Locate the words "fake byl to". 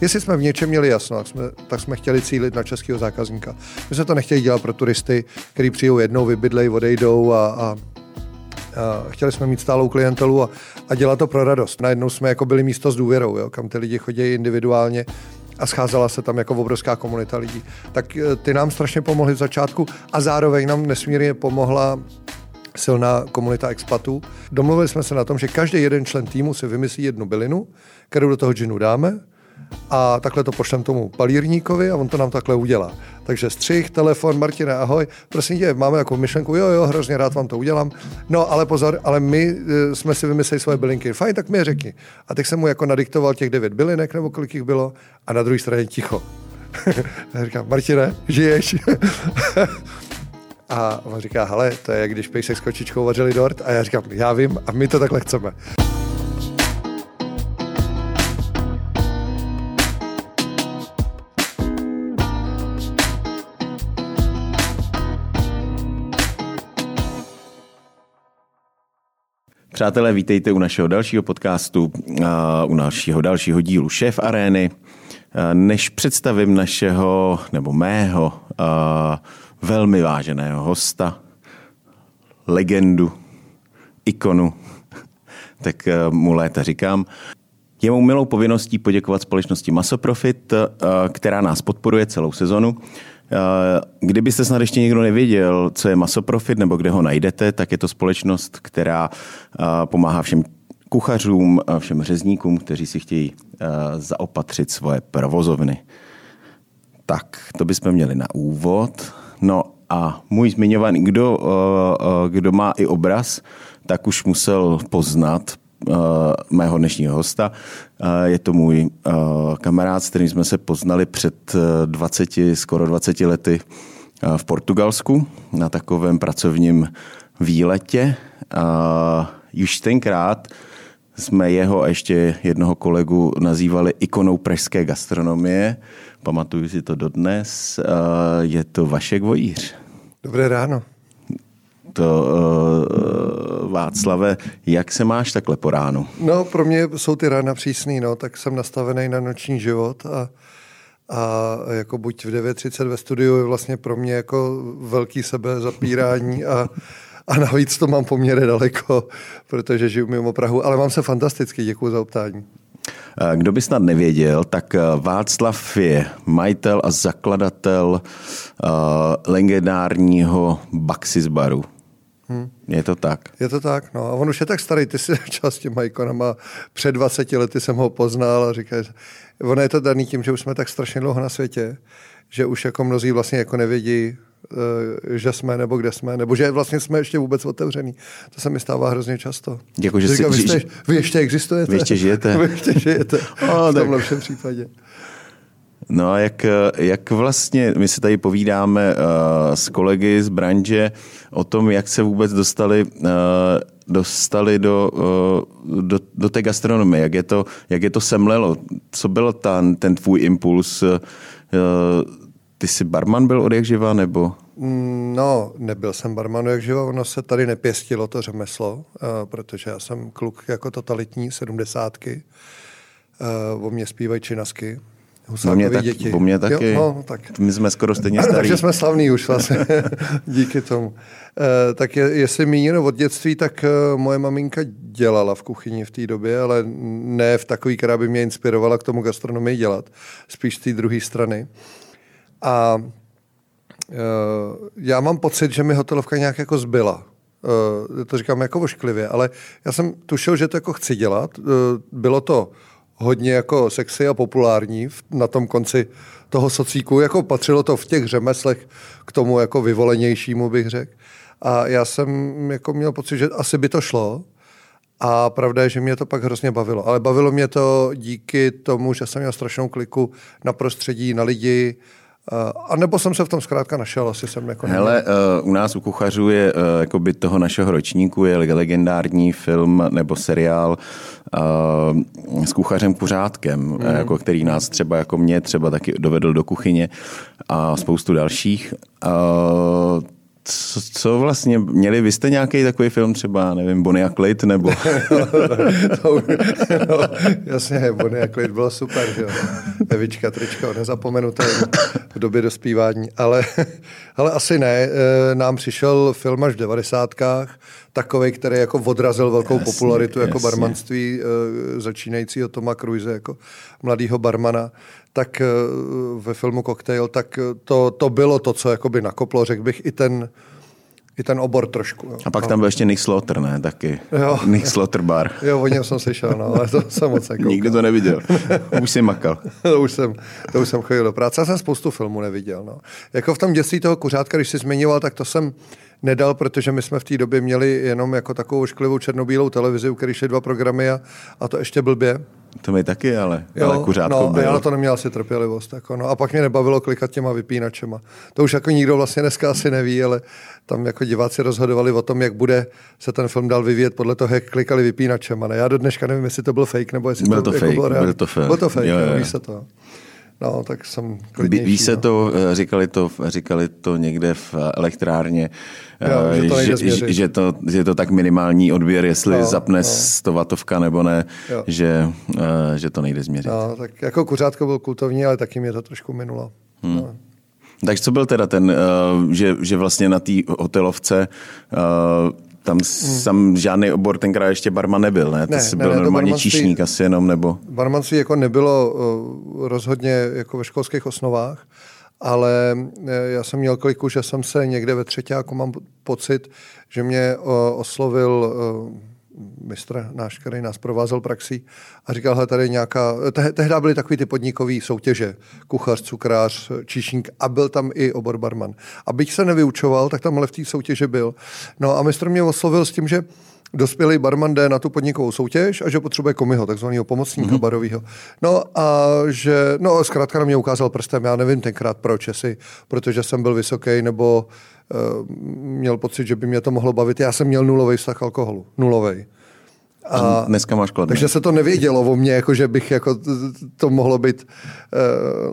358.26-358.68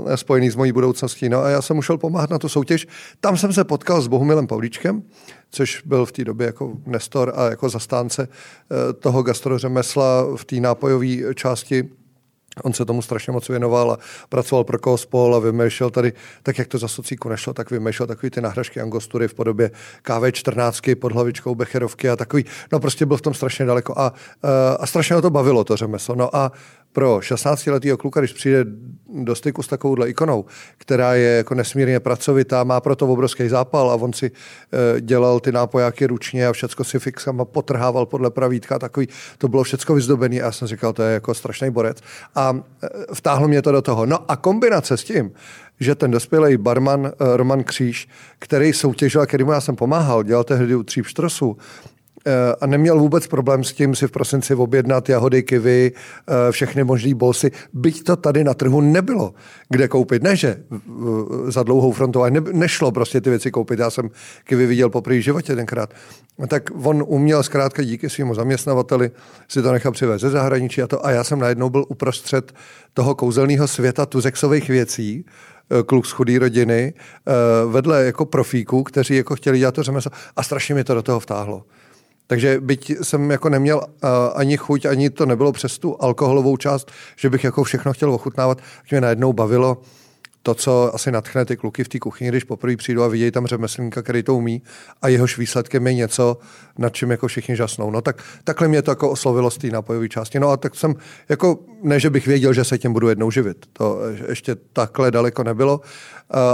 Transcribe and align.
uh, 0.04 0.16
spojený 0.16 0.50
s 0.50 0.56
mojí 0.56 0.72
budoucností. 0.72 1.30
No 1.30 1.44
a 1.44 1.50
já 1.50 1.62
jsem 1.62 1.76
musel 1.76 1.98
pomáhat 1.98 2.30
na 2.30 2.40
tu 2.40 2.50
soutěž. 2.50 2.88
Tam 3.20 3.38
jsem 3.38 3.54
se 3.54 3.64
potkal 3.64 4.02
s 4.02 4.08
Bohumilem 4.08 4.48
Pavlíčkem, 4.48 5.04
což 5.52 5.82
byl 5.86 6.06
v 6.06 6.12
té 6.12 6.24
době 6.24 6.46
jako 6.46 6.72
nestor 6.86 7.34
a 7.36 7.50
jako 7.50 7.70
zastánce 7.70 8.28
uh, 8.28 8.94
toho 9.00 9.24
gastrořemesla 9.24 10.36
v 10.36 10.46
té 10.46 10.56
nápojové 10.56 11.36
části 11.36 11.90
On 12.64 12.74
se 12.74 12.86
tomu 12.86 13.02
strašně 13.02 13.34
moc 13.34 13.50
věnoval 13.50 13.92
a 13.92 13.98
pracoval 14.30 14.64
pro 14.64 14.80
Kospol 14.80 15.36
a 15.36 15.40
vymýšlel 15.40 15.90
tady, 15.90 16.14
tak 16.44 16.58
jak 16.58 16.68
to 16.68 16.78
za 16.78 16.88
socíku 16.88 17.30
nešlo, 17.30 17.54
tak 17.54 17.72
vymýšlel 17.72 18.08
takový 18.08 18.30
ty 18.30 18.42
nahražky 18.42 18.82
angostury 18.82 19.28
v 19.28 19.34
podobě 19.34 19.72
KV14 20.06 20.96
pod 20.96 21.12
hlavičkou 21.12 21.56
Becherovky 21.56 22.10
a 22.10 22.16
takový, 22.16 22.46
no 22.72 22.80
prostě 22.80 23.06
byl 23.06 23.18
v 23.18 23.22
tom 23.22 23.34
strašně 23.34 23.66
daleko 23.66 24.00
a, 24.00 24.14
a 24.80 24.88
strašně 24.88 25.16
ho 25.16 25.22
to 25.22 25.30
bavilo 25.30 25.64
to 25.64 25.78
řemeslo. 25.78 26.16
No 26.16 26.36
a 26.36 26.52
pro 26.98 27.18
16-letého 27.18 27.98
kluka, 27.98 28.20
když 28.20 28.34
přijde 28.34 28.66
do 29.24 29.36
styku 29.36 29.64
s 29.64 29.68
takovouhle 29.68 30.10
ikonou, 30.10 30.46
která 30.78 31.14
je 31.14 31.38
jako 31.38 31.56
nesmírně 31.56 32.00
pracovitá, 32.00 32.64
má 32.64 32.82
proto 32.82 33.08
obrovský 33.08 33.50
zápal 33.50 33.92
a 33.92 33.96
on 33.96 34.14
si 34.14 34.26
e, 34.26 35.02
dělal 35.02 35.40
ty 35.40 35.52
nápojáky 35.52 36.08
ručně 36.08 36.48
a 36.48 36.54
všecko 36.54 36.84
si 36.84 37.00
fixama 37.00 37.46
potrhával 37.46 38.06
podle 38.06 38.32
pravítka, 38.32 38.80
takový, 38.80 39.08
to 39.38 39.48
bylo 39.48 39.64
všecko 39.64 39.96
vyzdobené 39.96 40.36
a 40.36 40.46
já 40.46 40.52
jsem 40.52 40.68
říkal, 40.68 40.94
to 40.94 41.04
je 41.04 41.14
jako 41.14 41.34
strašný 41.34 41.70
borec. 41.70 41.98
A 42.36 42.60
e, 42.84 42.88
vtáhlo 43.14 43.48
mě 43.48 43.62
to 43.62 43.72
do 43.72 43.82
toho. 43.82 44.06
No 44.06 44.32
a 44.32 44.36
kombinace 44.36 44.98
s 44.98 45.04
tím, 45.04 45.32
že 45.80 45.96
ten 45.96 46.12
dospělý 46.12 46.58
barman 46.58 47.06
e, 47.06 47.12
Roman 47.38 47.64
Kříž, 47.64 48.08
který 48.40 48.74
soutěžil, 48.74 49.26
kterýmu 49.26 49.52
já 49.52 49.62
jsem 49.62 49.76
pomáhal, 49.76 50.24
dělal 50.24 50.44
tehdy 50.44 50.76
u 50.76 50.84
Tříp 50.84 51.06
Štrosu, 51.06 51.58
Eh, 51.58 51.97
a 52.62 52.66
neměl 52.66 53.00
vůbec 53.00 53.28
problém 53.28 53.64
s 53.64 53.74
tím 53.74 53.96
si 53.96 54.08
v 54.08 54.12
prosinci 54.12 54.56
objednat 54.56 55.10
jahody, 55.10 55.44
kivy, 55.44 55.92
eh, 55.92 56.52
všechny 56.52 56.84
možné 56.84 57.16
bolsy, 57.16 57.52
byť 57.74 58.04
to 58.04 58.16
tady 58.16 58.44
na 58.44 58.54
trhu 58.54 58.82
nebylo, 58.82 59.34
kde 59.70 59.88
koupit. 59.88 60.24
Ne, 60.24 60.36
že 60.36 60.64
za 61.48 61.64
dlouhou 61.64 61.92
frontou, 61.92 62.22
ale 62.22 62.32
ne, 62.32 62.42
nešlo 62.52 62.92
prostě 62.92 63.22
ty 63.22 63.30
věci 63.30 63.52
koupit. 63.52 63.80
Já 63.80 63.90
jsem 63.90 64.10
kivy 64.44 64.66
viděl 64.66 64.90
po 64.90 65.02
první 65.02 65.22
životě 65.22 65.56
tenkrát. 65.56 65.94
Tak 66.48 66.70
on 66.84 67.04
uměl 67.08 67.44
zkrátka 67.44 67.84
díky 67.84 68.10
svému 68.10 68.36
zaměstnavateli 68.36 69.12
si 69.48 69.62
to 69.62 69.72
nechat 69.72 69.92
přivést 69.92 70.22
ze 70.22 70.30
zahraničí 70.30 70.82
a 70.82 70.88
to. 70.88 71.06
A 71.06 71.12
já 71.12 71.24
jsem 71.24 71.40
najednou 71.40 71.70
byl 71.70 71.86
uprostřed 71.88 72.54
toho 72.94 73.16
kouzelného 73.16 73.68
světa 73.68 74.06
tuzexových 74.06 74.70
věcí, 74.70 75.26
eh, 75.26 75.84
kluk 75.84 76.06
z 76.06 76.12
chudé 76.12 76.40
rodiny, 76.40 76.94
vedle 77.68 78.06
jako 78.06 78.26
profíků, 78.26 78.84
kteří 78.84 79.16
jako 79.16 79.36
chtěli 79.36 79.60
dělat 79.60 79.76
to 79.76 79.84
řemeslo 79.84 80.12
a 80.36 80.44
strašně 80.44 80.76
mi 80.76 80.84
to 80.84 80.94
do 80.94 81.02
toho 81.02 81.20
vtáhlo. 81.20 81.64
Takže 82.28 82.60
byť 82.60 82.92
jsem 83.02 83.32
jako 83.32 83.50
neměl 83.50 83.78
uh, 83.78 84.10
ani 84.36 84.58
chuť, 84.58 84.86
ani 84.86 85.10
to 85.10 85.26
nebylo 85.26 85.52
přes 85.52 85.78
tu 85.80 86.02
alkoholovou 86.02 86.58
část, 86.58 86.92
že 87.16 87.30
bych 87.30 87.44
jako 87.44 87.64
všechno 87.64 87.94
chtěl 87.94 88.14
ochutnávat, 88.14 88.62
mě 88.92 89.02
najednou 89.02 89.34
bavilo 89.34 89.78
to, 90.44 90.54
co 90.54 90.96
asi 90.96 91.12
natchne 91.12 91.46
ty 91.46 91.58
kluky 91.58 91.84
v 91.84 91.90
té 91.90 92.00
kuchyni, 92.00 92.30
když 92.30 92.44
poprvé 92.44 92.78
přijdu 92.78 93.04
a 93.04 93.08
vidějí 93.08 93.32
tam 93.32 93.48
řemeslníka, 93.48 94.02
který 94.02 94.24
to 94.24 94.36
umí 94.36 94.62
a 95.02 95.08
jehož 95.08 95.38
výsledkem 95.38 95.88
je 95.88 95.94
něco, 95.94 96.38
nad 96.78 96.94
čím 96.94 97.12
jako 97.12 97.28
všichni 97.28 97.56
žasnou. 97.56 97.92
No 97.92 98.02
tak 98.02 98.24
takhle 98.44 98.68
mě 98.68 98.82
to 98.82 98.92
jako 98.92 99.10
oslovilo 99.10 99.52
z 99.52 99.58
té 99.58 99.68
nápojové 99.68 100.10
části. 100.10 100.40
No 100.40 100.50
a 100.50 100.58
tak 100.58 100.76
jsem 100.76 100.96
jako, 101.30 101.60
ne, 101.84 102.00
že 102.00 102.10
bych 102.10 102.28
věděl, 102.28 102.54
že 102.54 102.64
se 102.64 102.78
tím 102.78 102.94
budu 102.94 103.10
jednou 103.10 103.32
živit. 103.32 103.66
To 103.74 104.00
ještě 104.28 104.56
takhle 104.74 105.12
daleko 105.12 105.44
nebylo. 105.44 105.82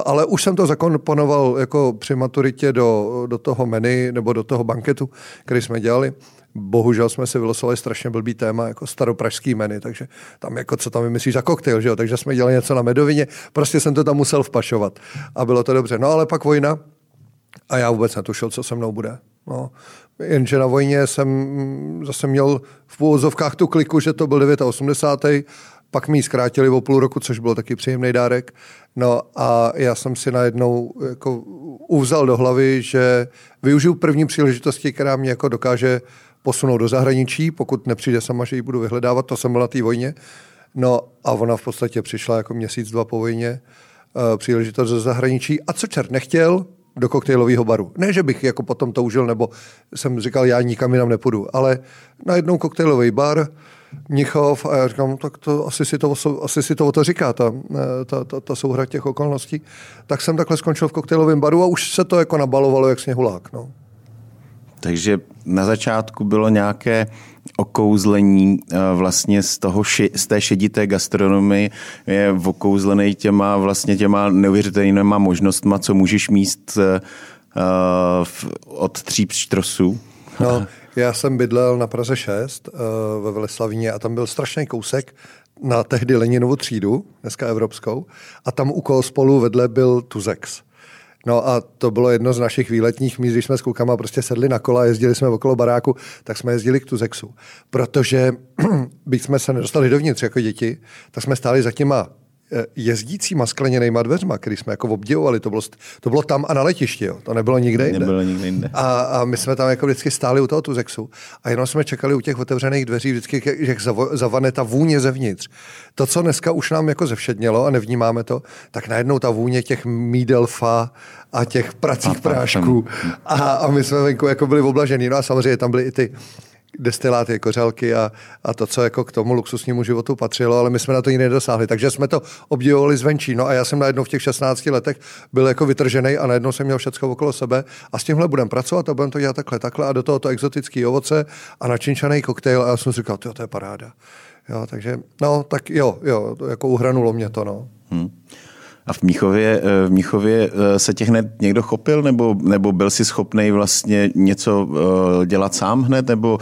Ale 0.05 0.25
už 0.25 0.43
jsem 0.43 0.55
to 0.55 0.67
zakomponoval 0.67 1.55
jako 1.59 1.93
při 1.99 2.15
maturitě 2.15 2.73
do, 2.73 3.23
do 3.27 3.37
toho 3.37 3.65
menu 3.65 4.11
nebo 4.11 4.33
do 4.33 4.43
toho 4.43 4.63
banketu, 4.63 5.09
který 5.45 5.61
jsme 5.61 5.79
dělali 5.79 6.13
bohužel 6.55 7.09
jsme 7.09 7.27
si 7.27 7.39
vylosovali 7.39 7.77
strašně 7.77 8.09
blbý 8.09 8.33
téma, 8.33 8.67
jako 8.67 8.87
staropražský 8.87 9.55
menu, 9.55 9.79
takže 9.79 10.07
tam 10.39 10.57
jako 10.57 10.77
co 10.77 10.89
tam 10.89 11.03
vymyslíš 11.03 11.33
za 11.33 11.41
koktejl, 11.41 11.81
že 11.81 11.89
jo? 11.89 11.95
takže 11.95 12.17
jsme 12.17 12.35
dělali 12.35 12.53
něco 12.53 12.75
na 12.75 12.81
medovině, 12.81 13.27
prostě 13.53 13.79
jsem 13.79 13.93
to 13.93 14.03
tam 14.03 14.17
musel 14.17 14.43
vpašovat 14.43 14.99
a 15.35 15.45
bylo 15.45 15.63
to 15.63 15.73
dobře. 15.73 15.97
No 15.97 16.07
ale 16.07 16.25
pak 16.25 16.43
vojna 16.43 16.79
a 17.69 17.77
já 17.77 17.91
vůbec 17.91 18.15
netušil, 18.15 18.49
co 18.49 18.63
se 18.63 18.75
mnou 18.75 18.91
bude. 18.91 19.17
No, 19.47 19.71
jenže 20.19 20.57
na 20.57 20.65
vojně 20.65 21.07
jsem 21.07 22.01
zase 22.05 22.27
měl 22.27 22.61
v 22.87 22.97
půvozovkách 22.97 23.55
tu 23.55 23.67
kliku, 23.67 23.99
že 23.99 24.13
to 24.13 24.27
byl 24.27 24.55
89. 24.63 25.45
Pak 25.91 26.07
mi 26.07 26.17
ji 26.17 26.23
zkrátili 26.23 26.69
o 26.69 26.81
půl 26.81 26.99
roku, 26.99 27.19
což 27.19 27.39
byl 27.39 27.55
taky 27.55 27.75
příjemný 27.75 28.13
dárek. 28.13 28.53
No 28.95 29.21
a 29.35 29.71
já 29.75 29.95
jsem 29.95 30.15
si 30.15 30.31
najednou 30.31 30.93
jako 31.09 31.37
uvzal 31.87 32.25
do 32.25 32.37
hlavy, 32.37 32.81
že 32.81 33.27
využiju 33.63 33.93
první 33.93 34.25
příležitosti, 34.25 34.93
která 34.93 35.15
mě 35.15 35.29
jako 35.29 35.49
dokáže 35.49 36.01
posunout 36.43 36.77
do 36.77 36.87
zahraničí, 36.87 37.51
pokud 37.51 37.87
nepřijde 37.87 38.21
sama, 38.21 38.45
že 38.45 38.55
ji 38.55 38.61
budu 38.61 38.79
vyhledávat, 38.79 39.25
to 39.25 39.37
jsem 39.37 39.51
byl 39.51 39.61
na 39.61 39.67
té 39.67 39.81
vojně. 39.81 40.13
No 40.75 41.01
a 41.23 41.31
ona 41.31 41.57
v 41.57 41.63
podstatě 41.63 42.01
přišla 42.01 42.37
jako 42.37 42.53
měsíc, 42.53 42.91
dva 42.91 43.05
po 43.05 43.19
vojně, 43.19 43.61
uh, 44.13 44.37
příležitost 44.37 44.89
do 44.89 44.99
zahraničí. 44.99 45.61
A 45.61 45.73
co 45.73 45.87
čert 45.87 46.11
nechtěl, 46.11 46.65
do 46.95 47.09
koktejlového 47.09 47.63
baru. 47.63 47.91
Ne, 47.97 48.13
že 48.13 48.23
bych 48.23 48.43
jako 48.43 48.63
potom 48.63 48.91
toužil, 48.91 49.25
nebo 49.25 49.49
jsem 49.95 50.19
říkal, 50.19 50.45
já 50.45 50.61
nikam 50.61 50.93
jinam 50.93 51.09
nepůjdu, 51.09 51.55
ale 51.55 51.79
najednou 52.25 52.57
koktejlový 52.57 53.11
bar, 53.11 53.47
Mnichov 54.09 54.65
a 54.65 54.77
já 54.77 54.87
říkám, 54.87 55.17
tak 55.17 55.37
to 55.37 55.67
asi 55.67 55.85
si 55.85 55.97
to, 55.97 56.13
asi 56.41 56.63
si 56.63 56.75
to 56.75 56.91
to 56.91 57.03
říká, 57.03 57.33
ta, 57.33 57.53
ta, 58.05 58.23
ta, 58.23 58.39
ta 58.39 58.55
souhra 58.55 58.85
těch 58.85 59.05
okolností. 59.05 59.61
Tak 60.07 60.21
jsem 60.21 60.37
takhle 60.37 60.57
skončil 60.57 60.87
v 60.87 60.91
koktejlovém 60.91 61.39
baru 61.39 61.63
a 61.63 61.65
už 61.65 61.91
se 61.93 62.03
to 62.03 62.19
jako 62.19 62.37
nabalovalo 62.37 62.89
jak 62.89 62.99
sněhulák. 62.99 63.53
No. 63.53 63.71
Takže 64.83 65.19
na 65.45 65.65
začátku 65.65 66.23
bylo 66.23 66.49
nějaké 66.49 67.07
okouzlení 67.57 68.59
eh, 68.71 68.77
vlastně 68.93 69.43
z, 69.43 69.57
toho, 69.57 69.83
z 70.15 70.27
té 70.27 70.41
šedité 70.41 70.87
gastronomie 70.87 71.69
je 72.07 72.35
okouzlený 72.45 73.15
těma 73.15 73.57
vlastně 73.57 73.97
těma 73.97 74.29
neuvěřitelnýma 74.29 75.17
možnostma, 75.17 75.79
co 75.79 75.93
můžeš 75.93 76.29
mít 76.29 76.77
uh, 76.77 78.27
od 78.65 79.03
tří 79.03 79.27
štrosů. 79.31 79.99
No, 80.39 80.67
já 80.95 81.13
jsem 81.13 81.37
bydlel 81.37 81.77
na 81.77 81.87
Praze 81.87 82.15
6 82.15 82.69
uh, 82.73 82.79
ve 83.23 83.31
Veleslavíně 83.31 83.91
a 83.91 83.99
tam 83.99 84.15
byl 84.15 84.27
strašný 84.27 84.67
kousek 84.67 85.15
na 85.63 85.83
tehdy 85.83 86.15
Leninovu 86.15 86.55
třídu, 86.55 87.05
dneska 87.21 87.47
evropskou, 87.47 88.05
a 88.45 88.51
tam 88.51 88.71
u 88.71 88.81
koho 88.81 89.03
spolu 89.03 89.39
vedle 89.39 89.67
byl 89.67 90.01
Tuzex. 90.01 90.61
No 91.25 91.47
a 91.47 91.61
to 91.61 91.91
bylo 91.91 92.09
jedno 92.09 92.33
z 92.33 92.39
našich 92.39 92.69
výletních 92.69 93.19
míst, 93.19 93.33
když 93.33 93.45
jsme 93.45 93.57
s 93.57 93.61
klukama 93.61 93.97
prostě 93.97 94.21
sedli 94.21 94.49
na 94.49 94.59
kola 94.59 94.85
jezdili 94.85 95.15
jsme 95.15 95.27
okolo 95.27 95.55
baráku, 95.55 95.95
tak 96.23 96.37
jsme 96.37 96.51
jezdili 96.51 96.79
k 96.79 96.85
Tuzexu. 96.85 97.35
Protože 97.69 98.31
byť 99.05 99.21
jsme 99.21 99.39
se 99.39 99.53
nedostali 99.53 99.89
dovnitř 99.89 100.23
jako 100.23 100.39
děti, 100.39 100.77
tak 101.11 101.23
jsme 101.23 101.35
stáli 101.35 101.61
za 101.61 101.71
těma 101.71 102.09
jezdícíma 102.75 103.45
skleněnýma 103.45 104.03
dveřma, 104.03 104.37
který 104.37 104.57
jsme 104.57 104.73
jako 104.73 104.87
obdivovali, 104.87 105.39
to 105.39 105.49
bylo, 105.49 105.61
to 106.01 106.09
bylo 106.09 106.21
tam 106.21 106.45
a 106.49 106.53
na 106.53 106.63
letišti, 106.63 107.05
jo. 107.05 107.19
to 107.23 107.33
nebylo 107.33 107.59
nikde 107.59 107.85
jinde. 107.85 107.99
Nebylo 107.99 108.21
nikde 108.21 108.45
jinde. 108.45 108.69
A, 108.73 109.01
a, 109.01 109.25
my 109.25 109.37
jsme 109.37 109.55
tam 109.55 109.69
jako 109.69 109.85
vždycky 109.85 110.11
stáli 110.11 110.41
u 110.41 110.47
toho 110.47 110.61
Tuzexu 110.61 111.09
a 111.43 111.49
jenom 111.49 111.67
jsme 111.67 111.83
čekali 111.83 112.13
u 112.13 112.21
těch 112.21 112.39
otevřených 112.39 112.85
dveří 112.85 113.11
vždycky, 113.11 113.41
jak 113.59 113.81
zavane 114.11 114.51
ta 114.51 114.63
vůně 114.63 114.99
zevnitř. 114.99 115.49
To, 115.95 116.07
co 116.07 116.21
dneska 116.21 116.51
už 116.51 116.71
nám 116.71 116.89
jako 116.89 117.07
zevšednělo 117.07 117.65
a 117.65 117.69
nevnímáme 117.69 118.23
to, 118.23 118.41
tak 118.71 118.87
najednou 118.87 119.19
ta 119.19 119.29
vůně 119.29 119.63
těch 119.63 119.85
mídelfa 119.85 120.91
a 121.33 121.45
těch 121.45 121.73
pracích 121.73 122.21
prášků 122.21 122.85
a, 123.25 123.35
a 123.35 123.71
my 123.71 123.83
jsme 123.83 124.01
venku 124.01 124.27
jako 124.27 124.47
byli 124.47 124.61
oblažení. 124.61 125.09
No 125.09 125.17
a 125.17 125.21
samozřejmě 125.21 125.57
tam 125.57 125.71
byly 125.71 125.83
i 125.83 125.91
ty 125.91 126.11
destiláty, 126.79 127.39
kořelky 127.39 127.93
a, 127.93 128.11
a 128.43 128.53
to, 128.53 128.67
co 128.67 128.83
jako 128.83 129.03
k 129.03 129.11
tomu 129.11 129.33
luxusnímu 129.33 129.83
životu 129.83 130.15
patřilo, 130.15 130.59
ale 130.59 130.69
my 130.69 130.79
jsme 130.79 130.93
na 130.93 131.01
to 131.01 131.09
nikdy 131.09 131.23
nedosáhli. 131.23 131.67
Takže 131.67 131.91
jsme 131.91 132.07
to 132.07 132.21
obdivovali 132.47 132.97
zvenčí. 132.97 133.35
No 133.35 133.47
a 133.47 133.53
já 133.53 133.65
jsem 133.65 133.79
najednou 133.79 134.03
v 134.03 134.09
těch 134.09 134.21
16 134.21 134.65
letech 134.65 134.99
byl 135.33 135.47
jako 135.47 135.65
vytržený 135.65 136.17
a 136.17 136.27
najednou 136.27 136.51
jsem 136.51 136.65
měl 136.65 136.77
všechno 136.77 137.09
okolo 137.09 137.33
sebe 137.33 137.63
a 137.91 137.99
s 137.99 138.03
tímhle 138.03 138.27
budeme 138.27 138.49
pracovat 138.49 138.89
a 138.89 138.93
budeme 138.93 139.11
to 139.11 139.19
dělat 139.19 139.35
takhle, 139.35 139.59
takhle 139.59 139.87
a 139.87 139.93
do 139.93 140.03
toho 140.03 140.19
to 140.19 140.29
exotický 140.29 140.85
ovoce 140.85 141.25
a 141.59 141.67
načinčaný 141.67 142.21
koktejl 142.21 142.63
a 142.63 142.67
já 142.67 142.77
jsem 142.77 142.93
si 142.93 143.01
říkal, 143.01 143.17
to 143.17 143.41
je 143.41 143.47
paráda. 143.47 143.93
Jo, 144.49 144.67
takže, 144.69 144.99
no, 145.21 145.43
tak 145.43 145.69
jo, 145.69 145.99
jo, 146.03 146.35
jako 146.49 146.67
uhranulo 146.67 147.13
mě 147.13 147.29
to, 147.29 147.43
no. 147.43 147.67
Hmm. 147.91 148.09
A 148.85 148.93
v 148.93 149.03
Míchově, 149.03 149.61
eh, 149.63 149.87
v 149.87 149.91
Míchově 149.91 150.49
eh, 150.53 150.79
se 150.79 150.93
těch 150.93 151.09
hned 151.09 151.41
někdo 151.41 151.61
chopil, 151.61 152.01
nebo, 152.01 152.35
nebo 152.41 152.71
byl 152.71 152.89
si 152.89 153.05
schopný 153.05 153.51
vlastně 153.51 154.09
něco 154.15 154.67
eh, 155.21 155.25
dělat 155.25 155.55
sám 155.55 155.83
hned, 155.83 156.07
nebo 156.07 156.37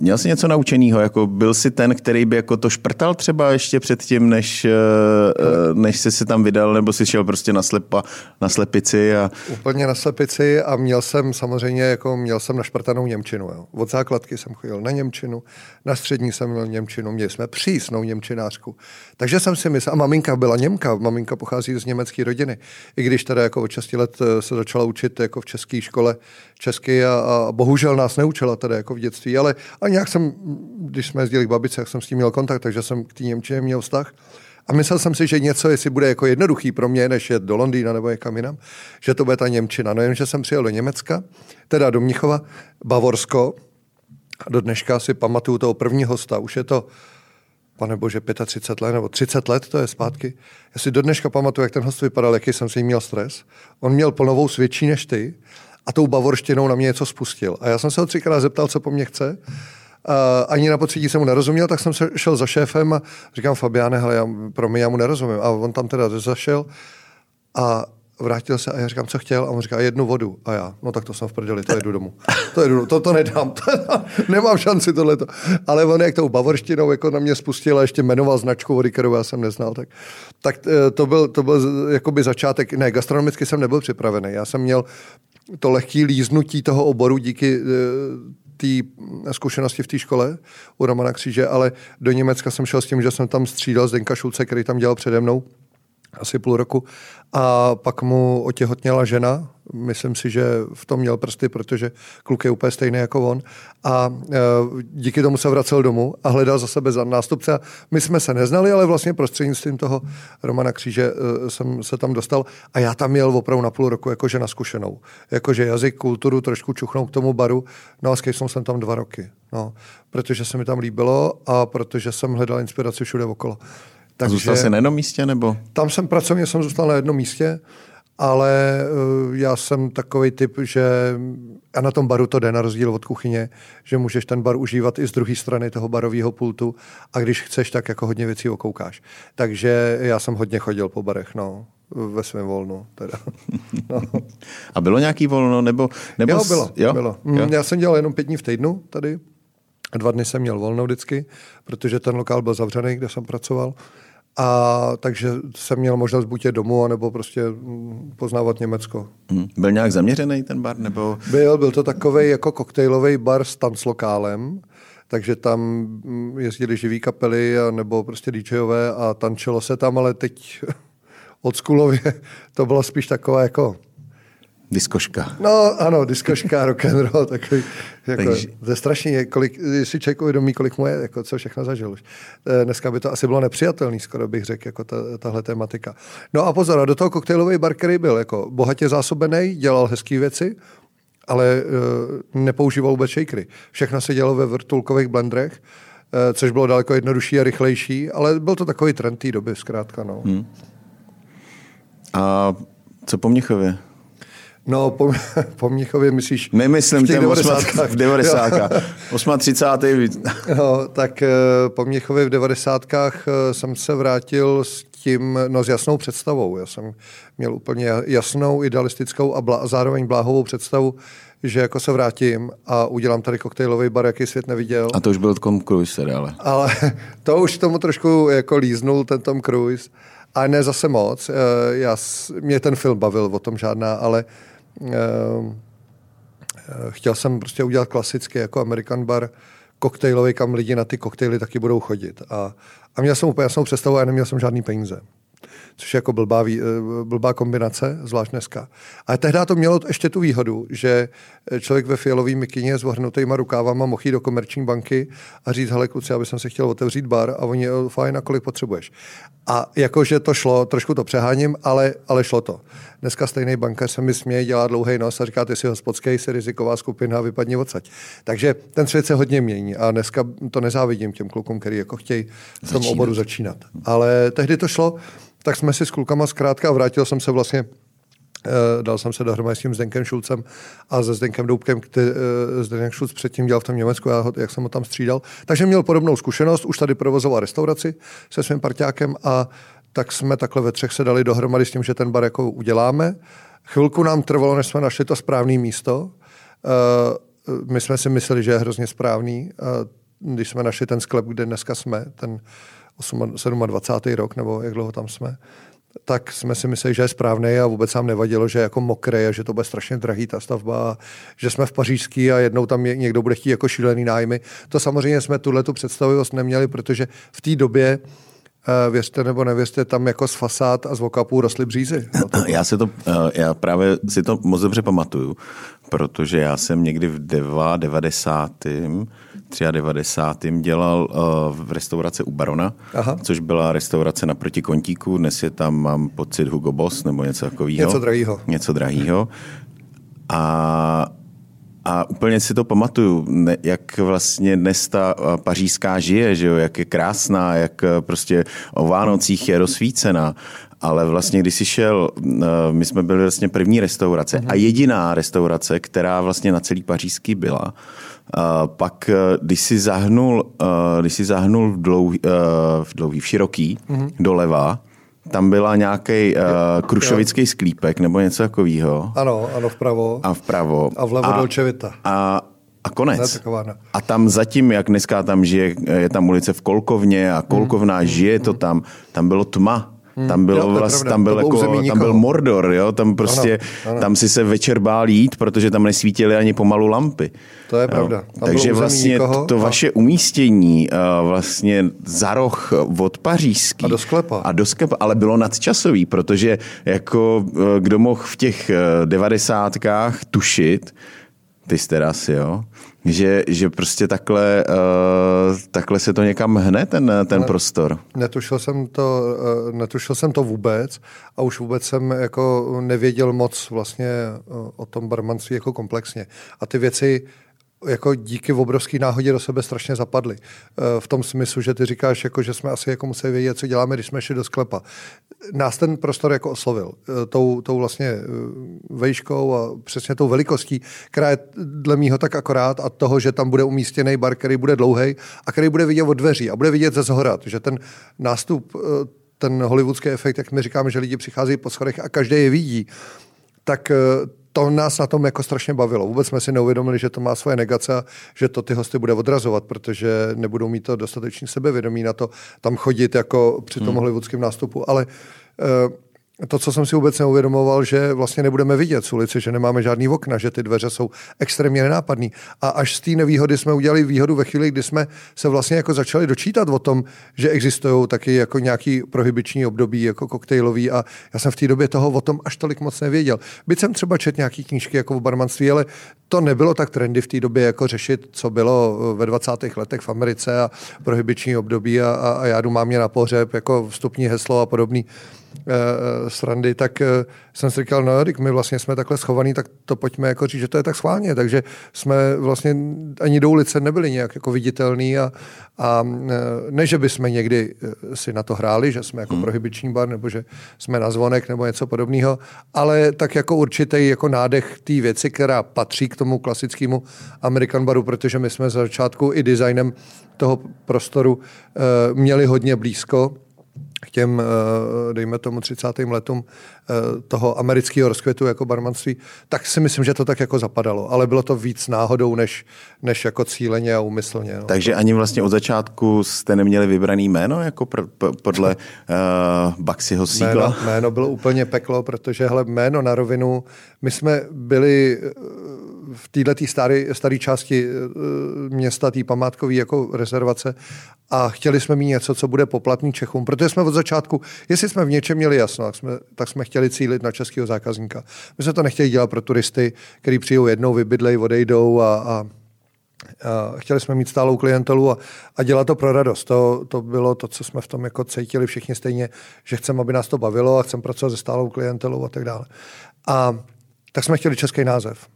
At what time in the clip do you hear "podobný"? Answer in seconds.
484.66-485.04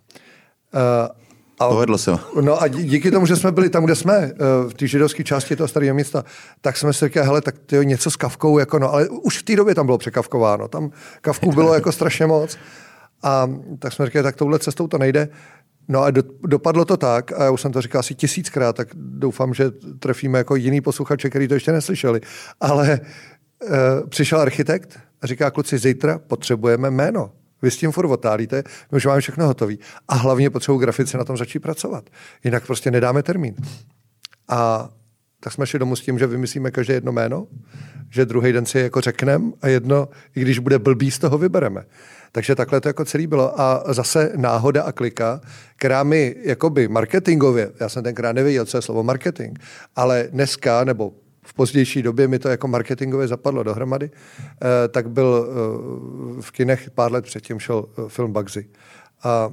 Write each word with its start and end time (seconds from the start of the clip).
A, 1.66 1.68
Povedlo 1.68 1.98
se. 1.98 2.10
No 2.40 2.62
a 2.62 2.68
díky 2.68 3.10
tomu, 3.10 3.26
že 3.26 3.36
jsme 3.36 3.52
byli 3.52 3.70
tam, 3.70 3.84
kde 3.84 3.94
jsme, 3.94 4.14
eh, 4.16 4.34
v 4.68 4.74
té 4.74 4.86
židovské 4.86 5.24
části 5.24 5.56
toho 5.56 5.68
starého 5.68 5.94
města, 5.94 6.24
tak 6.60 6.76
jsme 6.76 6.92
si 6.92 7.04
říkali, 7.04 7.26
hele, 7.26 7.40
tak 7.40 7.54
to 7.66 7.76
je 7.76 7.84
něco 7.84 8.10
s 8.10 8.16
kavkou, 8.16 8.58
jako 8.58 8.78
no, 8.78 8.92
ale 8.92 9.08
už 9.08 9.38
v 9.38 9.42
té 9.42 9.56
době 9.56 9.74
tam 9.74 9.86
bylo 9.86 9.98
překavkováno, 9.98 10.68
tam 10.68 10.90
kavku 11.20 11.52
bylo 11.52 11.74
jako 11.74 11.92
strašně 11.92 12.26
moc. 12.26 12.58
A 13.22 13.50
tak 13.78 13.92
jsme 13.92 14.06
říkali, 14.06 14.22
tak 14.22 14.36
touhle 14.36 14.58
cestou 14.58 14.88
to 14.88 14.98
nejde. 14.98 15.28
No 15.88 16.02
a 16.02 16.10
do, 16.10 16.22
dopadlo 16.46 16.84
to 16.84 16.96
tak, 16.96 17.32
a 17.32 17.44
já 17.44 17.50
už 17.50 17.60
jsem 17.60 17.72
to 17.72 17.80
říkal 17.80 17.98
asi 17.98 18.14
tisíckrát, 18.14 18.76
tak 18.76 18.88
doufám, 18.94 19.54
že 19.54 19.70
trefíme 19.98 20.38
jako 20.38 20.56
jiný 20.56 20.80
posluchače, 20.80 21.30
který 21.30 21.48
to 21.48 21.54
ještě 21.54 21.72
neslyšeli. 21.72 22.20
Ale 22.60 22.90
e, 22.92 23.00
přišel 24.08 24.40
architekt 24.40 24.98
a 25.22 25.26
říká, 25.26 25.50
kluci, 25.50 25.78
zítra 25.78 26.18
potřebujeme 26.18 26.90
jméno. 26.90 27.30
Vy 27.62 27.70
s 27.70 27.76
tím 27.76 27.92
furt 27.92 28.06
otálíte, 28.06 28.62
my 28.92 28.96
už 28.96 29.06
máme 29.06 29.20
všechno 29.20 29.46
hotové. 29.46 29.74
A 30.08 30.14
hlavně 30.14 30.50
potřebují 30.50 30.80
grafice 30.80 31.18
na 31.18 31.24
tom 31.24 31.36
začít 31.36 31.58
pracovat. 31.58 32.10
Jinak 32.44 32.66
prostě 32.66 32.90
nedáme 32.90 33.22
termín. 33.22 33.54
A 34.48 34.88
tak 35.40 35.52
jsme 35.52 35.66
šli 35.66 35.78
domů 35.78 35.96
s 35.96 36.00
tím, 36.00 36.18
že 36.18 36.26
vymyslíme 36.26 36.70
každé 36.70 36.94
jedno 36.94 37.12
jméno, 37.12 37.46
že 38.10 38.26
druhý 38.26 38.52
den 38.52 38.66
si 38.66 38.78
jako 38.78 39.00
řekneme 39.00 39.44
a 39.62 39.68
jedno, 39.68 40.08
i 40.36 40.40
když 40.40 40.58
bude 40.58 40.78
blbý, 40.78 41.10
z 41.10 41.18
toho 41.18 41.38
vybereme. 41.38 41.84
Takže 42.32 42.54
takhle 42.54 42.80
to 42.80 42.88
jako 42.88 43.04
celý 43.04 43.26
bylo. 43.26 43.60
A 43.60 43.84
zase 43.92 44.32
náhoda 44.36 44.82
a 44.82 44.92
klika, 44.92 45.40
která 45.76 46.02
mi 46.02 46.36
jakoby 46.42 46.88
marketingově, 46.88 47.72
já 47.80 47.88
jsem 47.88 48.02
tenkrát 48.02 48.32
nevěděl, 48.32 48.64
co 48.64 48.78
je 48.78 48.82
slovo 48.82 49.02
marketing, 49.02 49.58
ale 49.96 50.28
dneska, 50.32 50.84
nebo 50.84 51.12
v 51.44 51.54
pozdější 51.54 52.02
době 52.02 52.28
mi 52.28 52.38
to 52.38 52.48
jako 52.48 52.68
marketingově 52.68 53.28
zapadlo 53.28 53.62
dohromady, 53.62 54.10
eh, 54.14 54.88
tak 54.88 55.10
byl 55.10 55.48
eh, 55.48 56.42
v 56.42 56.50
kinech 56.50 56.90
pár 56.90 57.12
let 57.12 57.24
předtím 57.24 57.58
šel 57.58 57.84
eh, 57.88 58.02
film 58.08 58.32
Bugsy. 58.32 58.68
A, 59.22 59.50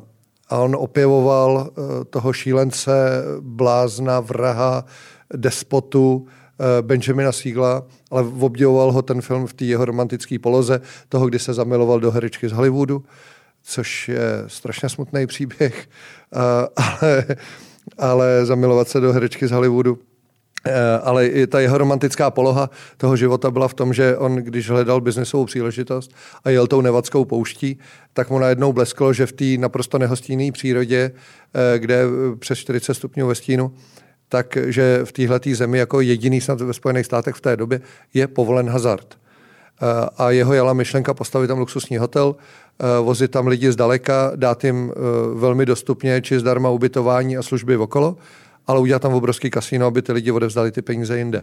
a 0.49 0.58
on 0.58 0.75
opěvoval 0.75 1.69
toho 2.10 2.34
šílence, 2.34 3.23
blázna, 3.39 4.19
vraha, 4.19 4.86
despotu, 5.36 6.28
Benjamina 6.82 7.32
Siegla, 7.32 7.84
ale 8.12 8.23
obdivoval 8.39 8.91
ho 8.91 9.02
ten 9.02 9.21
film 9.21 9.47
v 9.47 9.54
té 9.54 9.65
jeho 9.65 9.86
romantické 9.86 10.39
poloze, 10.39 10.82
toho, 11.10 11.28
kdy 11.28 11.39
se 11.39 11.54
zamiloval 11.54 11.99
do 11.99 12.12
herečky 12.12 12.49
z 12.49 12.52
Hollywoodu, 12.52 13.04
což 13.63 14.10
je 14.10 14.43
strašně 14.47 14.89
smutný 14.89 15.28
příběh, 15.28 15.89
ale, 16.75 17.25
ale 17.97 18.45
zamilovat 18.45 18.88
se 18.88 18.99
do 18.99 19.13
herečky 19.13 19.47
z 19.47 19.52
Hollywoodu 19.52 19.99
ale 21.04 21.28
i 21.28 21.48
ta 21.48 21.60
jeho 21.60 21.78
romantická 21.78 22.32
poloha 22.32 22.69
toho 22.98 23.15
života 23.15 23.52
byla 23.52 23.67
v 23.67 23.74
tom, 23.74 23.93
že 23.93 24.17
on, 24.17 24.36
když 24.36 24.69
hledal 24.69 25.02
biznesovou 25.02 25.45
příležitost 25.45 26.12
a 26.43 26.50
jel 26.50 26.67
tou 26.67 26.82
nevadskou 26.82 27.26
pouští, 27.26 27.80
tak 28.13 28.30
mu 28.30 28.39
najednou 28.39 28.74
blesklo, 28.74 29.13
že 29.13 29.26
v 29.26 29.32
té 29.32 29.45
naprosto 29.58 29.98
nehostinné 29.98 30.52
přírodě, 30.52 31.12
eh, 31.54 31.80
kde 31.80 32.04
přes 32.39 32.60
40 32.60 32.93
stupňů 32.93 33.28
ve 33.28 33.36
stínu, 33.36 33.72
takže 34.30 35.02
v 35.04 35.12
téhle 35.12 35.39
zemi 35.54 35.78
jako 35.78 36.02
jediný 36.02 36.41
snad 36.41 36.62
ve 36.62 36.74
Spojených 36.74 37.06
státech 37.06 37.36
v 37.36 37.41
té 37.41 37.58
době 37.58 37.82
je 38.13 38.28
povolen 38.28 38.69
hazard. 38.69 39.17
Eh, 39.82 39.86
a 40.17 40.32
jeho 40.32 40.54
jela 40.54 40.74
myšlenka 40.74 41.13
postavit 41.13 41.48
tam 41.48 41.60
luxusní 41.60 41.98
hotel, 41.98 42.36
vozit 43.02 43.32
tam 43.32 43.48
lidi 43.48 43.72
zdaleka, 43.72 44.32
dát 44.36 44.63
jim 44.63 44.91
velmi 45.34 45.65
dostupně 45.65 46.22
či 46.22 46.39
zdarma 46.39 46.69
ubytování 46.69 47.38
a 47.38 47.43
služby 47.43 47.78
okolo 47.78 48.17
ale 48.70 48.80
udělat 48.80 49.02
tam 49.02 49.14
obrovský 49.14 49.50
kasino, 49.50 49.86
aby 49.86 50.02
ty 50.02 50.12
lidi 50.12 50.32
odevzdali 50.32 50.72
ty 50.72 50.82
peníze 50.82 51.18
jinde. 51.18 51.42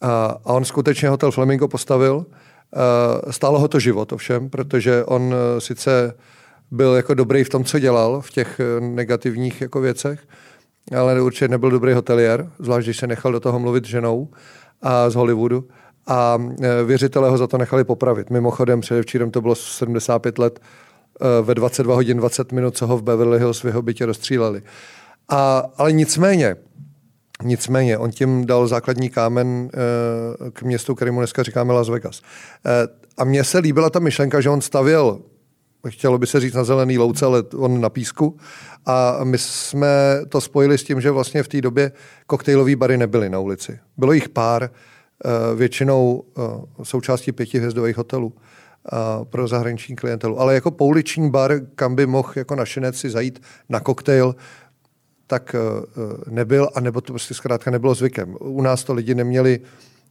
A, 0.00 0.38
a 0.44 0.52
on 0.52 0.64
skutečně 0.64 1.08
hotel 1.08 1.30
Flamingo 1.30 1.68
postavil. 1.68 2.26
Stálo 3.30 3.58
ho 3.58 3.68
to 3.68 3.80
život 3.80 4.12
ovšem, 4.12 4.50
protože 4.50 5.04
on 5.04 5.34
e, 5.34 5.60
sice 5.60 6.14
byl 6.70 6.94
jako 6.94 7.14
dobrý 7.14 7.44
v 7.44 7.48
tom, 7.48 7.64
co 7.64 7.78
dělal, 7.78 8.20
v 8.20 8.30
těch 8.30 8.60
e, 8.60 8.80
negativních 8.80 9.60
jako 9.60 9.80
věcech, 9.80 10.20
ale 10.96 11.22
určitě 11.22 11.48
nebyl 11.48 11.70
dobrý 11.70 11.92
hotelier, 11.92 12.50
zvlášť 12.58 12.86
když 12.86 12.96
se 12.96 13.06
nechal 13.06 13.32
do 13.32 13.40
toho 13.40 13.58
mluvit 13.58 13.84
ženou 13.84 14.28
a 14.82 15.10
z 15.10 15.14
Hollywoodu. 15.14 15.68
A 16.06 16.38
e, 16.62 16.84
věřitelé 16.84 17.30
ho 17.30 17.38
za 17.38 17.46
to 17.46 17.58
nechali 17.58 17.84
popravit. 17.84 18.30
Mimochodem, 18.30 18.80
předevčírem 18.80 19.30
to 19.30 19.40
bylo 19.40 19.54
75 19.54 20.38
let 20.38 20.60
ve 21.42 21.54
22 21.54 21.94
hodin 21.94 22.16
20 22.16 22.52
minut, 22.52 22.76
co 22.76 22.86
ho 22.86 22.98
v 22.98 23.02
Beverly 23.02 23.38
Hills 23.38 23.62
v 23.62 23.66
jeho 23.66 23.82
bytě 23.82 24.06
rozstříleli. 24.06 24.62
A, 25.28 25.70
ale 25.76 25.92
nicméně, 25.92 26.56
nicméně, 27.42 27.98
on 27.98 28.10
tím 28.10 28.46
dal 28.46 28.68
základní 28.68 29.10
kámen 29.10 29.70
e, 29.74 30.50
k 30.50 30.62
městu, 30.62 30.94
kterému 30.94 31.20
dneska 31.20 31.42
říkáme 31.42 31.72
Las 31.72 31.88
Vegas. 31.88 32.22
E, 32.66 32.88
a 33.16 33.24
mně 33.24 33.44
se 33.44 33.58
líbila 33.58 33.90
ta 33.90 33.98
myšlenka, 33.98 34.40
že 34.40 34.50
on 34.50 34.60
stavěl 34.60 35.20
chtělo 35.88 36.18
by 36.18 36.26
se 36.26 36.40
říct 36.40 36.54
na 36.54 36.64
zelený 36.64 36.98
louce, 36.98 37.26
ale 37.26 37.42
on 37.56 37.80
na 37.80 37.90
písku. 37.90 38.36
A 38.86 39.24
my 39.24 39.38
jsme 39.38 39.88
to 40.28 40.40
spojili 40.40 40.78
s 40.78 40.84
tím, 40.84 41.00
že 41.00 41.10
vlastně 41.10 41.42
v 41.42 41.48
té 41.48 41.60
době 41.60 41.92
koktejlové 42.26 42.76
bary 42.76 42.96
nebyly 42.96 43.28
na 43.28 43.38
ulici. 43.38 43.78
Bylo 43.96 44.12
jich 44.12 44.28
pár, 44.28 44.62
eh, 44.62 45.54
většinou 45.56 46.24
součástí 46.82 47.32
pětihvězdových 47.32 47.96
hotelů 47.96 48.32
pro 49.24 49.48
zahraniční 49.48 49.96
klientelu. 49.96 50.40
Ale 50.40 50.54
jako 50.54 50.70
pouliční 50.70 51.30
bar, 51.30 51.60
kam 51.74 51.94
by 51.94 52.06
mohl 52.06 52.32
jako 52.36 52.54
našinec 52.54 52.96
si 52.96 53.10
zajít 53.10 53.42
na 53.68 53.80
koktejl, 53.80 54.34
tak 55.28 55.54
eh, 55.54 55.58
eh, 55.58 56.30
nebyl, 56.30 56.68
a 56.74 56.80
nebo 56.80 57.00
to 57.00 57.12
prostě 57.12 57.34
zkrátka 57.34 57.70
nebylo 57.70 57.94
zvykem. 57.94 58.36
U 58.40 58.62
nás 58.62 58.84
to 58.84 58.94
lidi 58.94 59.14
neměli 59.14 59.60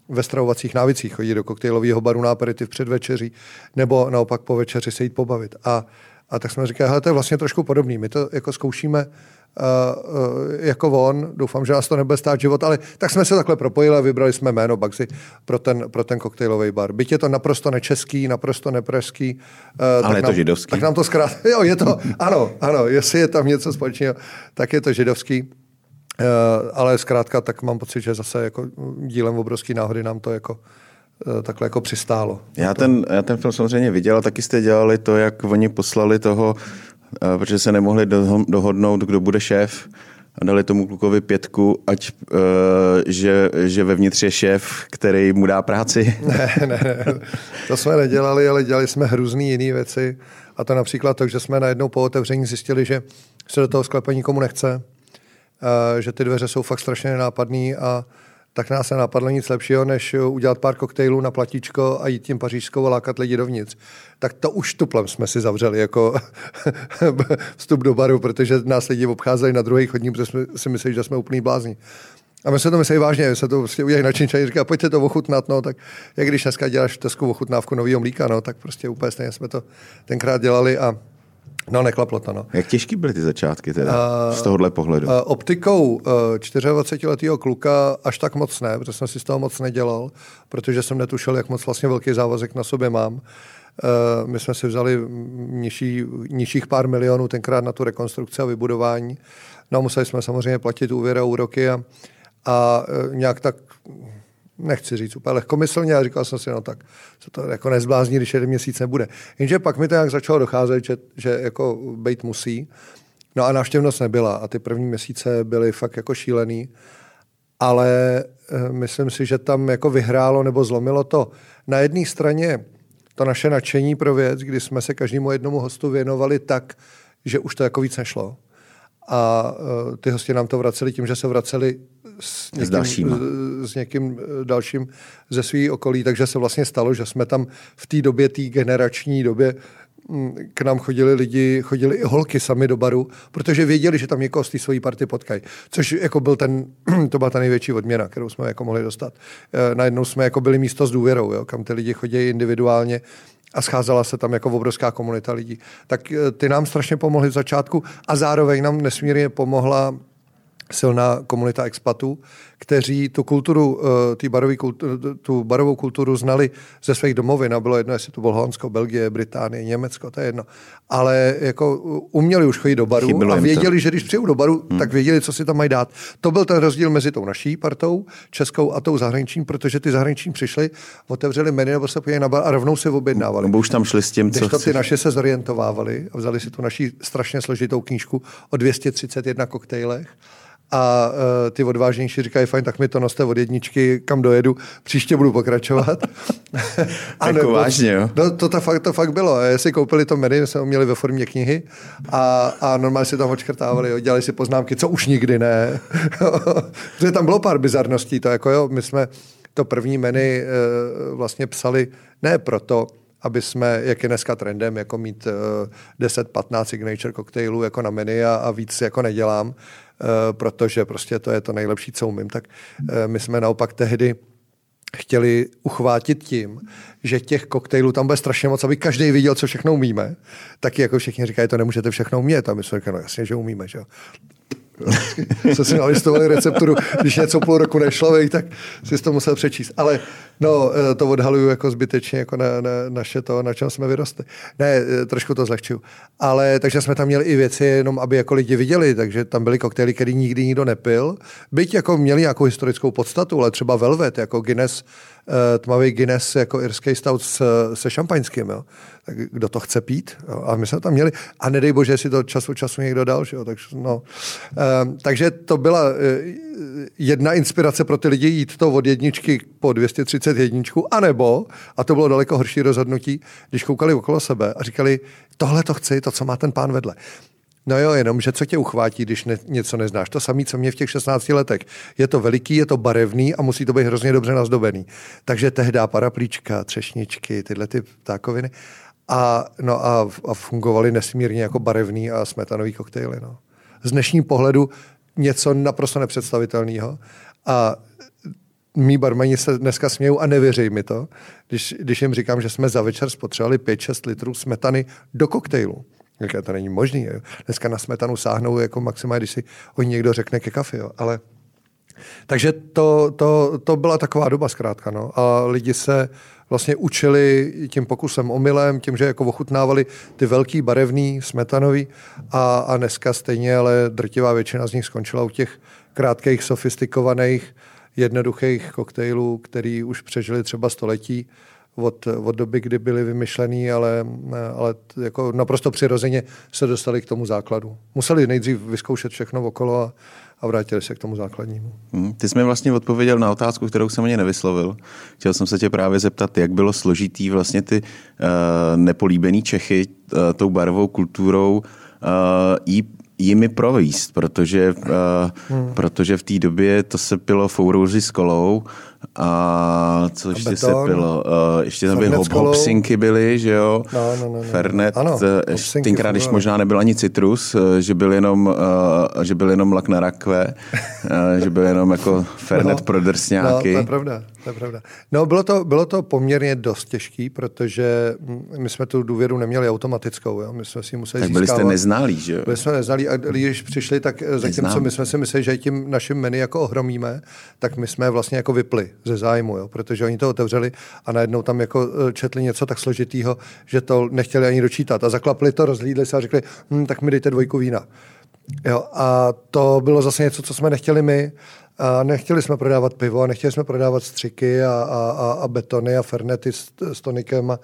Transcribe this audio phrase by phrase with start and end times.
[0.09, 3.31] ve stravovacích návicích chodit do koktejlového baru na aperitiv před večeří,
[3.75, 5.55] nebo naopak po večeři se jít pobavit.
[5.63, 5.85] A,
[6.29, 7.97] A tak jsme říkali, hele, to je vlastně trošku podobný.
[7.97, 12.63] My to jako zkoušíme uh, uh, jako on, doufám, že nás to nebude stát život,
[12.63, 15.07] ale tak jsme se takhle propojili a vybrali jsme jméno Bugsy
[15.45, 16.91] pro ten, pro ten koktejlový bar.
[16.91, 19.39] Byť je to naprosto nečeský, naprosto nepražský.
[19.79, 20.71] Uh, ale je to nám, židovský.
[20.71, 24.15] Tak nám to zkrát, jo, je to, ano, ano, jestli je tam něco společného,
[24.53, 25.41] tak je to židovský.
[25.41, 26.27] Uh,
[26.73, 30.59] ale zkrátka tak mám pocit, že zase jako dílem obrovský náhody nám to jako
[31.43, 32.41] takhle jako přistálo.
[32.57, 36.19] Já ten, já ten film samozřejmě viděl a taky jste dělali to, jak oni poslali
[36.19, 36.55] toho
[37.15, 38.05] Eh, protože se nemohli
[38.47, 39.87] dohodnout, kdo bude šéf
[40.41, 42.37] a dali tomu klukovi pětku, ať, uh,
[43.07, 46.17] že, že vevnitř je šéf, který mu dá práci.
[46.27, 47.19] Ne, ne, ne,
[47.67, 50.17] to jsme nedělali, ale dělali jsme hrůzný jiné věci.
[50.57, 53.01] A to například to, že jsme najednou po otevření zjistili, že
[53.47, 58.05] se do toho sklepa nikomu nechce, uh, že ty dveře jsou fakt strašně nenápadný a
[58.57, 62.87] tak nás nenapadlo nic lepšího, než udělat pár koktejlů na platíčko a jít tím pařížskou
[62.87, 63.77] a lákat lidi dovnitř.
[64.19, 66.15] Tak to už tuplem jsme si zavřeli jako
[67.57, 71.03] vstup do baru, protože nás lidi obcházeli na druhý chodník, protože jsme si mysleli, že
[71.03, 71.77] jsme úplný blázni.
[72.45, 75.01] A my se to mysleli vážně, se to prostě udělají na činčaní, říká, pojďte to
[75.01, 75.77] ochutnat, no, tak
[76.17, 79.47] jak když dneska děláš v Tesku ochutnávku nového mlíka, no, tak prostě úplně stejně jsme
[79.47, 79.63] to
[80.05, 80.97] tenkrát dělali a
[81.71, 82.45] No, neklaplo to, no.
[82.53, 83.91] Jak těžký byly ty začátky teda,
[84.27, 85.07] uh, z tohohle pohledu?
[85.07, 86.01] Uh, optikou uh,
[86.35, 90.11] 24-letého kluka až tak moc ne, protože jsem si z toho moc nedělal,
[90.49, 93.13] protože jsem netušil, jak moc vlastně velký závazek na sobě mám.
[93.13, 93.19] Uh,
[94.25, 94.99] my jsme si vzali
[95.37, 99.17] nižší, nižších pár milionů tenkrát na tu rekonstrukci a vybudování.
[99.71, 101.83] No museli jsme samozřejmě platit úvěry a úroky a,
[102.45, 103.55] a nějak tak
[104.59, 106.83] nechci říct úplně lehkomyslně, a říkal jsem si, no tak
[107.19, 109.07] se to jako nezblázní, když jeden měsíc nebude.
[109.39, 112.69] Jenže pak mi to nějak začalo docházet, že, že jako být musí.
[113.35, 116.69] No a návštěvnost nebyla a ty první měsíce byly fakt jako šílený,
[117.59, 117.89] ale
[118.49, 121.31] e, myslím si, že tam jako vyhrálo nebo zlomilo to
[121.67, 122.65] na jedné straně
[123.15, 126.73] to naše nadšení pro věc, kdy jsme se každému jednomu hostu věnovali tak,
[127.25, 128.37] že už to jako víc nešlo
[129.07, 131.79] a uh, ty hosti nám to vraceli tím, že se vraceli
[132.19, 133.09] s někým,
[133.63, 134.87] s, s někým e, dalším
[135.29, 139.23] ze svých okolí, takže se vlastně stalo, že jsme tam v té době, té generační
[139.23, 139.55] době,
[140.53, 144.43] k nám chodili lidi, chodili i holky sami do baru, protože věděli, že tam někoho
[144.43, 145.41] z té své party potkají.
[145.69, 146.65] Což jako byl ten,
[147.09, 149.13] to byla ta největší odměna, kterou jsme jako mohli dostat.
[149.53, 153.01] E, najednou jsme jako byli místo s důvěrou, jo, kam ty lidi chodí individuálně
[153.53, 155.59] a scházela se tam jako obrovská komunita lidí.
[155.87, 159.95] Tak eh, ty nám strašně pomohly v začátku a zároveň nám nesmírně pomohla
[160.71, 162.19] silná komunita expatů,
[162.59, 166.49] kteří tu kulturu, eh, tý barový kulturu, tu barovou kulturu znali
[166.83, 170.25] ze svých domovin a bylo jedno, jestli to bylo Holandsko, Belgie, Británie, Německo, to je
[170.25, 170.43] jedno.
[170.89, 171.77] Ale jako
[172.11, 174.79] uměli už chodit do baru Chybilo a věděli, že když přijou do baru, hmm.
[174.79, 175.89] tak věděli, co si tam mají dát.
[176.21, 180.31] To byl ten rozdíl mezi tou naší partou, českou a tou zahraniční, protože ty zahraniční
[180.31, 180.69] přišli,
[181.07, 183.47] otevřeli menu nebo se na bar a rovnou se objednávali.
[183.47, 186.49] Nebo už tam šli s tím, co to ty naše se zorientovávali a vzali si
[186.49, 190.07] tu naší strašně složitou knížku o 231 koktejlech
[190.71, 195.17] a uh, ty odvážnější říkají, fajn, tak mi to noste od jedničky, kam dojedu, příště
[195.17, 195.99] budu pokračovat.
[197.19, 198.09] a jako vážně, jo?
[198.15, 199.41] No, to, to, fakt, to fakt bylo.
[199.41, 201.63] Jestli koupili to menu, jsme ho měli ve formě knihy
[202.09, 205.79] a, a normálně si tam odškrtávali, jo, dělali si poznámky, co už nikdy ne.
[206.97, 209.07] Protože tam bylo pár bizarností, to jako jo, my jsme
[209.53, 211.87] to první menu uh, vlastně psali
[212.21, 212.87] ne proto,
[213.21, 215.27] aby jsme, jak je dneska trendem, jako mít
[215.99, 219.86] uh, 10-15 signature koktejlů jako na menu a, a víc jako nedělám, Eh,
[220.31, 222.29] protože prostě to je to nejlepší, co umím.
[222.29, 222.47] Tak
[222.89, 224.15] eh, my jsme naopak tehdy
[224.97, 226.61] chtěli uchvátit tím,
[227.03, 230.15] že těch koktejlů tam bude strašně moc, aby každý viděl, co všechno umíme.
[230.59, 232.49] Taky jako všichni říkají, to nemůžete všechno umět.
[232.49, 233.67] A my jsme říkali, no jasně, že umíme.
[233.67, 233.79] Že?
[235.53, 238.45] Se si nalistovali recepturu, když něco půl roku nešlo, tak
[238.83, 239.71] si to musel přečíst.
[239.77, 239.99] Ale
[240.39, 244.25] no, eh, to odhaluju jako zbytečně, jako na, na, naše to, na čem jsme vyrostli.
[244.59, 245.81] Ne, eh, trošku to zlehčuju.
[246.19, 249.59] Ale takže jsme tam měli i věci, jenom aby jako lidi viděli, takže tam byly
[249.59, 251.15] koktejly, které nikdy nikdo nepil.
[251.51, 254.83] Byť jako měli nějakou historickou podstatu, ale třeba Velvet, jako Guinness,
[255.59, 258.49] tmavý Guinness jako irský stout se, se šampaňským.
[258.49, 258.65] Jo.
[259.05, 260.11] Tak kdo to chce pít?
[260.29, 260.43] Jo.
[260.45, 263.25] A my jsme tam měli, a nedej bože, jestli to času času někdo dal.
[263.33, 263.45] Jo.
[263.45, 263.95] Takže, no.
[263.97, 265.95] uh, takže to byla uh,
[266.99, 271.45] jedna inspirace pro ty lidi jít to od jedničky po 230 jedničku, anebo,
[271.77, 274.99] a to bylo daleko horší rozhodnutí, když koukali okolo sebe a říkali,
[275.37, 276.95] tohle to chci, to, co má ten pán vedle.
[277.67, 280.09] No jo, jenom, že co tě uchvátí, když ne, něco neznáš.
[280.09, 281.61] To samé, co mě v těch 16 letech.
[281.97, 284.85] Je to veliký, je to barevný a musí to být hrozně dobře nazdobený.
[285.25, 288.51] Takže tehdy paraplíčka, třešničky, tyhle ty ptákoviny.
[289.07, 293.19] A, no a, a fungovaly nesmírně jako barevný a smetanový koktejly.
[293.21, 293.37] No.
[293.83, 294.69] Z dnešním pohledu
[295.17, 296.99] něco naprosto nepředstavitelného.
[297.45, 297.75] A
[298.77, 301.07] mý barmani se dneska smějou a nevěří mi to,
[301.47, 305.85] když, když jim říkám, že jsme za večer spotřebovali 5-6 litrů smetany do koktejlu
[306.21, 307.03] Říká, to není možný.
[307.03, 307.19] Jo.
[307.45, 309.43] Dneska na smetanu sáhnou jako maximálně, když si
[309.75, 310.77] o někdo řekne ke kafe.
[310.77, 310.91] Jo.
[310.97, 311.19] Ale
[312.25, 314.91] takže to, to, to byla taková doba zkrátka.
[314.91, 315.19] No.
[315.19, 316.09] A lidi se
[316.49, 321.87] vlastně učili tím pokusem omylem, tím, že jako ochutnávali ty velký barevný, smetanový
[322.31, 325.59] a, a dneska stejně, ale drtivá většina z nich skončila u těch
[325.93, 327.55] krátkých, sofistikovaných,
[327.97, 331.27] jednoduchých koktejlů, který už přežili třeba století
[331.77, 334.05] od, od doby, kdy byly vymyšlený, ale,
[334.55, 337.77] ale jako naprosto přirozeně se dostali k tomu základu.
[337.95, 339.93] Museli nejdřív vyzkoušet všechno okolo a,
[340.41, 341.73] a vrátili se k tomu základnímu.
[341.93, 344.77] Hmm, ty jsi mi vlastně odpověděl na otázku, kterou jsem ani nevyslovil.
[345.15, 347.87] Chtěl jsem se tě právě zeptat, jak bylo složitý vlastně ty uh,
[348.75, 351.63] nepolíbený Čechy uh, tou barvou kulturou uh,
[352.65, 354.83] jí jimi províst, protože, uh,
[355.49, 355.73] hmm.
[355.73, 358.63] protože v té době to se pilo fourouři s kolou
[359.15, 361.23] a co ještě se pilo?
[361.25, 363.83] Uh, ještě tam byly hop, hopsinky byly, že jo?
[363.93, 364.41] No, no, no, no.
[364.41, 369.35] Fernet, ano, uh, tenkrát, když možná nebyl ani citrus, uh, že byl jenom, uh, že
[369.35, 370.53] byl jenom lak na rakve,
[371.03, 373.73] uh, že byl jenom jako Fernet no, pro drsňáky.
[373.73, 374.81] No, to je pravda, to je pravda.
[375.11, 378.15] No, bylo to, bylo to poměrně dost těžký, protože
[378.57, 380.53] my jsme tu důvěru neměli automatickou, jo?
[380.53, 381.59] my jsme si museli Tak byli získávat.
[381.59, 382.41] jste neznalí, že jo?
[382.45, 386.17] Byli jsme neznalí a když přišli, tak zatímco my jsme si mysleli, že tím naším
[386.17, 387.21] menu jako ohromíme,
[387.59, 389.67] tak my jsme vlastně jako vypli ze zájmu, jo?
[389.67, 390.71] protože oni to otevřeli
[391.05, 395.09] a najednou tam jako e, četli něco tak složitýho, že to nechtěli ani dočítat a
[395.09, 397.87] zaklapli to, rozhlídli se a řekli, hm, tak mi dejte dvojku vína.
[398.65, 398.83] Jo?
[398.93, 401.31] A to bylo zase něco, co jsme nechtěli my,
[401.77, 405.97] a nechtěli jsme prodávat pivo a nechtěli jsme prodávat střiky a, a, a, a betony
[405.97, 407.51] a fernety s, s tonikem.
[407.51, 407.59] A,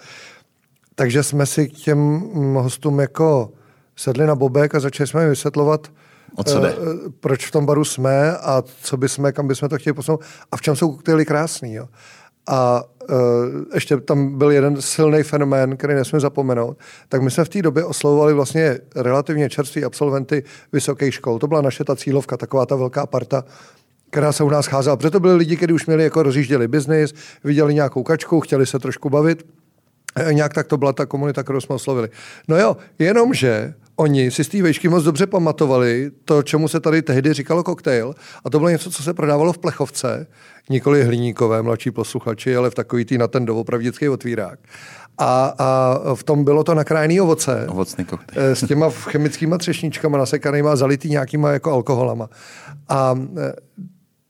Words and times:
takže 0.95 1.23
jsme 1.23 1.45
si 1.45 1.69
k 1.69 1.73
těm 1.73 2.19
hostům 2.53 2.99
jako 2.99 3.51
sedli 3.95 4.25
na 4.25 4.35
bobek 4.35 4.75
a 4.75 4.79
začali 4.79 5.07
jsme 5.07 5.21
jim 5.21 5.29
vysvětlovat, 5.29 5.87
O 6.35 6.43
co 6.43 6.59
jde? 6.59 6.75
Uh, 6.75 6.93
proč 7.19 7.45
v 7.45 7.51
tom 7.51 7.65
baru 7.65 7.85
jsme 7.85 8.37
a 8.37 8.63
co 8.81 8.97
by 8.97 9.09
jsme, 9.09 9.31
kam 9.31 9.47
bychom 9.47 9.69
to 9.69 9.77
chtěli 9.77 9.93
posunout 9.93 10.21
a 10.51 10.57
v 10.57 10.61
čem 10.61 10.75
jsou 10.75 10.91
koktejly 10.91 11.25
krásný. 11.25 11.73
Jo. 11.73 11.87
A 12.47 12.83
uh, 13.09 13.15
ještě 13.73 13.97
tam 13.97 14.37
byl 14.37 14.51
jeden 14.51 14.81
silný 14.81 15.23
fenomén, 15.23 15.77
který 15.77 15.93
nesmím 15.93 16.19
zapomenout, 16.19 16.77
tak 17.09 17.21
my 17.21 17.31
jsme 17.31 17.45
v 17.45 17.49
té 17.49 17.61
době 17.61 17.85
oslovovali 17.85 18.33
vlastně 18.33 18.79
relativně 18.95 19.49
čerství 19.49 19.85
absolventy 19.85 20.43
vysokých 20.71 21.13
škol. 21.13 21.39
To 21.39 21.47
byla 21.47 21.61
naše 21.61 21.83
ta 21.83 21.95
cílovka, 21.95 22.37
taková 22.37 22.65
ta 22.65 22.75
velká 22.75 23.05
parta, 23.05 23.43
která 24.13 24.31
se 24.31 24.43
u 24.43 24.49
nás 24.49 24.65
cházela. 24.65 24.97
Protože 24.97 25.09
to 25.09 25.19
byli 25.19 25.35
lidi, 25.35 25.57
kteří 25.57 25.73
už 25.73 25.85
měli 25.85 26.03
jako 26.03 26.23
rozjížděli 26.23 26.67
biznis, 26.67 27.13
viděli 27.43 27.73
nějakou 27.73 28.03
kačku, 28.03 28.39
chtěli 28.39 28.65
se 28.65 28.79
trošku 28.79 29.09
bavit. 29.09 29.45
E, 30.15 30.33
nějak 30.33 30.53
tak 30.53 30.67
to 30.67 30.77
byla 30.77 30.93
ta 30.93 31.05
komunita, 31.05 31.43
kterou 31.43 31.61
jsme 31.61 31.75
oslovili. 31.75 32.09
No 32.47 32.57
jo, 32.57 32.77
jenomže 32.99 33.73
oni 33.95 34.31
si 34.31 34.43
z 34.43 34.47
té 34.47 34.61
vejšky 34.61 34.89
moc 34.89 35.03
dobře 35.03 35.27
pamatovali 35.27 36.11
to, 36.25 36.43
čemu 36.43 36.67
se 36.67 36.79
tady 36.79 37.01
tehdy 37.01 37.33
říkalo 37.33 37.63
koktejl. 37.63 38.13
A 38.45 38.49
to 38.49 38.59
bylo 38.59 38.69
něco, 38.69 38.91
co 38.91 39.03
se 39.03 39.13
prodávalo 39.13 39.53
v 39.53 39.57
plechovce, 39.57 40.27
nikoli 40.69 41.03
hliníkové, 41.03 41.61
mladší 41.61 41.91
posluchači, 41.91 42.55
ale 42.55 42.69
v 42.69 42.75
takový 42.75 43.05
tý 43.05 43.17
na 43.17 43.27
ten 43.27 43.45
doopravdický 43.45 44.09
otvírák. 44.09 44.59
A, 45.17 45.53
a 45.57 45.99
v 46.15 46.23
tom 46.23 46.43
bylo 46.43 46.63
to 46.63 46.75
nakrájený 46.75 47.21
ovoce. 47.21 47.67
Ovocný 47.69 48.05
koktejl. 48.05 48.45
Eh, 48.45 48.55
s 48.55 48.67
těma 48.67 48.89
chemickýma 48.89 49.57
třešničkama 49.57 50.17
nasekanýma 50.17 50.75
zalitý 50.75 51.09
nějakýma 51.09 51.51
jako 51.51 51.71
alkoholama. 51.71 52.29
A 52.89 53.15
eh, 53.37 53.53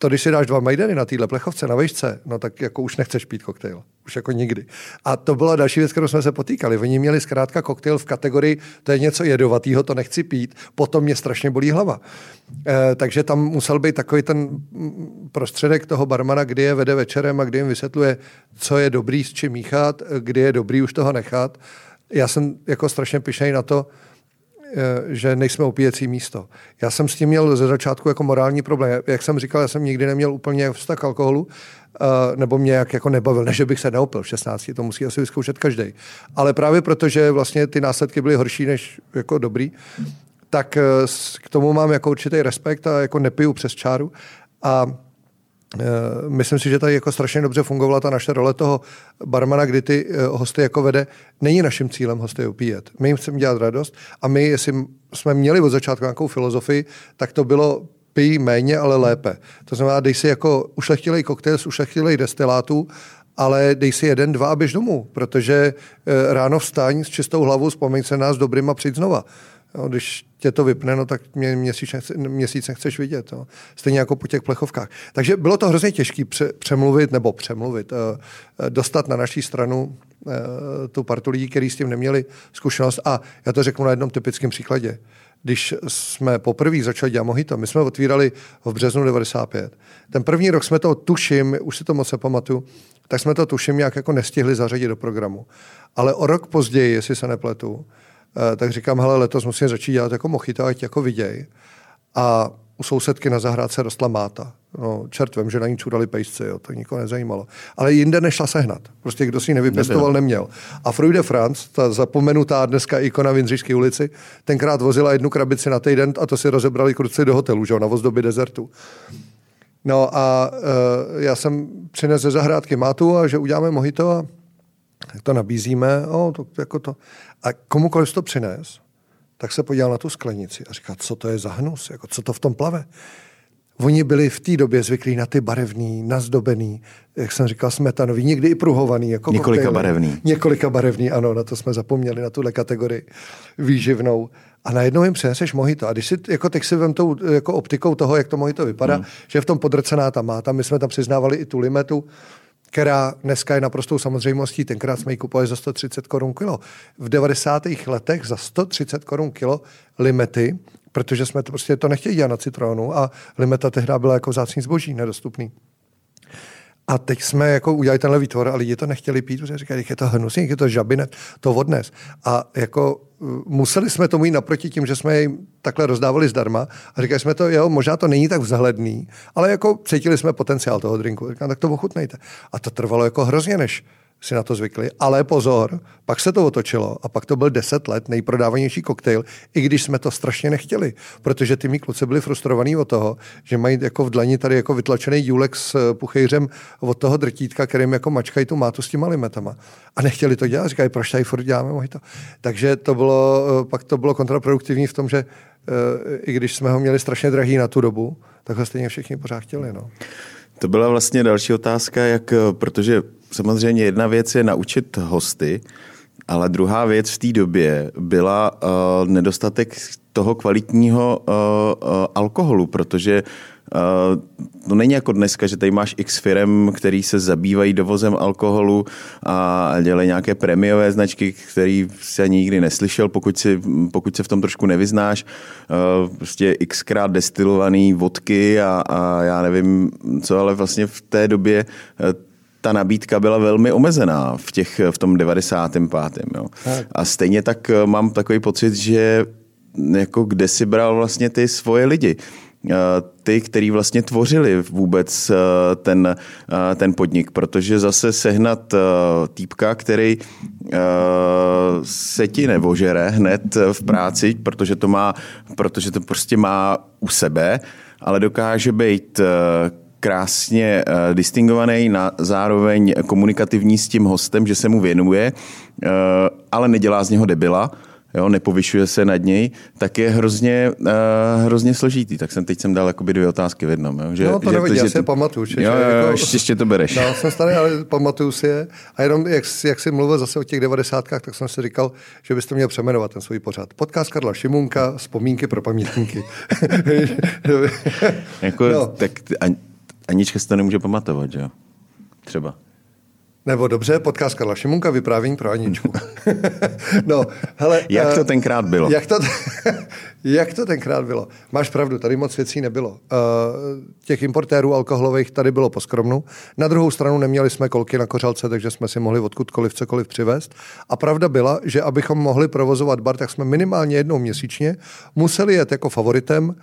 to, 0.03 0.07
když 0.07 0.21
si 0.21 0.31
dáš 0.31 0.47
dva 0.47 0.59
majdeny 0.59 0.95
na 0.95 1.05
téhle 1.05 1.27
plechovce, 1.27 1.67
na 1.67 1.75
vejšce, 1.75 2.19
no 2.25 2.39
tak 2.39 2.61
jako 2.61 2.81
už 2.81 2.97
nechceš 2.97 3.25
pít 3.25 3.43
koktejl. 3.43 3.83
Už 4.05 4.15
jako 4.15 4.31
nikdy. 4.31 4.65
A 5.05 5.17
to 5.17 5.35
byla 5.35 5.55
další 5.55 5.79
věc, 5.79 5.91
kterou 5.91 6.07
jsme 6.07 6.21
se 6.21 6.31
potýkali. 6.31 6.77
Oni 6.77 6.99
měli 6.99 7.21
zkrátka 7.21 7.61
koktejl 7.61 7.97
v 7.97 8.05
kategorii, 8.05 8.57
to 8.83 8.91
je 8.91 8.99
něco 8.99 9.23
jedovatého, 9.23 9.83
to 9.83 9.93
nechci 9.93 10.23
pít, 10.23 10.55
potom 10.75 11.03
mě 11.03 11.15
strašně 11.15 11.49
bolí 11.49 11.71
hlava. 11.71 12.01
E, 12.67 12.95
takže 12.95 13.23
tam 13.23 13.39
musel 13.39 13.79
být 13.79 13.95
takový 13.95 14.21
ten 14.21 14.49
prostředek 15.31 15.85
toho 15.85 16.05
barmana, 16.05 16.43
kdy 16.43 16.61
je 16.61 16.73
vede 16.73 16.95
večerem 16.95 17.39
a 17.39 17.43
kdy 17.43 17.57
jim 17.57 17.67
vysvětluje, 17.67 18.17
co 18.55 18.77
je 18.77 18.89
dobrý 18.89 19.23
s 19.23 19.33
čím 19.33 19.51
míchat, 19.51 20.01
kdy 20.19 20.41
je 20.41 20.53
dobrý 20.53 20.81
už 20.81 20.93
toho 20.93 21.13
nechat. 21.13 21.57
Já 22.13 22.27
jsem 22.27 22.55
jako 22.67 22.89
strašně 22.89 23.19
pišnej 23.19 23.51
na 23.51 23.61
to, 23.61 23.87
Eh, 23.87 24.12
že 25.07 25.36
nejsme 25.36 25.65
opíjecí 25.65 26.07
místo. 26.07 26.47
Já 26.81 26.91
jsem 26.91 27.07
s 27.07 27.15
tím 27.15 27.29
měl 27.29 27.55
ze 27.55 27.67
začátku 27.67 28.09
jako 28.09 28.23
morální 28.23 28.62
problém. 28.62 29.01
Jak 29.07 29.21
jsem 29.21 29.39
říkal, 29.39 29.62
já 29.62 29.67
jsem 29.67 29.83
nikdy 29.83 30.05
neměl 30.05 30.33
úplně 30.33 30.71
vztah 30.71 30.97
k 30.97 31.03
alkoholu, 31.03 31.47
eh, 32.01 32.05
nebo 32.36 32.57
mě 32.57 32.71
jak 32.71 32.93
jako 32.93 33.09
nebavil, 33.09 33.43
než 33.45 33.62
bych 33.62 33.79
se 33.79 33.91
neopil 33.91 34.21
v 34.21 34.27
16, 34.27 34.71
to 34.75 34.83
musí 34.83 35.05
asi 35.05 35.21
vyzkoušet 35.21 35.57
každý. 35.57 35.93
Ale 36.36 36.53
právě 36.53 36.81
protože 36.81 37.31
vlastně 37.31 37.67
ty 37.67 37.81
následky 37.81 38.21
byly 38.21 38.36
horší 38.36 38.65
než 38.65 39.01
jako 39.13 39.38
dobrý, 39.38 39.71
tak 40.49 40.77
eh, 40.77 40.81
k 41.43 41.49
tomu 41.49 41.73
mám 41.73 41.91
jako 41.91 42.09
určitý 42.09 42.41
respekt 42.41 42.88
a 42.88 43.01
jako 43.01 43.19
nepiju 43.19 43.53
přes 43.53 43.71
čáru. 43.71 44.12
A 44.63 44.86
Eh, 44.86 45.02
myslím 46.27 46.59
si, 46.59 46.69
že 46.69 46.79
tady 46.79 46.93
jako 46.93 47.12
strašně 47.12 47.41
dobře 47.41 47.63
fungovala 47.63 47.99
ta 47.99 48.09
naše 48.09 48.33
role 48.33 48.53
toho 48.53 48.81
barmana, 49.25 49.65
kdy 49.65 49.81
ty 49.81 50.05
eh, 50.09 50.27
hosty 50.27 50.62
jako 50.62 50.83
vede. 50.83 51.07
Není 51.41 51.62
naším 51.62 51.89
cílem 51.89 52.17
hosty 52.17 52.47
opíjet. 52.47 52.89
My 52.99 53.09
jim 53.09 53.17
chceme 53.17 53.39
dělat 53.39 53.57
radost 53.57 53.95
a 54.21 54.27
my, 54.27 54.43
jestli 54.43 54.73
jsme 55.13 55.33
měli 55.33 55.59
od 55.59 55.69
začátku 55.69 56.05
nějakou 56.05 56.27
filozofii, 56.27 56.86
tak 57.17 57.33
to 57.33 57.43
bylo 57.43 57.88
pij 58.13 58.39
méně, 58.39 58.77
ale 58.77 58.95
lépe. 58.95 59.38
To 59.65 59.75
znamená, 59.75 59.99
dej 59.99 60.13
si 60.13 60.27
jako 60.27 60.69
ušlechtilej 60.75 61.23
koktejl 61.23 61.57
z 61.57 61.67
ušlechtilej 61.67 62.17
destilátů, 62.17 62.88
ale 63.38 63.75
dej 63.75 63.91
si 63.91 64.07
jeden, 64.07 64.31
dva 64.31 64.47
a 64.51 64.55
běž 64.55 64.73
domů, 64.73 65.09
protože 65.12 65.73
eh, 65.73 66.33
ráno 66.33 66.59
vstáň 66.59 67.03
s 67.03 67.09
čistou 67.09 67.41
hlavou, 67.41 67.69
vzpomeň 67.69 68.03
se 68.03 68.17
nás 68.17 68.38
dobrým 68.38 68.69
a 68.69 68.73
přijď 68.73 68.95
znova. 68.95 69.25
Jo, 69.75 69.88
když 69.88 70.25
tě 70.38 70.51
to 70.51 70.63
vypne, 70.63 70.95
no, 70.95 71.05
tak 71.05 71.21
mě 71.36 71.55
měsíc, 71.55 72.12
měsíc 72.15 72.67
nechceš 72.67 72.99
vidět. 72.99 73.31
Jo. 73.31 73.47
Stejně 73.75 73.99
jako 73.99 74.15
po 74.15 74.27
těch 74.27 74.41
plechovkách. 74.41 74.89
Takže 75.13 75.38
bylo 75.38 75.57
to 75.57 75.67
hrozně 75.67 75.91
těžké 75.91 76.25
pře, 76.25 76.53
přemluvit, 76.53 77.12
nebo 77.12 77.33
přemluvit, 77.33 77.91
uh, 77.91 77.97
dostat 78.69 79.07
na 79.07 79.15
naší 79.15 79.41
stranu 79.41 79.97
uh, 80.25 80.33
tu 80.91 81.03
partu 81.03 81.31
lidí, 81.31 81.49
kteří 81.49 81.69
s 81.69 81.75
tím 81.75 81.89
neměli 81.89 82.25
zkušenost. 82.53 82.99
A 83.05 83.21
já 83.45 83.53
to 83.53 83.63
řeknu 83.63 83.86
na 83.86 83.91
jednom 83.91 84.09
typickém 84.09 84.49
příkladě. 84.49 84.99
Když 85.43 85.73
jsme 85.88 86.39
poprvé 86.39 86.83
začali 86.83 87.12
dělat 87.12 87.23
Mojito, 87.23 87.57
my 87.57 87.67
jsme 87.67 87.81
otvírali 87.81 88.31
v 88.65 88.73
březnu 88.73 89.03
95. 89.03 89.73
Ten 90.12 90.23
první 90.23 90.51
rok 90.51 90.63
jsme 90.63 90.79
to 90.79 90.95
tuším, 90.95 91.57
už 91.62 91.77
si 91.77 91.83
to 91.83 91.93
moc 91.93 92.12
nepamatuju, 92.12 92.63
tak 93.07 93.19
jsme 93.19 93.33
to 93.33 93.45
tuším 93.45 93.77
nějak 93.77 93.95
jako 93.95 94.12
nestihli 94.12 94.55
zařadit 94.55 94.88
do 94.88 94.95
programu. 94.95 95.45
Ale 95.95 96.13
o 96.13 96.27
rok 96.27 96.47
později, 96.47 96.93
jestli 96.93 97.15
se 97.15 97.27
nepletu, 97.27 97.86
tak 98.56 98.72
říkám, 98.72 99.00
hele, 99.00 99.17
letos 99.17 99.46
musím 99.46 99.69
začít 99.69 99.91
dělat 99.91 100.12
jako 100.12 100.28
mochita, 100.28 100.67
ať 100.67 100.84
jako 100.84 101.02
viděj. 101.02 101.46
A 102.15 102.50
u 102.78 102.84
sousedky 102.84 103.30
na 103.30 103.39
zahrádce 103.39 103.84
rostla 103.84 104.08
máta. 104.08 104.54
No, 104.78 105.06
čert 105.10 105.36
vím, 105.36 105.50
že 105.50 105.60
na 105.60 105.67
ní 105.67 105.78
čurali 105.78 106.08
pejsci, 106.08 106.43
jo, 106.43 106.60
to 106.60 106.74
nikoho 106.74 107.02
nezajímalo. 107.02 107.48
Ale 107.78 107.93
jinde 107.93 108.22
nešla 108.22 108.48
sehnat. 108.48 108.82
Prostě 109.02 109.26
kdo 109.26 109.39
si 109.39 109.52
ji 109.52 109.56
nevypěstoval, 109.56 110.13
neměl. 110.13 110.48
A 110.84 110.91
Fruit 110.91 111.13
de 111.13 111.24
France, 111.24 111.69
ta 111.72 111.91
zapomenutá 111.91 112.65
dneska 112.65 113.00
ikona 113.00 113.32
v 113.32 113.38
Jindřišské 113.38 113.76
ulici, 113.76 114.10
tenkrát 114.46 114.82
vozila 114.82 115.13
jednu 115.13 115.30
krabici 115.30 115.69
na 115.69 115.80
týden 115.80 116.13
a 116.22 116.26
to 116.26 116.38
si 116.38 116.50
rozebrali 116.50 116.93
kruci 116.93 117.26
do 117.26 117.34
hotelu, 117.34 117.65
že 117.65 117.74
jo, 117.74 117.80
na 117.80 117.88
vozdoby 117.88 118.22
dezertu. 118.22 118.69
No 119.86 120.17
a 120.17 120.52
uh, 120.52 121.22
já 121.22 121.36
jsem 121.36 121.67
přinesl 121.91 122.22
ze 122.22 122.32
zahrádky 122.32 122.76
mátu 122.76 123.17
a 123.17 123.28
že 123.28 123.38
uděláme 123.38 123.72
mojito 123.72 124.12
a 124.12 124.26
to 125.24 125.34
nabízíme, 125.34 126.08
o, 126.08 126.32
to, 126.36 126.46
jako 126.58 126.80
to. 126.80 126.96
A 127.43 127.53
komukoliv 127.53 128.13
to 128.13 128.21
přines, 128.21 128.79
tak 129.38 129.51
se 129.51 129.63
podíval 129.63 129.91
na 129.91 129.97
tu 129.97 130.10
sklenici 130.10 130.63
a 130.69 130.73
říká, 130.73 130.95
co 130.97 131.15
to 131.15 131.27
je 131.27 131.38
za 131.38 131.49
hnus, 131.49 131.89
jako, 131.89 132.08
co 132.08 132.21
to 132.21 132.34
v 132.34 132.39
tom 132.39 132.53
plave. 132.53 132.86
Oni 133.77 134.03
byli 134.03 134.29
v 134.29 134.39
té 134.39 134.58
době 134.58 134.84
zvyklí 134.84 135.15
na 135.15 135.25
ty 135.25 135.41
barevný, 135.41 136.03
nazdobený, 136.03 136.82
jak 137.15 137.32
jsem 137.32 137.47
říkal, 137.47 137.71
smetanový, 137.71 138.23
někdy 138.23 138.47
i 138.47 138.56
pruhovaný. 138.56 139.10
Jako 139.10 139.32
Několika 139.32 139.63
koktejly. 139.63 139.73
barevný. 139.73 140.21
Několika 140.23 140.69
barevný, 140.69 141.12
ano, 141.12 141.34
na 141.34 141.43
to 141.43 141.56
jsme 141.56 141.73
zapomněli, 141.73 142.21
na 142.21 142.29
tuhle 142.29 142.51
kategorii 142.51 143.06
výživnou. 143.58 144.29
A 144.65 144.71
najednou 144.71 145.03
jim 145.03 145.13
přineseš 145.13 145.53
mojito. 145.53 145.88
A 145.88 145.93
když 145.93 146.08
si, 146.08 146.15
jako 146.29 146.49
teď 146.49 146.63
si 146.63 146.75
vem 146.75 146.93
tou 146.93 147.15
jako 147.32 147.53
optikou 147.53 147.95
toho, 147.95 148.17
jak 148.17 148.27
to 148.27 148.38
mojito 148.38 148.65
vypadá, 148.65 148.96
hmm. 148.96 149.06
že 149.27 149.37
je 149.37 149.41
v 149.41 149.46
tom 149.46 149.60
podrcená 149.60 150.12
ta 150.12 150.21
máta, 150.21 150.52
my 150.52 150.63
jsme 150.63 150.79
tam 150.79 150.89
přiznávali 150.89 151.37
i 151.37 151.46
tu 151.46 151.60
limetu, 151.60 152.06
která 152.74 153.13
dneska 153.24 153.56
je 153.56 153.62
naprostou 153.62 154.00
samozřejmostí, 154.00 154.65
tenkrát 154.65 155.00
jsme 155.00 155.13
ji 155.13 155.17
kupovali 155.17 155.48
za 155.48 155.56
130 155.56 156.08
korun 156.08 156.34
kilo. 156.34 156.60
V 156.98 157.10
90. 157.10 157.63
letech 157.88 158.26
za 158.26 158.38
130 158.38 159.04
korun 159.04 159.32
kilo 159.32 159.62
limety, 160.00 160.60
protože 160.92 161.26
jsme 161.26 161.44
to 161.44 161.52
prostě 161.52 161.78
to 161.78 161.88
nechtěli 161.88 162.15
dělat 162.15 162.28
na 162.28 162.38
citronu 162.38 162.98
a 162.98 163.12
limeta 163.38 163.71
tehdy 163.71 163.94
byla 163.98 164.13
jako 164.13 164.30
vzácný 164.30 164.62
zboží, 164.62 164.94
nedostupný. 164.94 165.52
A 166.88 166.98
teď 166.98 167.21
jsme 167.21 167.50
jako 167.50 167.73
udělali 167.73 168.00
tenhle 168.00 168.19
výtvor 168.19 168.48
a 168.48 168.56
lidi 168.56 168.75
to 168.75 168.86
nechtěli 168.88 169.21
pít, 169.21 169.40
protože 169.40 169.58
říkali, 169.58 169.86
je 169.90 169.96
to 169.96 170.08
hnusný, 170.08 170.48
je 170.48 170.58
to 170.58 170.67
žabinet, 170.67 171.15
to 171.40 171.54
odnes. 171.54 171.92
A 172.25 172.50
jako 172.56 172.96
uh, 172.96 173.42
museli 173.46 173.90
jsme 173.90 174.08
tomu 174.08 174.25
jít 174.25 174.31
naproti 174.31 174.69
tím, 174.69 174.86
že 174.86 174.96
jsme 174.96 175.21
jim 175.21 175.48
takhle 175.62 175.88
rozdávali 175.88 176.27
zdarma 176.27 176.67
a 176.96 177.02
říkali 177.02 177.19
jsme 177.19 177.34
to, 177.34 177.50
jo, 177.50 177.69
možná 177.69 177.98
to 177.98 178.08
není 178.08 178.27
tak 178.27 178.42
vzhledný, 178.42 179.08
ale 179.36 179.52
jako 179.52 179.79
cítili 179.86 180.17
jsme 180.17 180.34
potenciál 180.34 180.79
toho 180.79 180.98
drinku. 180.98 181.29
Říkám, 181.29 181.50
tak 181.50 181.60
to 181.60 181.69
ochutnejte. 181.69 182.17
A 182.52 182.60
to 182.60 182.69
trvalo 182.69 183.04
jako 183.04 183.25
hrozně, 183.25 183.58
než 183.58 183.84
si 184.24 184.36
na 184.36 184.44
to 184.44 184.56
zvykli. 184.56 184.90
Ale 185.00 185.24
pozor, 185.24 185.80
pak 186.06 186.19
se 186.19 186.32
to 186.32 186.46
otočilo 186.46 186.98
a 187.02 187.10
pak 187.10 187.26
to 187.26 187.36
byl 187.36 187.50
10 187.50 187.88
let 187.88 188.10
nejprodávanější 188.10 188.82
koktejl, 188.82 189.24
i 189.54 189.62
když 189.62 189.84
jsme 189.84 190.00
to 190.00 190.12
strašně 190.12 190.50
nechtěli, 190.50 190.94
protože 191.21 191.58
ty 191.58 191.67
mý 191.67 191.80
kluci 191.80 192.06
byli 192.06 192.21
frustrovaní 192.21 192.76
od 192.76 192.86
toho, 192.88 193.17
že 193.44 193.58
mají 193.58 193.78
jako 193.82 194.06
v 194.06 194.10
dlani 194.10 194.38
tady 194.38 194.56
jako 194.56 194.74
vytlačený 194.74 195.28
jůlek 195.28 195.56
s 195.56 195.94
puchejřem 195.94 196.48
od 196.80 196.98
toho 196.98 197.17
drtítka, 197.17 197.67
kterým 197.67 197.94
jako 197.94 198.12
mačkají 198.12 198.46
tu 198.46 198.56
mátu 198.56 198.82
s 198.82 198.90
těma 198.90 199.08
limetama. 199.08 199.56
A 199.96 200.02
nechtěli 200.02 200.36
to 200.36 200.48
dělat, 200.48 200.67
říkají, 200.67 200.90
proč 200.90 201.12
tady 201.12 201.24
furt 201.24 201.44
děláme 201.44 201.88
to. 201.88 202.00
Takže 202.42 202.76
to 202.76 202.96
bylo, 202.96 203.46
pak 203.69 203.84
to 203.84 203.98
bylo 203.98 204.13
kontraproduktivní 204.13 204.88
v 204.88 204.94
tom, 204.94 205.10
že 205.10 205.17
eh, 205.17 206.17
i 206.24 206.34
když 206.34 206.56
jsme 206.56 206.71
ho 206.71 206.80
měli 206.80 207.00
strašně 207.00 207.32
drahý 207.32 207.58
na 207.58 207.67
tu 207.67 207.82
dobu, 207.82 208.17
tak 208.44 208.58
ho 208.58 208.65
stejně 208.65 208.90
všichni 208.90 209.17
pořád 209.17 209.40
chtěli. 209.40 209.74
No. 209.74 209.90
To 210.60 210.67
byla 210.67 210.90
vlastně 210.90 211.24
další 211.24 211.54
otázka, 211.54 212.02
jak, 212.02 212.34
protože 212.52 213.02
samozřejmě 213.34 213.84
jedna 213.84 214.08
věc 214.08 214.36
je 214.36 214.44
naučit 214.44 214.98
hosty, 214.98 215.62
ale 216.27 216.50
druhá 216.50 216.86
věc 216.86 217.10
v 217.10 217.17
té 217.17 217.34
době 217.34 217.92
byla 218.00 218.52
uh, 218.63 218.69
nedostatek 219.10 219.75
toho 220.13 220.36
kvalitního 220.36 221.19
uh, 221.27 221.34
uh, 221.34 222.06
alkoholu, 222.15 222.67
protože 222.67 223.23
Uh, 223.75 224.21
to 224.69 224.75
není 224.75 224.94
jako 224.94 225.12
dneska, 225.12 225.48
že 225.48 225.58
tady 225.58 225.71
máš 225.71 225.96
x 225.98 226.17
firm, 226.17 226.71
který 226.71 227.04
se 227.04 227.19
zabývají 227.19 227.73
dovozem 227.73 228.15
alkoholu 228.19 228.86
a 229.25 229.75
dělají 229.81 230.08
nějaké 230.08 230.36
prémiové 230.36 230.92
značky, 230.92 231.34
který 231.52 231.88
se 232.02 232.29
nikdy 232.29 232.62
neslyšel, 232.62 233.10
pokud, 233.10 233.38
si, 233.38 233.62
pokud 233.92 234.15
se 234.15 234.23
v 234.23 234.27
tom 234.27 234.42
trošku 234.42 234.65
nevyznáš. 234.65 235.25
Uh, 236.04 236.15
prostě 236.17 236.56
xkrát 236.67 237.12
destilovaný 237.12 237.94
vodky 237.94 238.62
a, 238.62 238.84
a 238.90 239.23
já 239.23 239.42
nevím 239.42 239.92
co, 240.21 240.40
ale 240.40 240.56
vlastně 240.56 240.88
v 240.88 241.02
té 241.02 241.27
době 241.27 241.65
ta 242.63 242.73
nabídka 242.73 243.19
byla 243.19 243.37
velmi 243.37 243.71
omezená 243.71 244.37
v, 244.37 244.51
těch, 244.51 244.81
v 244.91 244.97
tom 244.97 245.17
95. 245.17 245.83
Jo. 246.35 246.47
A 246.91 247.05
stejně 247.05 247.41
tak 247.41 247.69
eh, 247.69 247.85
mám 247.85 248.11
takový 248.11 248.39
pocit, 248.39 248.73
že 248.73 249.25
jako 249.97 250.23
kde 250.23 250.47
si 250.47 250.65
bral 250.65 250.95
vlastně 250.95 251.29
ty 251.29 251.47
svoje 251.47 251.85
lidi 251.85 252.15
eh, 252.15 252.75
ty, 253.23 253.41
který 253.41 253.71
vlastně 253.71 254.01
tvořili 254.01 254.61
vůbec 254.61 255.29
eh, 255.29 255.35
ten, 255.75 256.15
ten 256.75 256.93
podnik, 256.93 257.31
protože 257.31 257.79
zase 257.79 258.13
sehnat 258.13 258.73
týpka, 259.33 259.75
který 259.75 260.17
se 261.83 262.27
ti 262.27 262.47
nevožere 262.47 263.09
hned 263.09 263.55
v 263.71 263.83
práci, 263.83 264.35
protože 264.43 264.75
to 264.75 264.87
má, 264.87 265.13
protože 265.55 265.91
to 265.91 266.01
prostě 266.01 266.37
má 266.37 266.77
u 266.99 267.07
sebe, 267.07 267.59
ale 268.01 268.19
dokáže 268.19 268.71
být 268.71 269.19
krásně 270.04 270.83
uh, 270.87 271.15
distingovaný, 271.15 271.89
na, 271.89 272.12
zároveň 272.17 272.93
komunikativní 273.08 273.77
s 273.77 273.87
tím 273.87 274.04
hostem, 274.04 274.47
že 274.47 274.56
se 274.56 274.69
mu 274.69 274.81
věnuje, 274.81 275.31
uh, 275.31 275.89
ale 276.51 276.67
nedělá 276.67 277.04
z 277.04 277.10
něho 277.10 277.25
debila, 277.25 277.71
jo, 278.13 278.29
nepovyšuje 278.29 278.87
se 278.87 279.06
nad 279.06 279.17
něj, 279.17 279.51
tak 279.77 279.97
je 279.97 280.10
hrozně, 280.10 280.71
uh, 280.79 280.87
hrozně 281.45 281.73
složitý. 281.73 282.17
Tak 282.17 282.31
jsem 282.31 282.45
teď 282.45 282.60
jsem 282.60 282.73
dal 282.73 282.87
jakoby 282.87 283.13
dvě 283.13 283.27
otázky 283.27 283.65
v 283.65 283.69
jednom. 283.69 283.99
Jo, 283.99 284.15
že, 284.15 284.23
no 284.27 284.39
to 284.39 284.49
že 284.49 284.56
nevadí, 284.56 284.77
já 284.77 284.89
si 284.89 284.97
je 284.97 285.04
pamatuju. 285.04 285.45
Že, 285.45 285.63
jo, 285.63 285.71
jo, 285.71 285.89
jako, 285.89 286.12
ještě, 286.12 286.35
ještě 286.35 286.56
to 286.56 286.65
bereš. 286.65 286.95
No, 286.95 287.13
jsem 287.13 287.31
starý, 287.31 287.56
ale 287.56 287.83
pamatuju 287.83 288.31
si 288.31 288.47
je. 288.47 288.67
A 288.95 289.04
jenom, 289.04 289.27
jak, 289.27 289.43
jak 289.63 289.79
jsi 289.79 289.91
mluvil 289.91 290.17
zase 290.17 290.39
o 290.39 290.43
těch 290.43 290.60
devadesátkách, 290.60 291.21
tak 291.21 291.35
jsem 291.35 291.47
si 291.47 291.62
říkal, 291.62 291.91
že 292.23 292.35
byste 292.35 292.56
měl 292.56 292.67
přeměnovat 292.67 293.13
ten 293.13 293.21
svůj 293.21 293.39
pořád. 293.39 293.73
Podcast 293.73 294.12
Karla 294.12 294.33
Šimunka, 294.33 294.93
vzpomínky 294.97 295.47
pro 295.47 295.62
pamětníky. 295.62 296.23
jako, 298.41 298.69
no. 298.69 298.87
tak, 298.87 299.12
Anička 300.08 300.39
si 300.39 300.47
to 300.47 300.56
nemůže 300.56 300.79
pamatovat, 300.79 301.31
že 301.31 301.39
jo? 301.39 301.49
Třeba. 302.25 302.56
Nebo 303.45 303.67
dobře, 303.67 303.99
podcast 303.99 304.35
Karla 304.35 304.56
Šimunka, 304.56 304.89
vyprávění 304.89 305.35
pro 305.35 305.51
Aničku. 305.51 305.93
no, 307.06 307.25
hele, 307.56 307.81
jak 307.89 308.13
to 308.13 308.21
eh, 308.21 308.23
tenkrát 308.23 308.65
bylo? 308.65 308.91
Jak 308.91 309.06
to, 309.06 309.19
jak 310.23 310.54
to 310.54 310.65
tenkrát 310.65 311.06
bylo? 311.06 311.27
Máš 311.51 311.69
pravdu, 311.69 311.99
tady 311.99 312.15
moc 312.15 312.37
věcí 312.37 312.62
nebylo. 312.62 312.89
Uh, 312.89 312.97
těch 314.06 314.23
importérů 314.23 314.73
alkoholových 314.73 315.31
tady 315.31 315.51
bylo 315.51 315.69
poskromnu. 315.69 316.23
Na 316.58 316.67
druhou 316.67 316.91
stranu 316.91 317.17
neměli 317.17 317.49
jsme 317.49 317.69
kolky 317.69 317.97
na 317.97 318.06
kořalce, 318.06 318.49
takže 318.49 318.71
jsme 318.71 318.87
si 318.87 318.99
mohli 318.99 319.19
odkudkoliv 319.19 319.73
cokoliv 319.73 320.08
přivést. 320.08 320.56
A 320.89 320.95
pravda 320.95 321.29
byla, 321.29 321.60
že 321.63 321.81
abychom 321.81 322.17
mohli 322.17 322.47
provozovat 322.47 322.99
bar, 322.99 323.17
tak 323.17 323.29
jsme 323.29 323.45
minimálně 323.45 323.95
jednou 323.95 324.19
měsíčně 324.19 324.75
museli 325.15 325.54
jet 325.54 325.71
jako 325.71 325.89
favoritem 325.89 326.49
uh, 326.49 326.56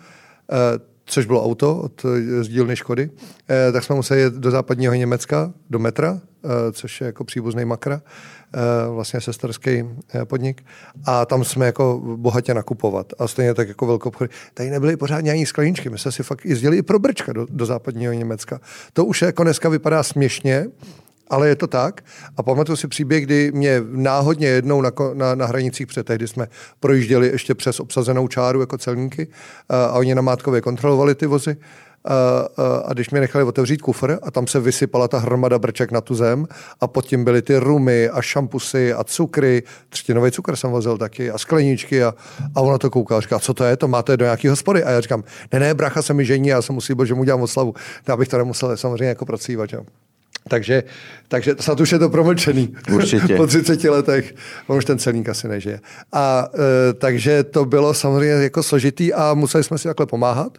což 1.10 1.26
bylo 1.26 1.44
auto 1.44 1.76
od 1.76 2.06
z 2.40 2.48
dílny 2.48 2.76
Škody, 2.76 3.10
eh, 3.50 3.72
tak 3.72 3.84
jsme 3.84 3.94
museli 3.94 4.22
jít 4.22 4.34
do 4.34 4.50
západního 4.50 4.94
Německa, 4.94 5.52
do 5.70 5.78
metra, 5.78 6.20
eh, 6.44 6.48
což 6.72 7.00
je 7.00 7.06
jako 7.06 7.24
příbuzný 7.24 7.64
makra, 7.64 8.02
eh, 8.54 8.58
vlastně 8.90 9.20
sesterský 9.20 9.84
podnik. 10.24 10.62
A 11.06 11.26
tam 11.26 11.44
jsme 11.44 11.66
jako 11.66 12.00
bohatě 12.16 12.54
nakupovat. 12.54 13.12
A 13.18 13.28
stejně 13.28 13.54
tak 13.54 13.68
jako 13.68 13.86
velkou 13.86 14.08
obchody. 14.08 14.30
Tady 14.54 14.70
nebyly 14.70 14.96
pořádně 14.96 15.30
ani 15.30 15.46
skleničky. 15.46 15.90
My 15.90 15.98
jsme 15.98 16.12
si 16.12 16.22
fakt 16.22 16.46
jezdili 16.46 16.76
i 16.76 16.82
pro 16.82 16.98
brčka 16.98 17.32
do, 17.32 17.46
do 17.50 17.66
západního 17.66 18.12
Německa. 18.12 18.60
To 18.92 19.04
už 19.04 19.22
jako 19.22 19.44
dneska 19.44 19.68
vypadá 19.68 20.02
směšně, 20.02 20.66
ale 21.30 21.48
je 21.48 21.56
to 21.56 21.66
tak. 21.66 22.00
A 22.36 22.42
pamatuju 22.42 22.76
si 22.76 22.88
příběh, 22.88 23.26
kdy 23.26 23.52
mě 23.54 23.82
náhodně 23.90 24.48
jednou 24.48 24.80
na, 24.80 24.90
na, 25.14 25.34
na 25.34 25.46
hranicích 25.46 25.86
před 25.86 26.06
tehdy 26.06 26.28
jsme 26.28 26.46
projížděli 26.80 27.26
ještě 27.26 27.54
přes 27.54 27.80
obsazenou 27.80 28.28
čáru 28.28 28.60
jako 28.60 28.78
celníky 28.78 29.28
a, 29.68 29.84
a 29.84 29.92
oni 29.92 30.14
na 30.14 30.22
Mátkově 30.22 30.60
kontrolovali 30.60 31.14
ty 31.14 31.26
vozy. 31.26 31.56
A, 32.04 32.14
a, 32.14 32.76
a 32.86 32.92
když 32.92 33.10
mě 33.10 33.20
nechali 33.20 33.44
otevřít 33.44 33.82
kufr 33.82 34.18
a 34.22 34.30
tam 34.30 34.46
se 34.46 34.60
vysypala 34.60 35.08
ta 35.08 35.18
hromada 35.18 35.58
brček 35.58 35.92
na 35.92 36.00
tu 36.00 36.14
zem 36.14 36.46
a 36.80 36.86
pod 36.86 37.06
tím 37.06 37.24
byly 37.24 37.42
ty 37.42 37.56
rumy 37.56 38.08
a 38.08 38.22
šampusy 38.22 38.92
a 38.92 39.04
cukry, 39.04 39.62
třtinový 39.88 40.30
cukr 40.30 40.56
jsem 40.56 40.70
vozil 40.70 40.98
taky 40.98 41.30
a 41.30 41.38
skleničky 41.38 42.04
a, 42.04 42.14
a 42.54 42.60
ona 42.60 42.78
to 42.78 42.90
kouká 42.90 43.16
a 43.16 43.20
říká, 43.20 43.38
co 43.38 43.54
to 43.54 43.64
je, 43.64 43.76
to 43.76 43.88
máte 43.88 44.16
do 44.16 44.24
nějaký 44.24 44.48
hospody? 44.48 44.84
A 44.84 44.90
já 44.90 45.00
říkám, 45.00 45.24
ne, 45.52 45.60
ne, 45.60 45.74
bracha 45.74 46.02
se 46.02 46.14
mi 46.14 46.24
žení, 46.24 46.48
já 46.48 46.62
jsem 46.62 46.74
musel, 46.74 47.04
že 47.04 47.14
mu 47.14 47.24
dělám 47.24 47.42
oslavu. 47.42 47.74
Já 48.08 48.16
bych 48.16 48.28
to 48.28 48.38
nemusel 48.38 48.76
samozřejmě 48.76 49.08
jako 49.08 49.26
pracovat. 49.26 49.72
Jo. 49.72 49.84
Takže, 50.48 50.82
takže 51.28 51.54
snad 51.60 51.80
už 51.80 51.92
je 51.92 51.98
to 51.98 52.08
promlčený. 52.08 52.74
Určitě. 52.92 53.34
po 53.36 53.46
30 53.46 53.84
letech. 53.84 54.34
On 54.66 54.76
už 54.76 54.84
ten 54.84 54.98
celník 54.98 55.28
asi 55.28 55.48
nežije. 55.48 55.80
A 56.12 56.48
e, 56.54 56.92
takže 56.92 57.44
to 57.44 57.64
bylo 57.64 57.94
samozřejmě 57.94 58.32
jako 58.32 58.62
složitý 58.62 59.12
a 59.12 59.34
museli 59.34 59.64
jsme 59.64 59.78
si 59.78 59.88
takhle 59.88 60.06
pomáhat. 60.06 60.58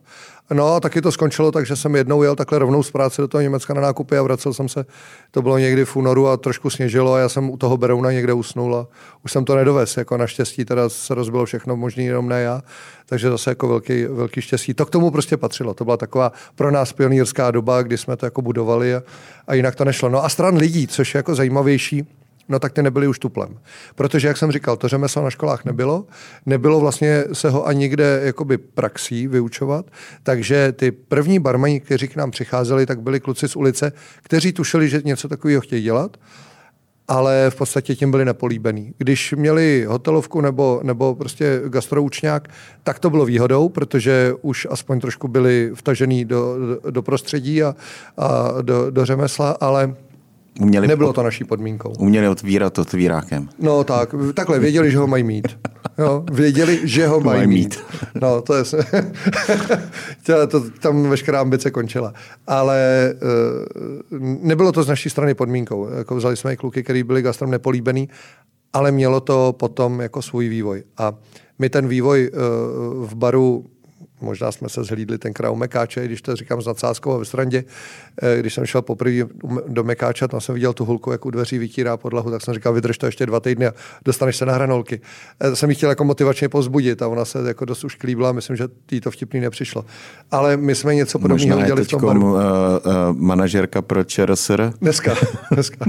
No 0.54 0.76
a 0.76 0.80
taky 0.80 1.02
to 1.02 1.12
skončilo 1.12 1.52
tak, 1.52 1.66
že 1.66 1.76
jsem 1.76 1.96
jednou 1.96 2.24
jel 2.24 2.36
takhle 2.36 2.60
rovnou 2.60 2.84
z 2.84 2.92
práce 2.92 3.22
do 3.22 3.28
toho 3.28 3.42
Německa 3.42 3.74
na 3.74 3.82
nákupy 3.82 4.18
a 4.18 4.24
vracel 4.24 4.54
jsem 4.54 4.70
se, 4.70 4.86
to 5.32 5.42
bylo 5.42 5.58
někdy 5.58 5.86
v 5.86 5.96
únoru 5.96 6.28
a 6.28 6.38
trošku 6.38 6.70
sněžilo 6.70 7.14
a 7.14 7.20
já 7.20 7.30
jsem 7.30 7.50
u 7.50 7.58
toho 7.58 7.78
Berouna 7.78 8.12
někde 8.12 8.34
usnul 8.34 8.76
a 8.76 8.88
už 9.26 9.32
jsem 9.32 9.46
to 9.46 9.56
nedovez. 9.56 9.98
Jako 9.98 10.18
naštěstí 10.18 10.66
teda 10.66 10.90
se 10.90 11.16
rozbilo 11.16 11.46
všechno 11.46 11.76
možný, 11.76 12.06
jenom 12.06 12.30
ne 12.30 12.42
já. 12.42 12.62
Takže 13.06 13.30
zase 13.30 13.52
jako 13.52 13.68
velký, 13.68 14.06
velký 14.06 14.42
štěstí. 14.42 14.74
To 14.74 14.86
k 14.86 14.90
tomu 14.90 15.12
prostě 15.12 15.38
patřilo. 15.38 15.74
To 15.74 15.86
byla 15.86 15.98
taková 15.98 16.32
pro 16.56 16.72
nás 16.72 16.94
pionýrská 16.94 17.52
doba, 17.52 17.82
kdy 17.82 17.98
jsme 17.98 18.18
to 18.18 18.26
jako 18.26 18.42
budovali 18.42 18.96
a, 18.96 19.04
a 19.48 19.54
jinak 19.54 19.76
to 19.76 19.86
nešlo. 19.86 20.10
No 20.10 20.26
a 20.26 20.30
stran 20.30 20.58
lidí, 20.58 20.88
což 20.88 21.14
je 21.14 21.20
jako 21.20 21.36
zajímavější, 21.36 22.08
no 22.50 22.60
tak 22.60 22.74
ty 22.74 22.84
nebyly 22.84 23.08
už 23.08 23.20
tuplem. 23.20 23.60
Protože, 23.96 24.28
jak 24.28 24.38
jsem 24.38 24.52
říkal, 24.52 24.78
to 24.78 24.88
řemeslo 24.88 25.24
na 25.24 25.30
školách 25.30 25.66
nebylo, 25.66 26.06
nebylo 26.46 26.80
vlastně 26.80 27.24
se 27.34 27.50
ho 27.50 27.68
ani 27.68 27.80
nikde 27.80 28.22
jakoby 28.24 28.58
praxí 28.58 29.28
vyučovat, 29.28 29.86
takže 30.24 30.72
ty 30.72 30.92
první 30.92 31.40
barmani, 31.40 31.80
kteří 31.80 32.08
k 32.08 32.16
nám 32.16 32.32
přicházeli, 32.32 32.86
tak 32.86 33.02
byli 33.02 33.20
kluci 33.20 33.48
z 33.48 33.56
ulice, 33.56 33.92
kteří 34.24 34.54
tušili, 34.54 34.90
že 34.90 35.02
něco 35.06 35.28
takového 35.28 35.62
chtějí 35.62 35.84
dělat 35.84 36.18
ale 37.08 37.50
v 37.50 37.56
podstatě 37.56 37.96
tím 37.96 38.12
byli 38.12 38.26
nepolíbený. 38.26 38.94
Když 38.98 39.34
měli 39.38 39.86
hotelovku 39.90 40.42
nebo, 40.42 40.80
nebo 40.84 41.16
prostě 41.16 41.62
gastroučňák, 41.68 42.48
tak 42.84 43.00
to 43.00 43.10
bylo 43.10 43.26
výhodou, 43.26 43.70
protože 43.70 44.34
už 44.42 44.68
aspoň 44.70 45.00
trošku 45.00 45.28
byli 45.28 45.72
vtažený 45.76 46.26
do, 46.26 46.56
do, 46.60 46.92
do 46.92 47.02
prostředí 47.02 47.64
a, 47.64 47.76
a 48.18 48.62
do, 48.62 48.92
do 48.92 49.06
řemesla, 49.06 49.58
ale 49.62 49.96
Uměli 50.60 50.88
Nebylo 50.88 51.14
to 51.14 51.24
naší 51.24 51.44
podmínkou. 51.44 51.94
Uměli 52.00 52.28
otvírat 52.28 52.80
otvírákem. 52.80 53.50
No 53.60 53.84
tak, 53.84 54.16
takhle, 54.34 54.60
věděli, 54.60 54.92
že 54.92 54.98
ho 54.98 55.08
mají 55.08 55.24
mít. 55.24 55.48
Jo, 55.98 56.24
věděli, 56.32 56.80
že 56.84 57.08
ho 57.08 57.20
mají, 57.22 57.38
mají 57.38 57.48
mít. 57.48 57.58
mít. 57.58 58.00
No, 58.22 58.42
to 58.42 58.56
je... 58.56 58.64
to, 60.48 60.70
tam 60.70 61.10
veškerá 61.10 61.42
ambice 61.42 61.72
končila. 61.72 62.14
Ale 62.48 63.14
uh, 64.12 64.20
nebylo 64.42 64.72
to 64.72 64.84
z 64.84 64.88
naší 64.88 65.10
strany 65.10 65.34
podmínkou. 65.34 65.90
Jako 65.90 66.16
vzali 66.16 66.38
jsme 66.38 66.54
i 66.54 66.58
kluky, 66.58 66.84
který 66.84 67.04
byli 67.04 67.22
gastrom 67.22 67.52
nepolíbený, 67.52 68.10
ale 68.74 68.92
mělo 68.92 69.22
to 69.22 69.56
potom 69.60 70.02
jako 70.02 70.22
svůj 70.22 70.50
vývoj. 70.50 70.84
A 70.98 71.14
my 71.60 71.70
ten 71.70 71.88
vývoj 71.88 72.32
uh, 72.34 73.08
v 73.08 73.16
baru 73.16 73.66
Možná 74.22 74.52
jsme 74.52 74.70
se 74.70 74.84
zhlídli 74.84 75.18
tenkrát 75.18 75.52
u 75.52 75.56
Mekáče, 75.56 76.06
když 76.06 76.22
to 76.22 76.36
říkám 76.36 76.62
s 76.62 76.66
nadsázkou 76.66 77.12
a 77.12 77.18
ve 77.18 77.26
srandě. 77.26 77.64
Eh, 78.22 78.40
když 78.40 78.54
jsem 78.54 78.66
šel 78.66 78.82
poprvé 78.82 79.12
do 79.68 79.84
Mekáča, 79.84 80.28
tam 80.28 80.42
jsem 80.42 80.56
viděl 80.56 80.74
tu 80.74 80.86
hulku, 80.86 81.12
jak 81.12 81.26
u 81.26 81.32
dveří 81.32 81.58
vytírá 81.58 81.98
podlahu, 81.98 82.32
tak 82.32 82.42
jsem 82.42 82.54
říkal, 82.54 82.74
vydrž 82.74 82.98
to 82.98 83.06
ještě 83.06 83.26
dva 83.26 83.40
týdny 83.40 83.68
a 83.68 83.74
dostaneš 84.06 84.38
se 84.38 84.46
na 84.46 84.54
hranolky. 84.54 85.02
Eh, 85.40 85.56
jsem 85.56 85.70
ji 85.70 85.76
chtěl 85.76 85.90
jako 85.90 86.04
motivačně 86.04 86.50
pozbudit 86.50 87.02
a 87.02 87.08
ona 87.08 87.26
se 87.26 87.48
jako 87.48 87.66
dost 87.66 87.84
už 87.84 87.96
klíbla, 87.96 88.32
myslím, 88.32 88.56
že 88.56 88.68
jí 88.92 89.02
to 89.02 89.12
vtipný 89.12 89.40
nepřišlo. 89.40 89.86
Ale 90.32 90.58
my 90.58 90.76
jsme 90.76 90.96
něco 90.96 91.20
podobného 91.20 91.60
udělali 91.60 91.84
v 91.84 91.88
tom 91.88 92.02
baru. 92.02 92.22
Uh, 92.22 92.40
uh, 92.40 92.42
manažerka 93.18 93.82
pro 93.82 94.04
ČRSR? 94.04 94.74
Dneska, 94.82 95.16
dneska. 95.52 95.86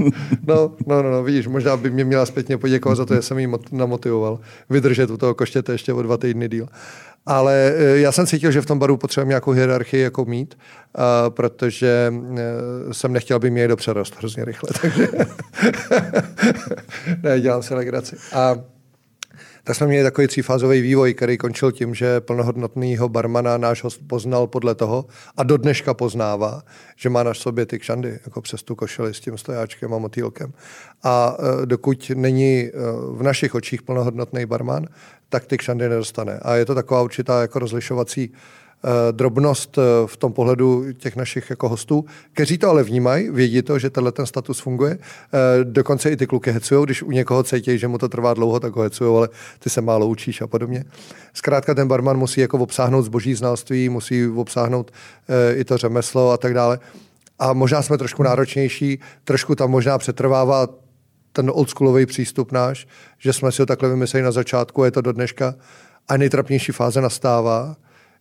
No, 0.47 0.71
no, 0.87 1.03
no, 1.03 1.11
no, 1.11 1.23
vidíš, 1.23 1.47
možná 1.47 1.77
by 1.77 1.89
mě 1.89 2.05
měla 2.05 2.25
zpětně 2.25 2.57
poděkovat 2.57 2.95
za 2.97 3.05
to, 3.05 3.15
že 3.15 3.21
jsem 3.21 3.39
jí 3.39 3.47
namotivoval 3.71 4.39
vydržet 4.69 5.09
u 5.09 5.17
toho 5.17 5.33
koštěte 5.33 5.71
ještě 5.71 5.93
o 5.93 6.01
dva 6.01 6.17
týdny 6.17 6.49
díl. 6.49 6.67
Ale 7.25 7.73
eh, 7.75 7.99
já 7.99 8.11
jsem 8.11 8.27
cítil, 8.27 8.51
že 8.51 8.61
v 8.61 8.65
tom 8.65 8.79
baru 8.79 8.97
potřebujeme 8.97 9.29
nějakou 9.29 9.51
hierarchii 9.51 10.03
jako 10.03 10.25
mít, 10.25 10.57
protože 11.29 12.13
eh, 12.37 12.93
jsem 12.93 13.13
nechtěl, 13.13 13.35
aby 13.35 13.49
mě 13.49 13.59
někdo 13.59 13.75
přerost 13.75 14.17
hrozně 14.17 14.45
rychle. 14.45 14.69
Takže 14.81 15.07
ne, 17.23 17.41
dělám 17.41 17.63
si 17.63 17.73
legraci. 17.73 18.15
A 18.33 18.55
tak 19.63 19.75
jsme 19.75 19.87
měli 19.87 20.03
takový 20.03 20.27
třífázový 20.27 20.81
vývoj, 20.81 21.13
který 21.13 21.37
končil 21.37 21.71
tím, 21.71 21.95
že 21.95 22.21
plnohodnotného 22.21 23.09
barmana 23.09 23.57
náš 23.57 23.83
host 23.83 24.01
poznal 24.07 24.47
podle 24.47 24.75
toho 24.75 25.05
a 25.37 25.43
do 25.43 25.57
dneška 25.57 25.93
poznává, 25.93 26.63
že 26.95 27.09
má 27.09 27.23
na 27.23 27.33
sobě 27.33 27.65
ty 27.65 27.79
kšandy, 27.79 28.19
jako 28.25 28.41
přes 28.41 28.63
tu 28.63 28.75
košili 28.75 29.13
s 29.13 29.19
tím 29.19 29.37
stojáčkem 29.37 29.93
a 29.93 29.97
motýlkem. 29.97 30.53
A 31.03 31.37
e, 31.63 31.65
dokud 31.65 32.11
není 32.15 32.59
e, 32.59 32.71
v 33.11 33.23
našich 33.23 33.55
očích 33.55 33.81
plnohodnotný 33.81 34.45
barman, 34.45 34.85
tak 35.29 35.45
ty 35.45 35.57
kšandy 35.57 35.89
nedostane. 35.89 36.39
A 36.41 36.55
je 36.55 36.65
to 36.65 36.75
taková 36.75 37.01
určitá 37.01 37.41
jako 37.41 37.59
rozlišovací 37.59 38.33
drobnost 39.11 39.77
eh, 39.77 39.81
v 40.05 40.17
tom 40.17 40.33
pohledu 40.33 40.93
těch 40.93 41.15
našich 41.15 41.49
jako 41.49 41.69
hostů, 41.69 42.05
kteří 42.33 42.57
to 42.57 42.69
ale 42.69 42.83
vnímají, 42.83 43.29
vědí 43.29 43.61
to, 43.61 43.79
že 43.79 43.89
tenhle 43.89 44.11
ten 44.11 44.25
status 44.25 44.59
funguje. 44.59 44.97
Eh, 44.99 45.63
dokonce 45.63 46.09
i 46.09 46.17
ty 46.17 46.27
kluky 46.27 46.51
hecují, 46.51 46.85
když 46.85 47.03
u 47.03 47.11
někoho 47.11 47.43
cítí, 47.43 47.77
že 47.77 47.87
mu 47.87 47.97
to 47.97 48.09
trvá 48.09 48.33
dlouho, 48.33 48.59
tak 48.59 48.75
ho 48.75 48.81
hecují, 48.81 49.17
ale 49.17 49.29
ty 49.59 49.69
se 49.69 49.81
málo 49.81 50.07
učíš 50.07 50.41
a 50.41 50.47
podobně. 50.47 50.83
Zkrátka 51.33 51.73
ten 51.73 51.87
barman 51.87 52.17
musí 52.17 52.41
jako 52.41 52.57
obsáhnout 52.57 53.01
zboží 53.01 53.33
znalství, 53.33 53.89
musí 53.89 54.27
obsáhnout 54.27 54.91
i 55.55 55.63
to 55.63 55.77
řemeslo 55.77 56.31
a 56.31 56.37
tak 56.37 56.53
dále. 56.53 56.79
A 57.39 57.53
možná 57.53 57.81
jsme 57.81 57.97
trošku 57.97 58.23
náročnější, 58.23 58.99
trošku 59.23 59.55
tam 59.55 59.71
možná 59.71 59.97
přetrvává 59.97 60.67
ten 61.31 61.51
oldschoolový 61.53 62.05
přístup 62.05 62.51
náš, 62.51 62.87
že 63.19 63.33
jsme 63.33 63.51
si 63.51 63.61
ho 63.61 63.65
takhle 63.65 63.89
vymysleli 63.89 64.23
na 64.23 64.31
začátku 64.31 64.81
a 64.81 64.85
je 64.85 64.91
to 64.91 65.01
do 65.01 65.11
dneška. 65.11 65.55
A 66.07 66.17
nejtrapnější 66.17 66.71
fáze 66.71 67.01
nastává, 67.01 67.75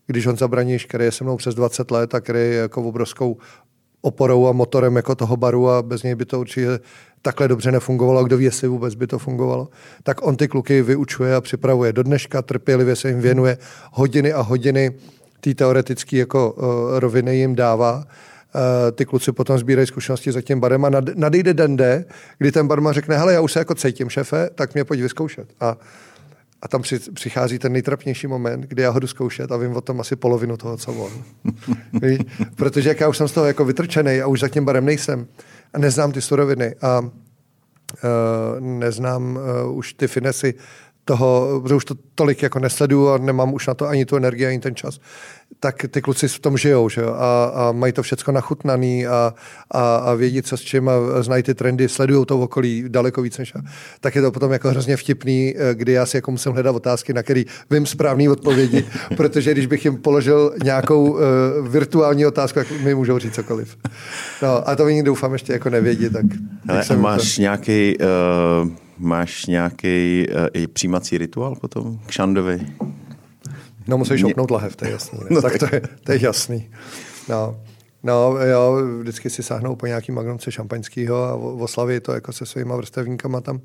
když 0.06 0.26
on 0.26 0.36
Zabraníš, 0.36 0.84
který 0.84 1.04
je 1.04 1.12
se 1.12 1.24
mnou 1.24 1.36
přes 1.36 1.54
20 1.54 1.90
let 1.90 2.14
a 2.14 2.20
který 2.20 2.38
je 2.38 2.54
jako 2.54 2.82
obrovskou 2.82 3.36
oporou 4.02 4.48
a 4.48 4.52
motorem 4.52 4.96
jako 4.96 5.14
toho 5.14 5.36
baru 5.36 5.70
a 5.70 5.82
bez 5.82 6.02
něj 6.02 6.14
by 6.14 6.24
to 6.24 6.40
určitě 6.40 6.80
takhle 7.22 7.48
dobře 7.48 7.72
nefungovalo, 7.72 8.24
kdo 8.24 8.36
ví, 8.36 8.44
jestli 8.44 8.68
vůbec 8.68 8.94
by 8.94 9.06
to 9.06 9.18
fungovalo, 9.18 9.68
tak 10.02 10.26
on 10.26 10.36
ty 10.36 10.48
kluky 10.48 10.82
vyučuje 10.82 11.34
a 11.34 11.40
připravuje. 11.40 11.92
Do 11.92 12.02
dneška 12.02 12.42
trpělivě 12.42 12.96
se 12.96 13.08
jim 13.08 13.20
věnuje 13.20 13.58
hodiny 13.92 14.32
a 14.32 14.40
hodiny 14.40 14.90
té 15.40 15.54
teoretické 15.54 16.16
jako 16.16 16.52
uh, 16.52 16.64
roviny 16.98 17.36
jim 17.36 17.54
dává. 17.54 17.96
Uh, 17.96 18.62
ty 18.92 19.04
kluci 19.04 19.32
potom 19.32 19.58
sbírají 19.58 19.86
zkušenosti 19.86 20.32
za 20.32 20.40
tím 20.40 20.60
barem 20.60 20.84
a 20.84 20.90
nad, 20.90 21.04
nadejde 21.14 21.54
den, 21.54 21.76
kdy 22.38 22.52
ten 22.52 22.68
barman 22.68 22.94
řekne, 22.94 23.18
hele, 23.18 23.32
já 23.32 23.40
už 23.40 23.52
se 23.52 23.58
jako 23.58 23.74
cítím, 23.74 24.10
šefe, 24.10 24.50
tak 24.54 24.74
mě 24.74 24.84
pojď 24.84 25.00
vyzkoušet. 25.00 25.48
A 25.60 25.76
a 26.62 26.68
tam 26.68 26.82
při, 26.82 26.98
přichází 26.98 27.58
ten 27.58 27.72
nejtrapnější 27.72 28.26
moment, 28.26 28.60
kdy 28.60 28.82
já 28.82 28.90
ho 28.90 29.00
jdu 29.00 29.06
zkoušet 29.06 29.52
a 29.52 29.56
vím 29.56 29.76
o 29.76 29.80
tom 29.80 30.00
asi 30.00 30.16
polovinu 30.16 30.56
toho, 30.56 30.76
co 30.76 30.92
on. 30.92 31.12
Protože 32.56 32.88
jak 32.88 33.00
já 33.00 33.08
už 33.08 33.16
jsem 33.16 33.28
z 33.28 33.32
toho 33.32 33.46
jako 33.46 33.64
vytrčený 33.64 34.20
a 34.20 34.26
už 34.26 34.40
za 34.40 34.48
tím 34.48 34.64
barem 34.64 34.84
nejsem 34.84 35.26
a 35.74 35.78
neznám 35.78 36.12
ty 36.12 36.20
suroviny 36.20 36.74
a 36.82 37.00
uh, 37.00 37.10
neznám 38.60 39.38
uh, 39.66 39.76
už 39.76 39.92
ty 39.92 40.08
finesy 40.08 40.54
toho, 41.04 41.60
protože 41.62 41.74
už 41.74 41.84
to 41.84 41.94
tolik 42.14 42.42
jako 42.42 42.58
nesleduju 42.58 43.08
a 43.08 43.18
nemám 43.18 43.54
už 43.54 43.66
na 43.66 43.74
to 43.74 43.88
ani 43.88 44.04
tu 44.04 44.16
energii, 44.16 44.46
ani 44.46 44.58
ten 44.58 44.74
čas, 44.74 45.00
tak 45.60 45.84
ty 45.90 46.02
kluci 46.02 46.28
v 46.28 46.38
tom 46.38 46.56
žijou, 46.56 46.88
že 46.88 47.00
jo? 47.00 47.14
A, 47.18 47.44
a 47.44 47.72
mají 47.72 47.92
to 47.92 48.02
všechno 48.02 48.32
nachutnaný 48.32 49.06
a, 49.06 49.34
a, 49.70 49.96
a 49.96 50.14
vědí, 50.14 50.42
co 50.42 50.56
s 50.56 50.60
čím 50.60 50.88
a 50.88 51.22
znají 51.22 51.42
ty 51.42 51.54
trendy, 51.54 51.88
sledují 51.88 52.26
to 52.26 52.38
v 52.38 52.42
okolí 52.42 52.84
daleko 52.88 53.22
víc 53.22 53.38
než 53.38 53.52
já. 53.54 53.62
Tak 54.00 54.14
je 54.14 54.22
to 54.22 54.30
potom 54.30 54.52
jako 54.52 54.68
hrozně 54.68 54.96
vtipný, 54.96 55.54
eh, 55.56 55.74
kdy 55.74 55.92
já 55.92 56.06
si 56.06 56.16
jako 56.16 56.30
musím 56.30 56.52
hledat 56.52 56.76
otázky, 56.76 57.12
na 57.12 57.22
který 57.22 57.44
vím 57.70 57.86
správný 57.86 58.28
odpovědi, 58.28 58.84
protože 59.16 59.52
když 59.52 59.66
bych 59.66 59.84
jim 59.84 59.96
položil 59.96 60.54
nějakou 60.64 61.10
uh, 61.10 61.18
virtuální 61.68 62.26
otázku, 62.26 62.58
tak 62.58 62.70
mi 62.70 62.94
můžou 62.94 63.18
říct 63.18 63.34
cokoliv. 63.34 63.76
No 64.42 64.68
a 64.68 64.76
to 64.76 64.84
oni 64.84 65.02
doufám 65.02 65.32
ještě 65.32 65.52
jako 65.52 65.70
nevědí, 65.70 66.10
tak... 66.10 66.24
Ale 66.68 66.96
máš 66.96 67.34
to... 67.34 67.42
nějaký 67.42 67.96
uh 67.98 68.81
Máš 68.98 69.46
nějaký 69.46 70.26
uh, 70.28 70.46
i 70.52 70.66
přijímací 70.66 71.18
rituál 71.18 71.54
potom 71.54 71.98
k 72.06 72.10
Šandovi? 72.10 72.66
No 73.86 73.98
musíš 73.98 74.22
opnout 74.22 74.50
lahev, 74.50 74.76
to 74.76 74.84
je 74.84 74.90
jasný. 74.90 75.18
Ne? 75.18 75.26
No, 75.30 75.42
tak, 75.42 75.58
to 75.58 75.66
je, 75.72 75.82
to 76.04 76.12
je 76.12 76.24
jasný. 76.24 76.70
No. 77.28 77.56
No, 78.02 78.36
jo, 78.50 78.78
vždycky 79.00 79.30
si 79.30 79.42
sáhnou 79.42 79.76
po 79.76 79.86
nějaký 79.86 80.12
magnumce 80.12 80.52
šampaňského 80.52 81.24
a 81.24 81.36
v 81.36 81.62
oslavě 81.62 82.00
to 82.00 82.12
jako 82.12 82.32
se 82.32 82.46
svýma 82.46 82.76
vrstevníkama 82.76 83.40
tam. 83.40 83.60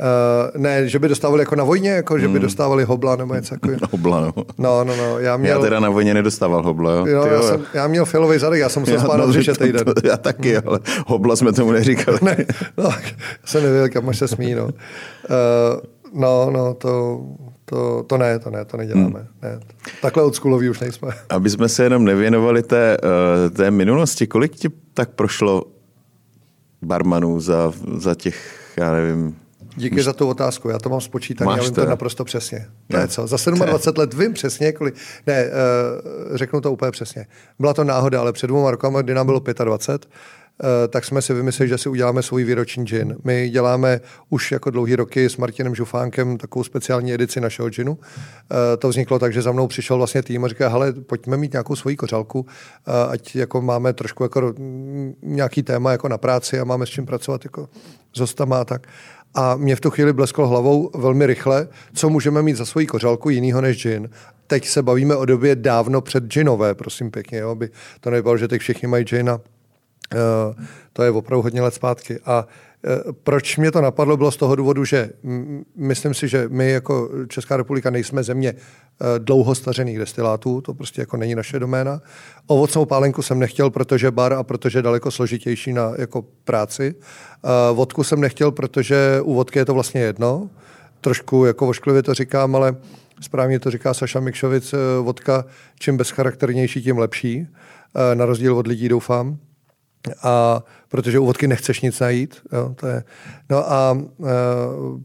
Uh, 0.00 0.60
ne, 0.62 0.88
že 0.88 0.98
by 0.98 1.08
dostávali 1.08 1.42
jako 1.42 1.56
na 1.56 1.64
vojně, 1.64 1.90
jako 1.90 2.18
že 2.18 2.28
by 2.28 2.32
hmm. 2.32 2.42
dostávali 2.42 2.84
hobla 2.84 3.16
nebo 3.16 3.34
něco 3.34 3.54
takového. 3.54 3.80
hobla, 3.90 4.20
no. 4.20 4.32
No, 4.58 4.84
no, 4.84 4.96
no. 4.96 5.18
Já, 5.18 5.36
měl... 5.36 5.56
já 5.56 5.62
teda 5.62 5.80
na 5.80 5.90
vojně 5.90 6.14
nedostával 6.14 6.62
hobla, 6.62 6.92
jo. 6.92 7.06
jo, 7.06 7.26
já, 7.26 7.42
jsem, 7.42 7.64
já, 7.74 7.86
měl 7.86 8.04
filový 8.04 8.38
zadek, 8.38 8.60
já 8.60 8.68
jsem 8.68 8.82
musel 8.82 9.00
spát 9.00 9.16
no, 9.16 9.26
na 9.26 9.32
týden. 9.58 9.84
To, 9.84 9.92
já 10.04 10.16
taky, 10.16 10.56
ale 10.56 10.80
hobla 11.06 11.36
jsme 11.36 11.52
tomu 11.52 11.72
neříkali. 11.72 12.18
ne, 12.22 12.36
no, 12.76 12.84
já 12.84 13.14
jsem 13.44 13.62
nevěděl, 13.62 13.88
kam 13.88 14.08
až 14.08 14.18
se 14.18 14.28
smí, 14.28 14.54
no. 14.54 14.64
Uh, 14.64 14.70
no, 16.20 16.50
no, 16.50 16.74
to, 16.74 17.20
to, 17.64 18.04
to 18.06 18.18
ne, 18.18 18.38
to 18.38 18.50
ne, 18.50 18.64
to 18.64 18.76
neděláme. 18.76 19.20
Hmm. 19.20 19.28
Ne. 19.42 19.60
Takhle 20.02 20.22
od 20.22 20.34
schoolový 20.34 20.68
už 20.68 20.80
nejsme. 20.80 21.08
Aby 21.28 21.50
jsme 21.50 21.68
se 21.68 21.82
jenom 21.82 22.04
nevěnovali 22.04 22.62
té, 22.62 22.96
uh, 23.02 23.56
té 23.56 23.70
minulosti, 23.70 24.26
kolik 24.26 24.52
ti 24.52 24.68
tak 24.94 25.10
prošlo 25.10 25.64
barmanů 26.82 27.40
za, 27.40 27.72
za 27.96 28.14
těch, 28.14 28.70
já 28.76 28.92
nevím, 28.92 29.36
Díky 29.76 30.02
za 30.02 30.12
tu 30.12 30.28
otázku, 30.28 30.68
já 30.68 30.78
to 30.78 30.88
mám 30.88 31.00
spočítané, 31.00 31.52
já 31.56 31.62
vím 31.62 31.72
to 31.72 31.84
naprosto 31.86 32.24
přesně. 32.24 32.66
To 32.90 32.96
je 32.96 33.08
co, 33.08 33.26
za 33.26 33.36
27 33.50 33.98
let 33.98 34.14
vím 34.14 34.32
přesně, 34.32 34.72
kolik, 34.72 34.94
ne, 35.26 35.44
uh, 35.44 36.36
řeknu 36.36 36.60
to 36.60 36.72
úplně 36.72 36.90
přesně. 36.90 37.26
Byla 37.58 37.74
to 37.74 37.84
náhoda, 37.84 38.20
ale 38.20 38.32
před 38.32 38.46
dvěma 38.46 38.70
rokama, 38.70 39.02
kdy 39.02 39.14
nám 39.14 39.26
bylo 39.26 39.42
25, 39.64 40.08
Uh, 40.62 40.68
eh, 40.84 40.88
tak 40.88 41.04
jsme 41.04 41.22
si 41.22 41.34
vymysleli, 41.34 41.68
že 41.68 41.78
si 41.78 41.88
uděláme 41.88 42.22
svůj 42.22 42.44
výroční 42.44 42.84
gin. 42.84 43.16
My 43.24 43.48
děláme 43.50 44.00
už 44.30 44.52
jako 44.52 44.70
dlouhý 44.70 44.96
roky 44.96 45.24
s 45.24 45.36
Martinem 45.36 45.74
Žufánkem 45.74 46.38
takovou 46.38 46.64
speciální 46.64 47.14
edici 47.14 47.40
našeho 47.40 47.68
ginu. 47.68 47.92
Uh, 47.92 47.98
to 48.78 48.88
vzniklo 48.88 49.18
tak, 49.18 49.32
že 49.32 49.42
za 49.42 49.52
mnou 49.52 49.66
přišel 49.66 49.96
vlastně 49.96 50.22
tým 50.22 50.44
a 50.44 50.48
říká, 50.48 50.68
hele, 50.68 50.92
pojďme 50.92 51.36
mít 51.36 51.52
nějakou 51.52 51.76
svoji 51.76 51.96
kořálku, 51.96 52.40
uh, 52.40 52.46
ať 53.08 53.36
jako 53.36 53.62
máme 53.62 53.92
trošku 53.92 54.22
jako 54.22 54.54
nějaký 55.22 55.62
téma 55.62 55.92
jako 55.92 56.08
na 56.08 56.18
práci 56.18 56.60
a 56.60 56.64
máme 56.64 56.86
s 56.86 56.88
čím 56.88 57.06
pracovat 57.06 57.44
jako 57.44 57.68
s 58.16 58.20
hostama 58.20 58.60
a 58.60 58.64
tak. 58.64 58.86
A 59.34 59.56
mě 59.56 59.76
v 59.76 59.80
tu 59.80 59.90
chvíli 59.90 60.12
blesklo 60.12 60.48
hlavou 60.48 60.90
velmi 60.94 61.26
rychle, 61.26 61.68
co 61.94 62.10
můžeme 62.10 62.42
mít 62.42 62.56
za 62.56 62.64
svoji 62.64 62.86
kořálku 62.86 63.30
jinýho 63.30 63.60
než 63.60 63.82
gin. 63.82 64.10
Teď 64.46 64.66
se 64.68 64.82
bavíme 64.82 65.16
o 65.16 65.24
době 65.24 65.56
dávno 65.56 66.00
před 66.00 66.24
ginové, 66.24 66.74
prosím 66.74 67.10
pěkně, 67.10 67.38
jo, 67.38 67.50
aby 67.50 67.70
to 68.00 68.10
nebylo, 68.10 68.36
že 68.36 68.48
teď 68.48 68.60
všichni 68.60 68.88
mají 68.88 69.04
gin 69.04 69.30
a 69.30 69.34
uh, 69.34 69.40
to 70.92 71.02
je 71.02 71.10
opravdu 71.10 71.42
hodně 71.42 71.62
let 71.62 71.74
zpátky. 71.74 72.18
A 72.26 72.46
proč 73.22 73.56
mě 73.56 73.70
to 73.70 73.80
napadlo, 73.80 74.16
bylo 74.16 74.30
z 74.30 74.36
toho 74.36 74.56
důvodu, 74.56 74.84
že 74.84 75.10
myslím 75.76 76.14
si, 76.14 76.28
že 76.28 76.48
my 76.48 76.70
jako 76.70 77.10
Česká 77.28 77.56
republika 77.56 77.90
nejsme 77.90 78.22
země 78.22 78.54
eh, 78.54 79.04
dlouho 79.18 79.54
stařených 79.54 79.98
destilátů, 79.98 80.60
to 80.60 80.74
prostě 80.74 81.02
jako 81.02 81.16
není 81.16 81.34
naše 81.34 81.58
doména. 81.58 82.00
Ovocnou 82.46 82.84
pálenku 82.84 83.22
jsem 83.22 83.38
nechtěl, 83.38 83.70
protože 83.70 84.10
bar 84.10 84.32
a 84.32 84.42
protože 84.42 84.78
je 84.78 84.82
daleko 84.82 85.10
složitější 85.10 85.72
na 85.72 85.92
jako 85.98 86.24
práci. 86.44 86.94
Vodku 87.72 88.04
jsem 88.04 88.20
nechtěl, 88.20 88.50
protože 88.50 89.20
u 89.22 89.34
vodky 89.34 89.58
je 89.58 89.64
to 89.64 89.74
vlastně 89.74 90.00
jedno. 90.00 90.50
Trošku 91.00 91.44
jako 91.44 91.68
ošklivě 91.68 92.02
to 92.02 92.14
říkám, 92.14 92.56
ale 92.56 92.76
správně 93.20 93.60
to 93.60 93.70
říká 93.70 93.94
Saša 93.94 94.20
Mikšovic, 94.20 94.74
vodka 95.02 95.44
čím 95.78 95.96
bezcharakternější, 95.96 96.82
tím 96.82 96.98
lepší. 96.98 97.46
Na 98.14 98.24
rozdíl 98.24 98.56
od 98.56 98.66
lidí 98.66 98.88
doufám 98.88 99.38
a 100.22 100.62
protože 100.88 101.18
u 101.18 101.26
vodky 101.26 101.48
nechceš 101.48 101.80
nic 101.80 102.00
najít. 102.00 102.36
Jo, 102.52 102.74
to 102.80 102.86
je. 102.86 103.04
No 103.50 103.72
a 103.72 103.98
e, 103.98 104.24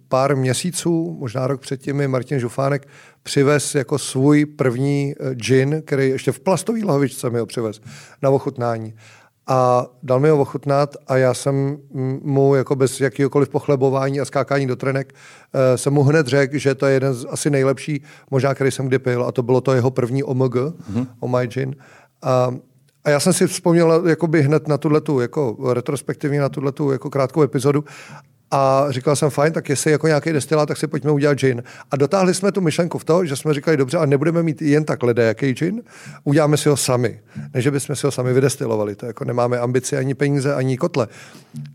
pár 0.07 0.35
měsíců, 0.35 1.17
možná 1.19 1.47
rok 1.47 1.61
předtím, 1.61 1.95
mi 1.95 2.07
Martin 2.07 2.39
Žufánek 2.39 2.87
přivez 3.23 3.75
jako 3.75 3.97
svůj 3.97 4.45
první 4.45 5.15
e, 5.19 5.35
gin, 5.35 5.81
který 5.85 6.09
ještě 6.09 6.31
v 6.31 6.39
plastové 6.39 6.79
lahovičce 6.85 7.29
mi 7.29 7.39
ho 7.39 7.45
přivez 7.45 7.81
na 8.21 8.29
ochutnání. 8.29 8.93
A 9.47 9.85
dal 10.03 10.19
mi 10.19 10.29
ho 10.29 10.37
ochutnat 10.37 10.95
a 11.07 11.17
já 11.17 11.33
jsem 11.33 11.77
mu 12.21 12.55
jako 12.55 12.75
bez 12.75 13.01
jakýkoliv 13.01 13.49
pochlebování 13.49 14.19
a 14.19 14.25
skákání 14.25 14.67
do 14.67 14.75
trenek 14.75 15.13
e, 15.53 15.77
jsem 15.77 15.93
mu 15.93 16.03
hned 16.03 16.27
řekl, 16.27 16.57
že 16.57 16.75
to 16.75 16.85
je 16.85 16.93
jeden 16.93 17.13
z 17.13 17.25
asi 17.29 17.49
nejlepší, 17.49 18.03
možná 18.31 18.53
který 18.53 18.71
jsem 18.71 18.87
kdy 18.87 18.99
pil 18.99 19.23
a 19.23 19.31
to 19.31 19.43
bylo 19.43 19.61
to 19.61 19.73
jeho 19.73 19.91
první 19.91 20.23
OMG, 20.23 20.55
mm-hmm. 20.55 21.07
Oh 21.19 21.39
My 21.39 21.47
Gin. 21.47 21.75
A 22.21 22.53
a 23.03 23.09
já 23.09 23.19
jsem 23.19 23.33
si 23.33 23.47
vzpomněl 23.47 24.07
jakoby 24.07 24.41
hned 24.41 24.67
na 24.67 24.77
tuhle 24.77 25.01
jako 25.21 25.73
retrospektivně 25.73 26.41
na 26.41 26.49
tuhle 26.49 26.73
jako 26.91 27.09
krátkou 27.09 27.43
epizodu 27.43 27.85
a 28.51 28.85
říkal 28.89 29.15
jsem, 29.15 29.29
fajn, 29.29 29.53
tak 29.53 29.69
jestli 29.69 29.91
jako 29.91 30.07
nějaký 30.07 30.31
destilát, 30.31 30.67
tak 30.67 30.77
si 30.77 30.87
pojďme 30.87 31.11
udělat 31.11 31.37
gin. 31.37 31.63
A 31.91 31.95
dotáhli 31.95 32.33
jsme 32.33 32.51
tu 32.51 32.61
myšlenku 32.61 32.97
v 32.97 33.03
to, 33.03 33.25
že 33.25 33.35
jsme 33.35 33.53
říkali, 33.53 33.77
dobře, 33.77 33.97
a 33.97 34.05
nebudeme 34.05 34.43
mít 34.43 34.61
jen 34.61 34.85
tak 34.85 35.03
lidé, 35.03 35.23
jaký 35.23 35.53
gin, 35.53 35.81
uděláme 36.23 36.57
si 36.57 36.69
ho 36.69 36.77
sami. 36.77 37.19
Ne, 37.53 37.61
že 37.61 37.71
bychom 37.71 37.95
si 37.95 38.07
ho 38.07 38.11
sami 38.11 38.33
vydestilovali. 38.33 38.95
To 38.95 39.05
jako 39.05 39.25
nemáme 39.25 39.59
ambici 39.59 39.97
ani 39.97 40.13
peníze, 40.13 40.55
ani 40.55 40.77
kotle, 40.77 41.07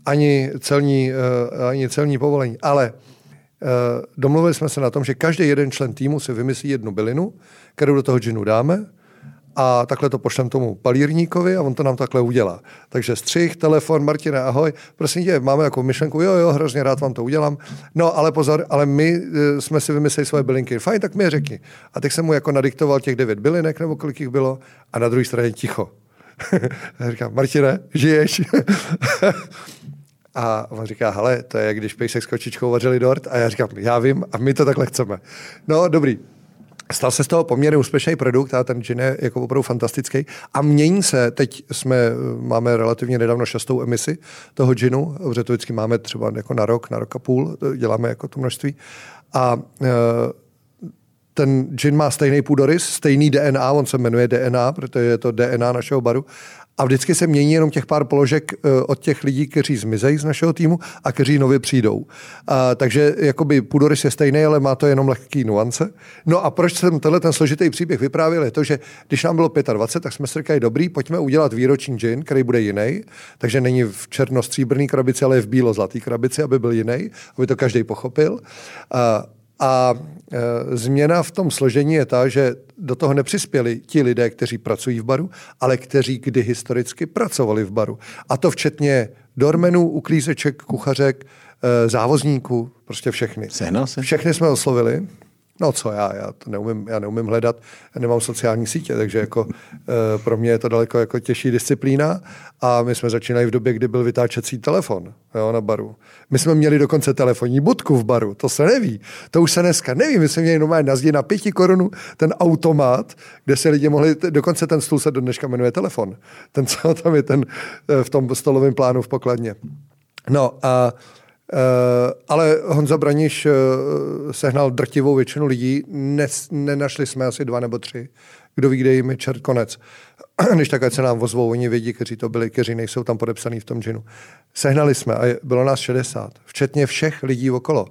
ani 0.05 0.51
celní, 0.59 1.11
uh, 1.51 1.65
ani 1.65 1.89
celní 1.89 2.17
povolení. 2.17 2.57
Ale 2.61 2.91
uh, 2.91 3.69
domluvili 4.17 4.53
jsme 4.53 4.69
se 4.69 4.81
na 4.81 4.89
tom, 4.89 5.03
že 5.03 5.13
každý 5.13 5.47
jeden 5.47 5.71
člen 5.71 5.93
týmu 5.93 6.19
si 6.19 6.33
vymyslí 6.33 6.69
jednu 6.69 6.91
bylinu, 6.91 7.33
kterou 7.75 7.95
do 7.95 8.03
toho 8.03 8.19
ginu 8.19 8.43
dáme, 8.43 8.85
a 9.55 9.85
takhle 9.85 10.09
to 10.09 10.19
pošlem 10.19 10.49
tomu 10.49 10.75
palírníkovi 10.75 11.57
a 11.57 11.61
on 11.61 11.73
to 11.73 11.83
nám 11.83 11.95
takhle 11.95 12.21
udělá. 12.21 12.59
Takže 12.89 13.15
střih, 13.15 13.55
telefon, 13.55 14.05
Martine, 14.05 14.41
ahoj, 14.41 14.73
prosím 14.95 15.23
tě, 15.23 15.39
máme 15.39 15.63
jako 15.63 15.83
myšlenku, 15.83 16.21
jo, 16.21 16.33
jo, 16.33 16.51
hrozně 16.51 16.83
rád 16.83 16.99
vám 16.99 17.13
to 17.13 17.23
udělám. 17.23 17.57
No, 17.95 18.17
ale 18.17 18.31
pozor, 18.31 18.65
ale 18.69 18.85
my 18.85 19.19
uh, 19.19 19.59
jsme 19.59 19.81
si 19.81 19.93
vymysleli 19.93 20.25
svoje 20.25 20.43
bylinky. 20.43 20.79
Fajn, 20.79 20.99
tak 20.99 21.15
mi 21.15 21.23
je 21.23 21.29
řekni. 21.29 21.59
A 21.93 22.01
tak 22.01 22.11
jsem 22.11 22.25
mu 22.25 22.33
jako 22.33 22.51
nadiktoval 22.51 22.99
těch 22.99 23.15
devět 23.15 23.39
bylinek, 23.39 23.79
nebo 23.79 23.95
kolik 23.95 24.19
jich 24.19 24.29
bylo, 24.29 24.59
a 24.93 24.99
na 24.99 25.09
druhé 25.09 25.25
straně 25.25 25.51
ticho. 25.51 25.91
a 26.99 27.11
říkám, 27.11 27.33
Martine, 27.33 27.79
žiješ? 27.93 28.41
A 30.35 30.71
on 30.71 30.85
říká, 30.85 31.09
hele, 31.09 31.43
to 31.43 31.57
je, 31.57 31.73
když 31.73 31.93
pejsek 31.93 32.23
s 32.23 32.25
kočičkou 32.25 32.71
vařili 32.71 32.99
dort. 32.99 33.27
A 33.27 33.37
já 33.37 33.49
říkám, 33.49 33.69
já 33.75 33.99
vím 33.99 34.23
a 34.31 34.37
my 34.37 34.53
to 34.53 34.65
takhle 34.65 34.85
chceme. 34.85 35.17
No, 35.67 35.87
dobrý. 35.87 36.19
Stal 36.91 37.11
se 37.11 37.23
z 37.23 37.27
toho 37.27 37.43
poměrně 37.43 37.77
úspěšný 37.77 38.15
produkt 38.15 38.53
a 38.53 38.63
ten 38.63 38.81
gin 38.81 38.99
je 38.99 39.17
jako 39.21 39.41
opravdu 39.41 39.61
fantastický. 39.61 40.25
A 40.53 40.61
mění 40.61 41.03
se, 41.03 41.31
teď 41.31 41.63
jsme, 41.71 41.97
máme 42.39 42.77
relativně 42.77 43.17
nedávno 43.17 43.45
šestou 43.45 43.81
emisi 43.81 44.17
toho 44.53 44.73
ginu, 44.73 45.15
protože 45.17 45.43
to 45.43 45.53
vždycky 45.53 45.73
máme 45.73 45.97
třeba 45.97 46.31
jako 46.35 46.53
na 46.53 46.65
rok, 46.65 46.89
na 46.89 46.99
rok 46.99 47.15
a 47.15 47.19
půl, 47.19 47.57
děláme 47.77 48.09
jako 48.09 48.27
to 48.27 48.39
množství. 48.39 48.75
A 49.33 49.59
e, 49.81 49.87
ten 51.33 51.63
gin 51.63 51.95
má 51.95 52.11
stejný 52.11 52.41
půdorys, 52.41 52.83
stejný 52.83 53.29
DNA, 53.29 53.71
on 53.71 53.85
se 53.85 53.97
jmenuje 53.97 54.27
DNA, 54.27 54.71
protože 54.71 55.05
je 55.05 55.17
to 55.17 55.31
DNA 55.31 55.71
našeho 55.71 56.01
baru 56.01 56.25
a 56.77 56.85
vždycky 56.85 57.15
se 57.15 57.27
mění 57.27 57.53
jenom 57.53 57.69
těch 57.69 57.85
pár 57.85 58.03
položek 58.03 58.53
uh, 58.53 58.71
od 58.87 58.99
těch 58.99 59.23
lidí, 59.23 59.47
kteří 59.47 59.77
zmizejí 59.77 60.17
z 60.17 60.23
našeho 60.23 60.53
týmu 60.53 60.79
a 61.03 61.11
kteří 61.11 61.39
nově 61.39 61.59
přijdou. 61.59 61.97
Uh, 61.97 62.05
takže 62.75 63.15
jakoby 63.17 63.61
půdorys 63.61 64.03
je 64.03 64.11
stejný, 64.11 64.45
ale 64.45 64.59
má 64.59 64.75
to 64.75 64.87
jenom 64.87 65.09
lehký 65.09 65.43
nuance. 65.43 65.93
No 66.25 66.45
a 66.45 66.51
proč 66.51 66.73
jsem 66.73 66.99
tenhle 66.99 67.19
ten 67.19 67.33
složitý 67.33 67.69
příběh 67.69 67.99
vyprávěl, 67.99 68.43
je 68.43 68.51
to, 68.51 68.63
že 68.63 68.79
když 69.07 69.23
nám 69.23 69.35
bylo 69.35 69.51
25, 69.73 70.03
tak 70.03 70.13
jsme 70.13 70.27
si 70.27 70.39
říkali, 70.39 70.59
dobrý, 70.59 70.89
pojďme 70.89 71.19
udělat 71.19 71.53
výroční 71.53 71.97
gin, 71.97 72.23
který 72.23 72.43
bude 72.43 72.61
jiný, 72.61 73.01
takže 73.37 73.61
není 73.61 73.83
v 73.83 74.07
černostříbrný 74.09 74.87
krabici, 74.87 75.25
ale 75.25 75.37
je 75.37 75.41
v 75.41 75.47
bílo-zlatý 75.47 76.01
krabici, 76.01 76.43
aby 76.43 76.59
byl 76.59 76.71
jiný, 76.71 77.09
aby 77.37 77.47
to 77.47 77.55
každý 77.55 77.83
pochopil. 77.83 78.33
Uh, 78.33 79.34
a 79.59 79.93
e, 80.31 80.77
změna 80.77 81.23
v 81.23 81.31
tom 81.31 81.51
složení 81.51 81.93
je 81.93 82.05
ta, 82.05 82.27
že 82.27 82.55
do 82.77 82.95
toho 82.95 83.13
nepřispěli 83.13 83.79
ti 83.79 84.01
lidé, 84.01 84.29
kteří 84.29 84.57
pracují 84.57 84.99
v 84.99 85.03
baru, 85.03 85.29
ale 85.61 85.77
kteří 85.77 86.17
kdy 86.17 86.41
historicky 86.41 87.05
pracovali 87.05 87.63
v 87.63 87.71
baru. 87.71 87.99
A 88.29 88.37
to 88.37 88.51
včetně 88.51 89.09
dormenů, 89.37 89.89
uklízeček, 89.89 90.61
kuchařek, 90.63 91.25
e, 91.25 91.89
závozníků, 91.89 92.71
prostě 92.85 93.11
všechny. 93.11 93.49
Sehnal 93.49 93.87
se? 93.87 94.01
Všechny 94.01 94.33
jsme 94.33 94.47
oslovili. 94.49 95.07
No 95.61 95.71
co 95.71 95.91
já, 95.91 96.15
já 96.15 96.31
to 96.31 96.49
neumím, 96.49 96.87
já 96.87 96.99
neumím 96.99 97.25
hledat, 97.25 97.55
já 97.95 98.01
nemám 98.01 98.21
sociální 98.21 98.67
sítě, 98.67 98.95
takže 98.95 99.19
jako 99.19 99.47
e, 99.49 100.17
pro 100.17 100.37
mě 100.37 100.49
je 100.49 100.59
to 100.59 100.69
daleko 100.69 100.99
jako 100.99 101.19
těžší 101.19 101.51
disciplína 101.51 102.21
a 102.61 102.83
my 102.83 102.95
jsme 102.95 103.09
začínali 103.09 103.45
v 103.45 103.51
době, 103.51 103.73
kdy 103.73 103.87
byl 103.87 104.03
vytáčecí 104.03 104.57
telefon 104.57 105.13
jo, 105.35 105.51
na 105.51 105.61
baru. 105.61 105.95
My 106.29 106.39
jsme 106.39 106.55
měli 106.55 106.79
dokonce 106.79 107.13
telefonní 107.13 107.59
budku 107.59 107.97
v 107.97 108.03
baru, 108.03 108.33
to 108.33 108.49
se 108.49 108.65
neví, 108.65 109.01
to 109.31 109.41
už 109.41 109.51
se 109.51 109.61
dneska 109.61 109.93
neví, 109.93 110.19
my 110.19 110.29
jsme 110.29 110.43
měli 110.43 110.59
normálně 110.59 110.87
na 110.87 110.95
zdi 110.95 111.11
na 111.11 111.23
pěti 111.23 111.51
korunu 111.51 111.91
ten 112.17 112.31
automat, 112.31 113.13
kde 113.45 113.57
se 113.57 113.69
lidi 113.69 113.89
mohli, 113.89 114.15
dokonce 114.29 114.67
ten 114.67 114.81
stůl 114.81 114.99
se 114.99 115.11
do 115.11 115.21
dneška 115.21 115.47
jmenuje 115.47 115.71
telefon, 115.71 116.15
ten, 116.51 116.65
co 116.65 116.93
tam 116.93 117.15
je 117.15 117.23
ten 117.23 117.45
e, 117.87 118.03
v 118.03 118.09
tom 118.09 118.35
stolovém 118.35 118.73
plánu 118.73 119.01
v 119.01 119.07
pokladně. 119.07 119.55
No 120.29 120.53
a 120.61 120.93
Uh, 120.93 120.99
ale 122.27 122.57
Honza 122.65 122.97
Braniš 122.97 123.45
uh, 123.45 123.51
sehnal 124.31 124.71
drtivou 124.71 125.15
většinu 125.15 125.45
lidí, 125.45 125.83
Nes, 125.87 126.47
nenašli 126.51 127.05
jsme 127.05 127.25
asi 127.25 127.45
dva 127.45 127.59
nebo 127.59 127.79
tři. 127.79 128.09
Kdo 128.55 128.69
ví, 128.69 128.77
kde 128.77 128.93
jim 128.93 129.09
je 129.09 129.17
čert 129.17 129.41
konec. 129.41 129.77
Když 130.55 130.69
tak, 130.69 130.93
se 130.93 131.01
nám 131.01 131.19
vozvou, 131.19 131.49
oni 131.49 131.69
vědí, 131.69 131.93
kteří 131.93 132.15
to 132.15 132.29
byli, 132.29 132.49
kteří 132.49 132.75
nejsou 132.75 133.03
tam 133.03 133.17
podepsaný 133.17 133.59
v 133.59 133.65
tom 133.65 133.81
džinu. 133.81 134.03
Sehnali 134.53 134.95
jsme 134.95 135.15
a 135.15 135.35
bylo 135.43 135.63
nás 135.63 135.79
60, 135.79 136.31
včetně 136.45 136.85
všech 136.85 137.23
lidí 137.23 137.51
okolo. 137.51 137.85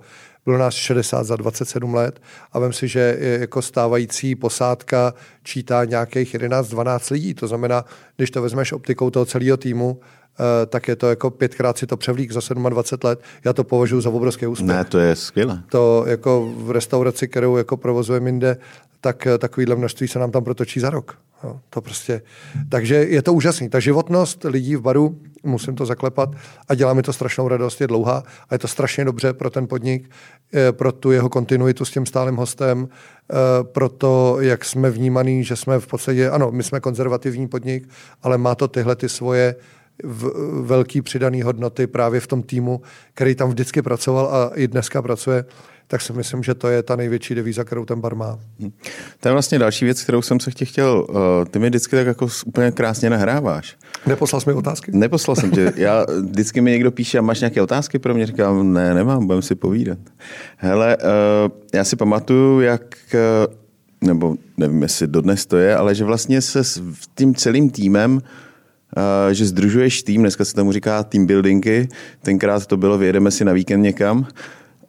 Bylo 0.45 0.59
nás 0.59 0.75
60 0.75 1.25
za 1.25 1.37
27 1.37 1.95
let 1.95 2.21
a 2.53 2.59
vím 2.59 2.73
si, 2.73 2.89
že 2.89 3.17
jako 3.21 3.63
stávající 3.63 4.35
posádka 4.35 5.15
čítá 5.43 5.85
nějakých 5.85 6.35
11-12 6.35 7.13
lidí. 7.13 7.35
To 7.35 7.49
znamená, 7.49 7.85
když 8.17 8.31
to 8.31 8.43
vezmeš 8.43 8.73
optikou 8.73 9.11
toho 9.11 9.27
celého 9.27 9.57
týmu, 9.57 10.01
Eh, 10.01 10.24
tak 10.67 10.89
je 10.89 10.97
to 10.97 11.09
jako 11.09 11.31
pětkrát 11.31 11.79
si 11.79 11.87
to 11.87 11.97
převlík 11.97 12.33
za 12.33 12.41
27 12.55 13.09
let. 13.09 13.21
Já 13.45 13.53
to 13.53 13.65
považuji 13.65 14.01
za 14.01 14.11
obrovský 14.11 14.47
úspěch. 14.47 14.69
Ne, 14.69 14.85
to 14.85 14.99
je 14.99 15.17
skvělé. 15.17 15.63
To 15.69 16.05
jako 16.07 16.53
v 16.57 16.71
restauraci, 16.71 17.29
kterou 17.29 17.57
jako 17.57 17.77
provozujeme 17.77 18.29
jinde, 18.29 18.57
tak 19.05 19.27
eh, 19.27 19.39
takovýhle 19.39 19.77
množství 19.77 20.09
se 20.09 20.19
nám 20.19 20.31
tam 20.31 20.45
protočí 20.45 20.81
za 20.81 20.91
rok. 20.91 21.19
Jo, 21.45 21.61
to 21.71 21.81
prostě, 21.81 22.23
takže 22.69 22.95
je 22.95 23.23
to 23.23 23.33
úžasný. 23.33 23.69
Ta 23.69 23.81
životnost 23.81 24.45
lidí 24.45 24.77
v 24.77 24.81
baru, 24.81 25.19
musím 25.43 25.75
to 25.75 25.87
zaklepat, 25.87 26.29
a 26.69 26.75
dělá 26.75 26.95
mi 26.95 27.03
to 27.03 27.13
strašnou 27.13 27.49
radost, 27.49 27.81
je 27.81 27.87
dlouhá 27.87 28.23
a 28.49 28.55
je 28.55 28.59
to 28.59 28.69
strašně 28.69 29.05
dobře 29.05 29.33
pro 29.33 29.51
ten 29.51 29.67
podnik, 29.67 30.11
eh, 30.55 30.73
pro 30.73 30.93
tu 30.93 31.11
jeho 31.11 31.29
kontinuitu 31.29 31.85
s 31.85 31.91
tím 31.91 32.07
stálým 32.07 32.37
hostem, 32.37 32.89
pro 33.63 33.89
to, 33.89 34.37
jak 34.41 34.65
jsme 34.65 34.91
vnímaný, 34.91 35.45
že 35.45 35.57
jsme 35.57 35.81
v 35.81 35.87
podstatě, 35.87 36.31
ano, 36.31 36.51
my 36.51 36.63
jsme 36.63 36.81
konzervativní 36.81 37.49
podnik, 37.49 37.89
ale 38.23 38.39
má 38.39 38.55
to 38.55 38.69
tyhle 38.69 38.97
ty 38.97 39.09
svoje 39.09 39.55
v, 40.03 40.33
velký 40.63 41.03
přidaný 41.03 41.43
hodnoty 41.43 41.87
právě 41.87 42.21
v 42.21 42.27
tom 42.27 42.43
týmu, 42.43 42.83
který 43.15 43.35
tam 43.35 43.49
vždycky 43.49 43.83
pracoval 43.83 44.27
a 44.27 44.51
i 44.55 44.69
dneska 44.69 45.03
pracuje, 45.03 45.45
tak 45.87 46.01
si 46.01 46.13
myslím, 46.13 46.43
že 46.43 46.55
to 46.55 46.69
je 46.69 46.83
ta 46.83 46.97
největší 46.97 47.35
devíza, 47.35 47.65
kterou 47.65 47.85
ten 47.85 48.01
bar 48.01 48.15
má. 48.15 48.39
Hm. 48.61 48.71
To 49.21 49.29
je 49.29 49.33
vlastně 49.33 49.59
další 49.59 49.85
věc, 49.85 50.03
kterou 50.03 50.23
jsem 50.23 50.41
se 50.41 50.51
tě 50.51 50.65
chtěl. 50.65 51.07
Eh, 51.11 51.45
ty 51.45 51.59
mi 51.59 51.69
vždycky 51.69 51.97
tak 51.97 52.07
jako 52.07 52.29
úplně 52.47 52.71
krásně 52.71 53.11
nahráváš. 53.11 53.77
Neposlal 54.07 54.41
jsi 54.41 54.51
mi 54.51 54.55
otázky? 54.55 54.91
Neposlal 54.95 55.37
jsem 55.37 55.51
tě. 55.51 55.73
Já, 55.77 56.07
vždycky 56.23 56.61
mi 56.61 56.71
někdo 56.71 56.91
píše, 56.91 57.19
a 57.19 57.23
máš 57.23 57.41
nějaké 57.41 57.63
otázky 57.63 57.99
pro 57.99 58.15
mě? 58.15 58.27
Říkám, 58.27 58.73
ne, 58.73 58.95
nemám, 58.95 59.27
budeme 59.27 59.43
si 59.43 59.55
povídat. 59.55 59.99
Hele, 60.57 60.97
eh, 61.01 61.77
já 61.77 61.85
si 61.85 61.97
pamatuju, 61.97 62.61
jak 62.61 62.97
eh, 63.15 63.65
nebo 64.07 64.37
nevím, 64.57 64.83
jestli 64.83 65.07
dodnes 65.07 65.47
to 65.47 65.57
je, 65.57 65.77
ale 65.77 65.95
že 65.95 66.05
vlastně 66.05 66.41
se 66.41 66.65
s 66.65 66.83
tím 67.15 67.35
celým 67.35 67.71
týmem 67.71 68.21
že 69.33 69.47
združuješ 69.47 70.03
tým, 70.03 70.21
dneska 70.21 70.45
se 70.45 70.55
tomu 70.55 70.73
říká 70.73 71.03
team 71.03 71.27
buildingy, 71.27 71.89
tenkrát 72.23 72.67
to 72.67 72.77
bylo, 72.77 72.99
vyjedeme 72.99 73.31
si 73.31 73.45
na 73.45 73.53
víkend 73.53 73.83
někam 73.83 74.27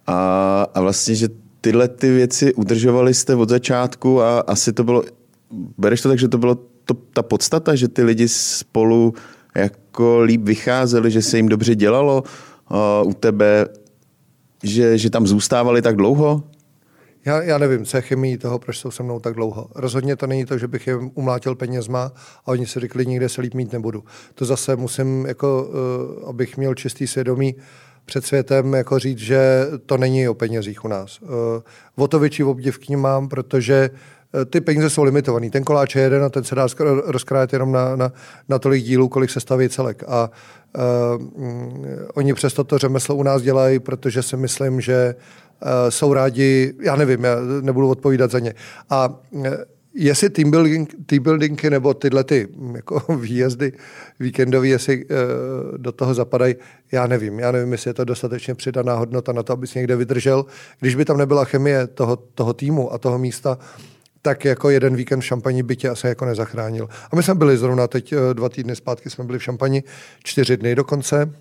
a, 0.08 0.68
a 0.74 0.82
vlastně, 0.82 1.16
že 1.16 1.30
tyhle 1.62 1.88
ty 1.88 2.12
věci 2.12 2.54
udržovali 2.54 3.14
jste 3.14 3.36
od 3.36 3.50
začátku 3.50 4.22
a 4.22 4.40
asi 4.40 4.74
to 4.74 4.84
bylo, 4.84 5.04
bereš 5.78 6.02
to 6.02 6.10
tak, 6.10 6.20
že 6.20 6.28
to 6.28 6.38
bylo 6.38 6.56
to, 6.86 6.94
ta 6.94 7.24
podstata, 7.24 7.76
že 7.76 7.88
ty 7.88 8.04
lidi 8.04 8.28
spolu 8.28 9.14
jako 9.56 10.22
líp 10.22 10.42
vycházeli, 10.44 11.12
že 11.12 11.22
se 11.22 11.38
jim 11.38 11.50
dobře 11.50 11.76
dělalo, 11.76 12.24
uh, 13.04 13.10
u 13.10 13.14
tebe, 13.14 13.68
že, 14.64 14.98
že 14.98 15.10
tam 15.10 15.28
zůstávali 15.28 15.82
tak 15.82 15.96
dlouho? 15.96 16.44
Já, 17.26 17.42
já 17.42 17.58
nevím, 17.58 17.86
co 17.86 17.98
je 17.98 18.02
chemii 18.02 18.38
toho, 18.38 18.60
proč 18.60 18.78
jsou 18.78 18.92
se 18.92 19.04
mnou 19.04 19.20
tak 19.20 19.34
dlouho. 19.34 19.68
Rozhodně 19.76 20.16
to 20.16 20.28
není 20.28 20.46
to, 20.46 20.58
že 20.58 20.68
bych 20.68 20.88
je 20.88 20.96
umlátil 20.96 21.56
penězma 21.56 22.12
a 22.46 22.48
oni 22.48 22.68
si 22.68 22.80
řekli, 22.80 23.06
nikde 23.06 23.30
se 23.30 23.42
líp 23.42 23.54
mít 23.54 23.74
nebudu. 23.74 24.04
To 24.36 24.46
zase 24.46 24.76
musím, 24.76 25.26
jako, 25.26 25.64
uh, 26.22 26.30
abych 26.30 26.58
měl 26.58 26.74
čistý 26.76 27.08
svědomí, 27.08 27.56
před 28.06 28.26
světem 28.26 28.74
jako 28.74 29.00
říct, 29.00 29.18
že 29.18 29.68
to 29.86 29.98
není 29.98 30.28
o 30.28 30.34
penězích 30.34 30.86
u 30.86 30.88
nás. 30.88 31.22
Uh, 31.22 31.30
o 31.96 32.08
to 32.08 32.20
větší 32.20 32.44
obdiv 32.44 32.78
k 32.78 32.90
ním 32.90 33.00
mám, 33.00 33.30
protože 33.30 33.90
uh, 34.34 34.46
ty 34.46 34.62
peníze 34.62 34.90
jsou 34.90 35.04
limitovaný. 35.04 35.50
Ten 35.50 35.64
koláč 35.64 35.96
je 35.96 36.02
jeden 36.02 36.24
a 36.24 36.30
ten 36.30 36.44
se 36.44 36.56
dá 36.56 36.68
rozkrájet 37.06 37.54
jenom 37.54 37.72
na, 37.72 37.96
na, 37.96 38.12
na 38.50 38.60
tolik 38.60 38.84
dílů, 38.84 39.10
kolik 39.10 39.30
se 39.30 39.40
staví 39.40 39.70
celek. 39.70 40.04
A 40.08 40.32
uh, 40.78 41.44
um, 41.46 41.86
oni 42.14 42.34
přesto 42.34 42.64
to 42.64 42.78
řemeslo 42.78 43.16
u 43.16 43.24
nás 43.24 43.42
dělají, 43.42 43.80
protože 43.80 44.22
si 44.22 44.38
myslím, 44.38 44.82
že 44.82 45.16
uh, 45.18 45.45
jsou 45.90 46.14
rádi, 46.14 46.74
já 46.82 46.96
nevím, 46.96 47.24
já 47.24 47.36
nebudu 47.62 47.90
odpovídat 47.90 48.32
za 48.32 48.40
ně. 48.40 48.54
A 48.90 49.20
uh, 49.32 49.48
jestli 49.96 50.30
team, 50.30 50.52
building, 50.52 50.94
team 51.06 51.24
buildingy 51.24 51.70
nebo 51.70 51.94
tyhle 51.94 52.24
ty 52.24 52.48
mm, 52.56 52.76
jako 52.76 53.16
výjezdy 53.20 53.74
víkendové, 54.20 54.68
jestli 54.68 55.06
uh, 55.06 55.78
do 55.78 55.92
toho 55.92 56.14
zapadají, 56.14 56.56
já 56.92 57.08
nevím. 57.08 57.40
Já 57.40 57.52
nevím, 57.52 57.72
jestli 57.72 57.90
je 57.90 57.94
to 57.94 58.06
dostatečně 58.06 58.56
přidaná 58.56 58.96
hodnota 58.96 59.32
na 59.32 59.44
to, 59.44 59.54
abys 59.54 59.74
někde 59.74 59.96
vydržel. 59.96 60.46
Když 60.80 60.96
by 60.96 61.06
tam 61.06 61.18
nebyla 61.18 61.46
chemie 61.46 61.88
toho, 61.88 62.16
toho 62.16 62.54
týmu 62.54 62.94
a 62.94 62.98
toho 62.98 63.18
místa, 63.18 63.58
tak 64.26 64.46
jako 64.46 64.70
jeden 64.70 64.96
víkend 64.96 65.20
v 65.20 65.26
Šampani 65.26 65.64
by 65.64 65.76
tě 65.76 65.90
asi 65.90 66.08
jako 66.08 66.26
nezachránil. 66.26 66.90
A 67.12 67.16
my 67.16 67.24
jsme 67.24 67.36
byli 67.36 67.58
zrovna 67.58 67.88
teď 67.88 68.14
eh, 68.14 68.34
dva 68.34 68.50
týdny 68.50 68.76
zpátky, 68.76 69.10
jsme 69.10 69.24
byli 69.24 69.40
v 69.40 69.44
Šampani, 69.44 69.84
čtyři 70.24 70.58
dny 70.58 70.76
dokonce. 70.76 71.34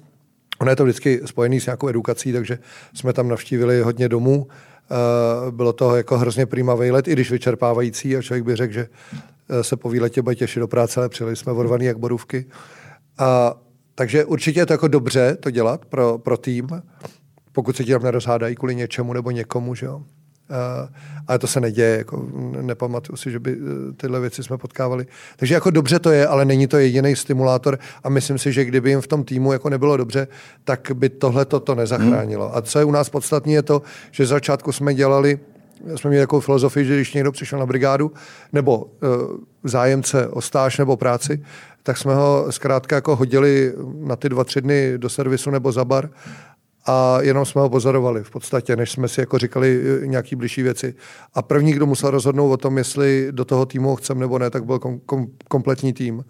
Ono 0.61 0.71
je 0.71 0.77
to 0.77 0.85
vždycky 0.85 1.21
spojený 1.25 1.61
s 1.61 1.67
nějakou 1.67 1.89
edukací, 1.89 2.33
takže 2.33 2.59
jsme 2.95 3.13
tam 3.13 3.29
navštívili 3.29 3.83
hodně 3.83 4.09
domů. 4.09 4.47
Eh, 4.91 5.51
bylo 5.51 5.73
to 5.73 5.97
jako 5.97 6.19
hrozně 6.19 6.47
prýma 6.47 6.75
výlet, 6.75 7.09
i 7.09 7.13
když 7.13 7.31
vyčerpávající 7.31 8.17
a 8.17 8.23
člověk 8.23 8.45
by 8.45 8.57
řekl, 8.57 8.73
že 8.73 8.89
eh, 9.49 9.65
se 9.65 9.77
po 9.77 9.91
výletě 9.91 10.23
bude 10.23 10.35
těšit 10.35 10.61
do 10.61 10.69
práce, 10.69 11.01
ale 11.01 11.09
přijeli 11.09 11.37
jsme 11.37 11.53
vorvaný 11.53 11.85
jak 11.85 11.99
borůvky. 11.99 12.47
A, 13.19 13.55
takže 13.95 14.25
určitě 14.25 14.61
je 14.61 14.67
to 14.67 14.73
jako 14.73 14.89
dobře 14.89 15.37
to 15.41 15.51
dělat 15.51 15.85
pro, 15.85 16.19
pro 16.19 16.37
tým, 16.37 16.69
pokud 17.53 17.77
se 17.77 17.85
ti 17.85 17.93
tam 17.93 18.03
nerozhádají 18.03 18.55
kvůli 18.55 18.75
něčemu 18.75 19.13
nebo 19.13 19.31
někomu, 19.31 19.75
že 19.75 19.87
jo. 19.87 20.03
Ale 21.29 21.39
to 21.39 21.47
se 21.47 21.61
neděje, 21.61 21.99
jako 21.99 22.29
nepamatuju 22.61 23.17
si, 23.17 23.31
že 23.31 23.39
by 23.39 23.57
uh, 23.57 23.69
tyhle 23.97 24.21
věci 24.21 24.43
jsme 24.43 24.59
potkávali. 24.59 25.07
Takže 25.37 25.55
jako 25.55 25.71
dobře 25.71 25.99
to 25.99 26.11
je, 26.11 26.27
ale 26.27 26.45
není 26.45 26.67
to 26.67 26.79
jediný 26.79 27.17
stimulátor 27.17 27.79
a 28.05 28.09
myslím 28.09 28.39
si, 28.39 28.53
že 28.53 28.65
kdyby 28.65 28.91
jim 28.91 29.01
v 29.01 29.07
tom 29.07 29.25
týmu 29.25 29.53
jako 29.53 29.69
nebylo 29.69 29.97
dobře, 29.97 30.29
tak 30.65 30.93
by 30.95 31.09
tohle 31.09 31.45
to 31.45 31.75
nezachránilo. 31.75 32.49
Hmm. 32.49 32.59
A 32.59 32.61
co 32.61 32.79
je 32.79 32.85
u 32.85 32.91
nás 32.91 33.09
podstatné 33.09 33.53
je 33.53 33.63
to, 33.63 33.83
že 34.11 34.27
z 34.27 34.29
začátku 34.29 34.73
jsme 34.73 34.95
dělali 34.95 35.39
jsme 35.97 36.11
měli 36.11 36.23
takovou 36.23 36.41
filozofii, 36.41 36.87
že 36.87 36.95
když 36.95 37.15
někdo 37.15 37.33
přišel 37.33 37.59
na 37.59 37.67
brigádu 37.67 38.13
nebo 38.53 38.79
uh, 38.79 38.91
zájemce 39.65 40.29
o 40.29 40.41
stáž 40.41 40.79
nebo 40.79 40.97
práci, 40.97 41.45
tak 41.83 41.99
jsme 41.99 42.15
ho 42.15 42.47
zkrátka 42.51 42.97
jako 42.97 43.17
hodili 43.17 43.73
na 43.99 44.17
ty 44.17 44.29
dva, 44.29 44.45
tři 44.45 44.61
dny 44.61 44.93
do 44.97 45.09
servisu 45.09 45.51
nebo 45.51 45.73
za 45.73 45.85
bar 45.85 46.11
a 46.87 47.19
jenom 47.21 47.45
jsme 47.45 47.61
ho 47.61 47.71
pozorovali 47.71 48.25
v 48.25 48.31
podstatě, 48.31 48.77
než 48.77 48.91
jsme 48.91 49.09
si 49.09 49.21
jako 49.21 49.39
říkali 49.39 49.81
eh, 50.03 50.07
nějaký 50.07 50.37
blížší 50.37 50.63
věci. 50.63 50.95
A 51.35 51.43
první, 51.43 51.73
kdo 51.73 51.87
musel 51.87 52.11
rozhodnout 52.11 52.53
o 52.53 52.57
tom, 52.57 52.79
jestli 52.79 53.29
do 53.31 53.45
toho 53.45 53.67
týmu 53.67 53.97
chcem 53.97 54.19
nebo 54.19 54.39
ne, 54.39 54.51
tak 54.51 54.65
byl 54.65 54.79
kom, 54.79 54.99
kom, 55.07 55.27
kompletní 55.49 55.93
tým. 55.93 56.25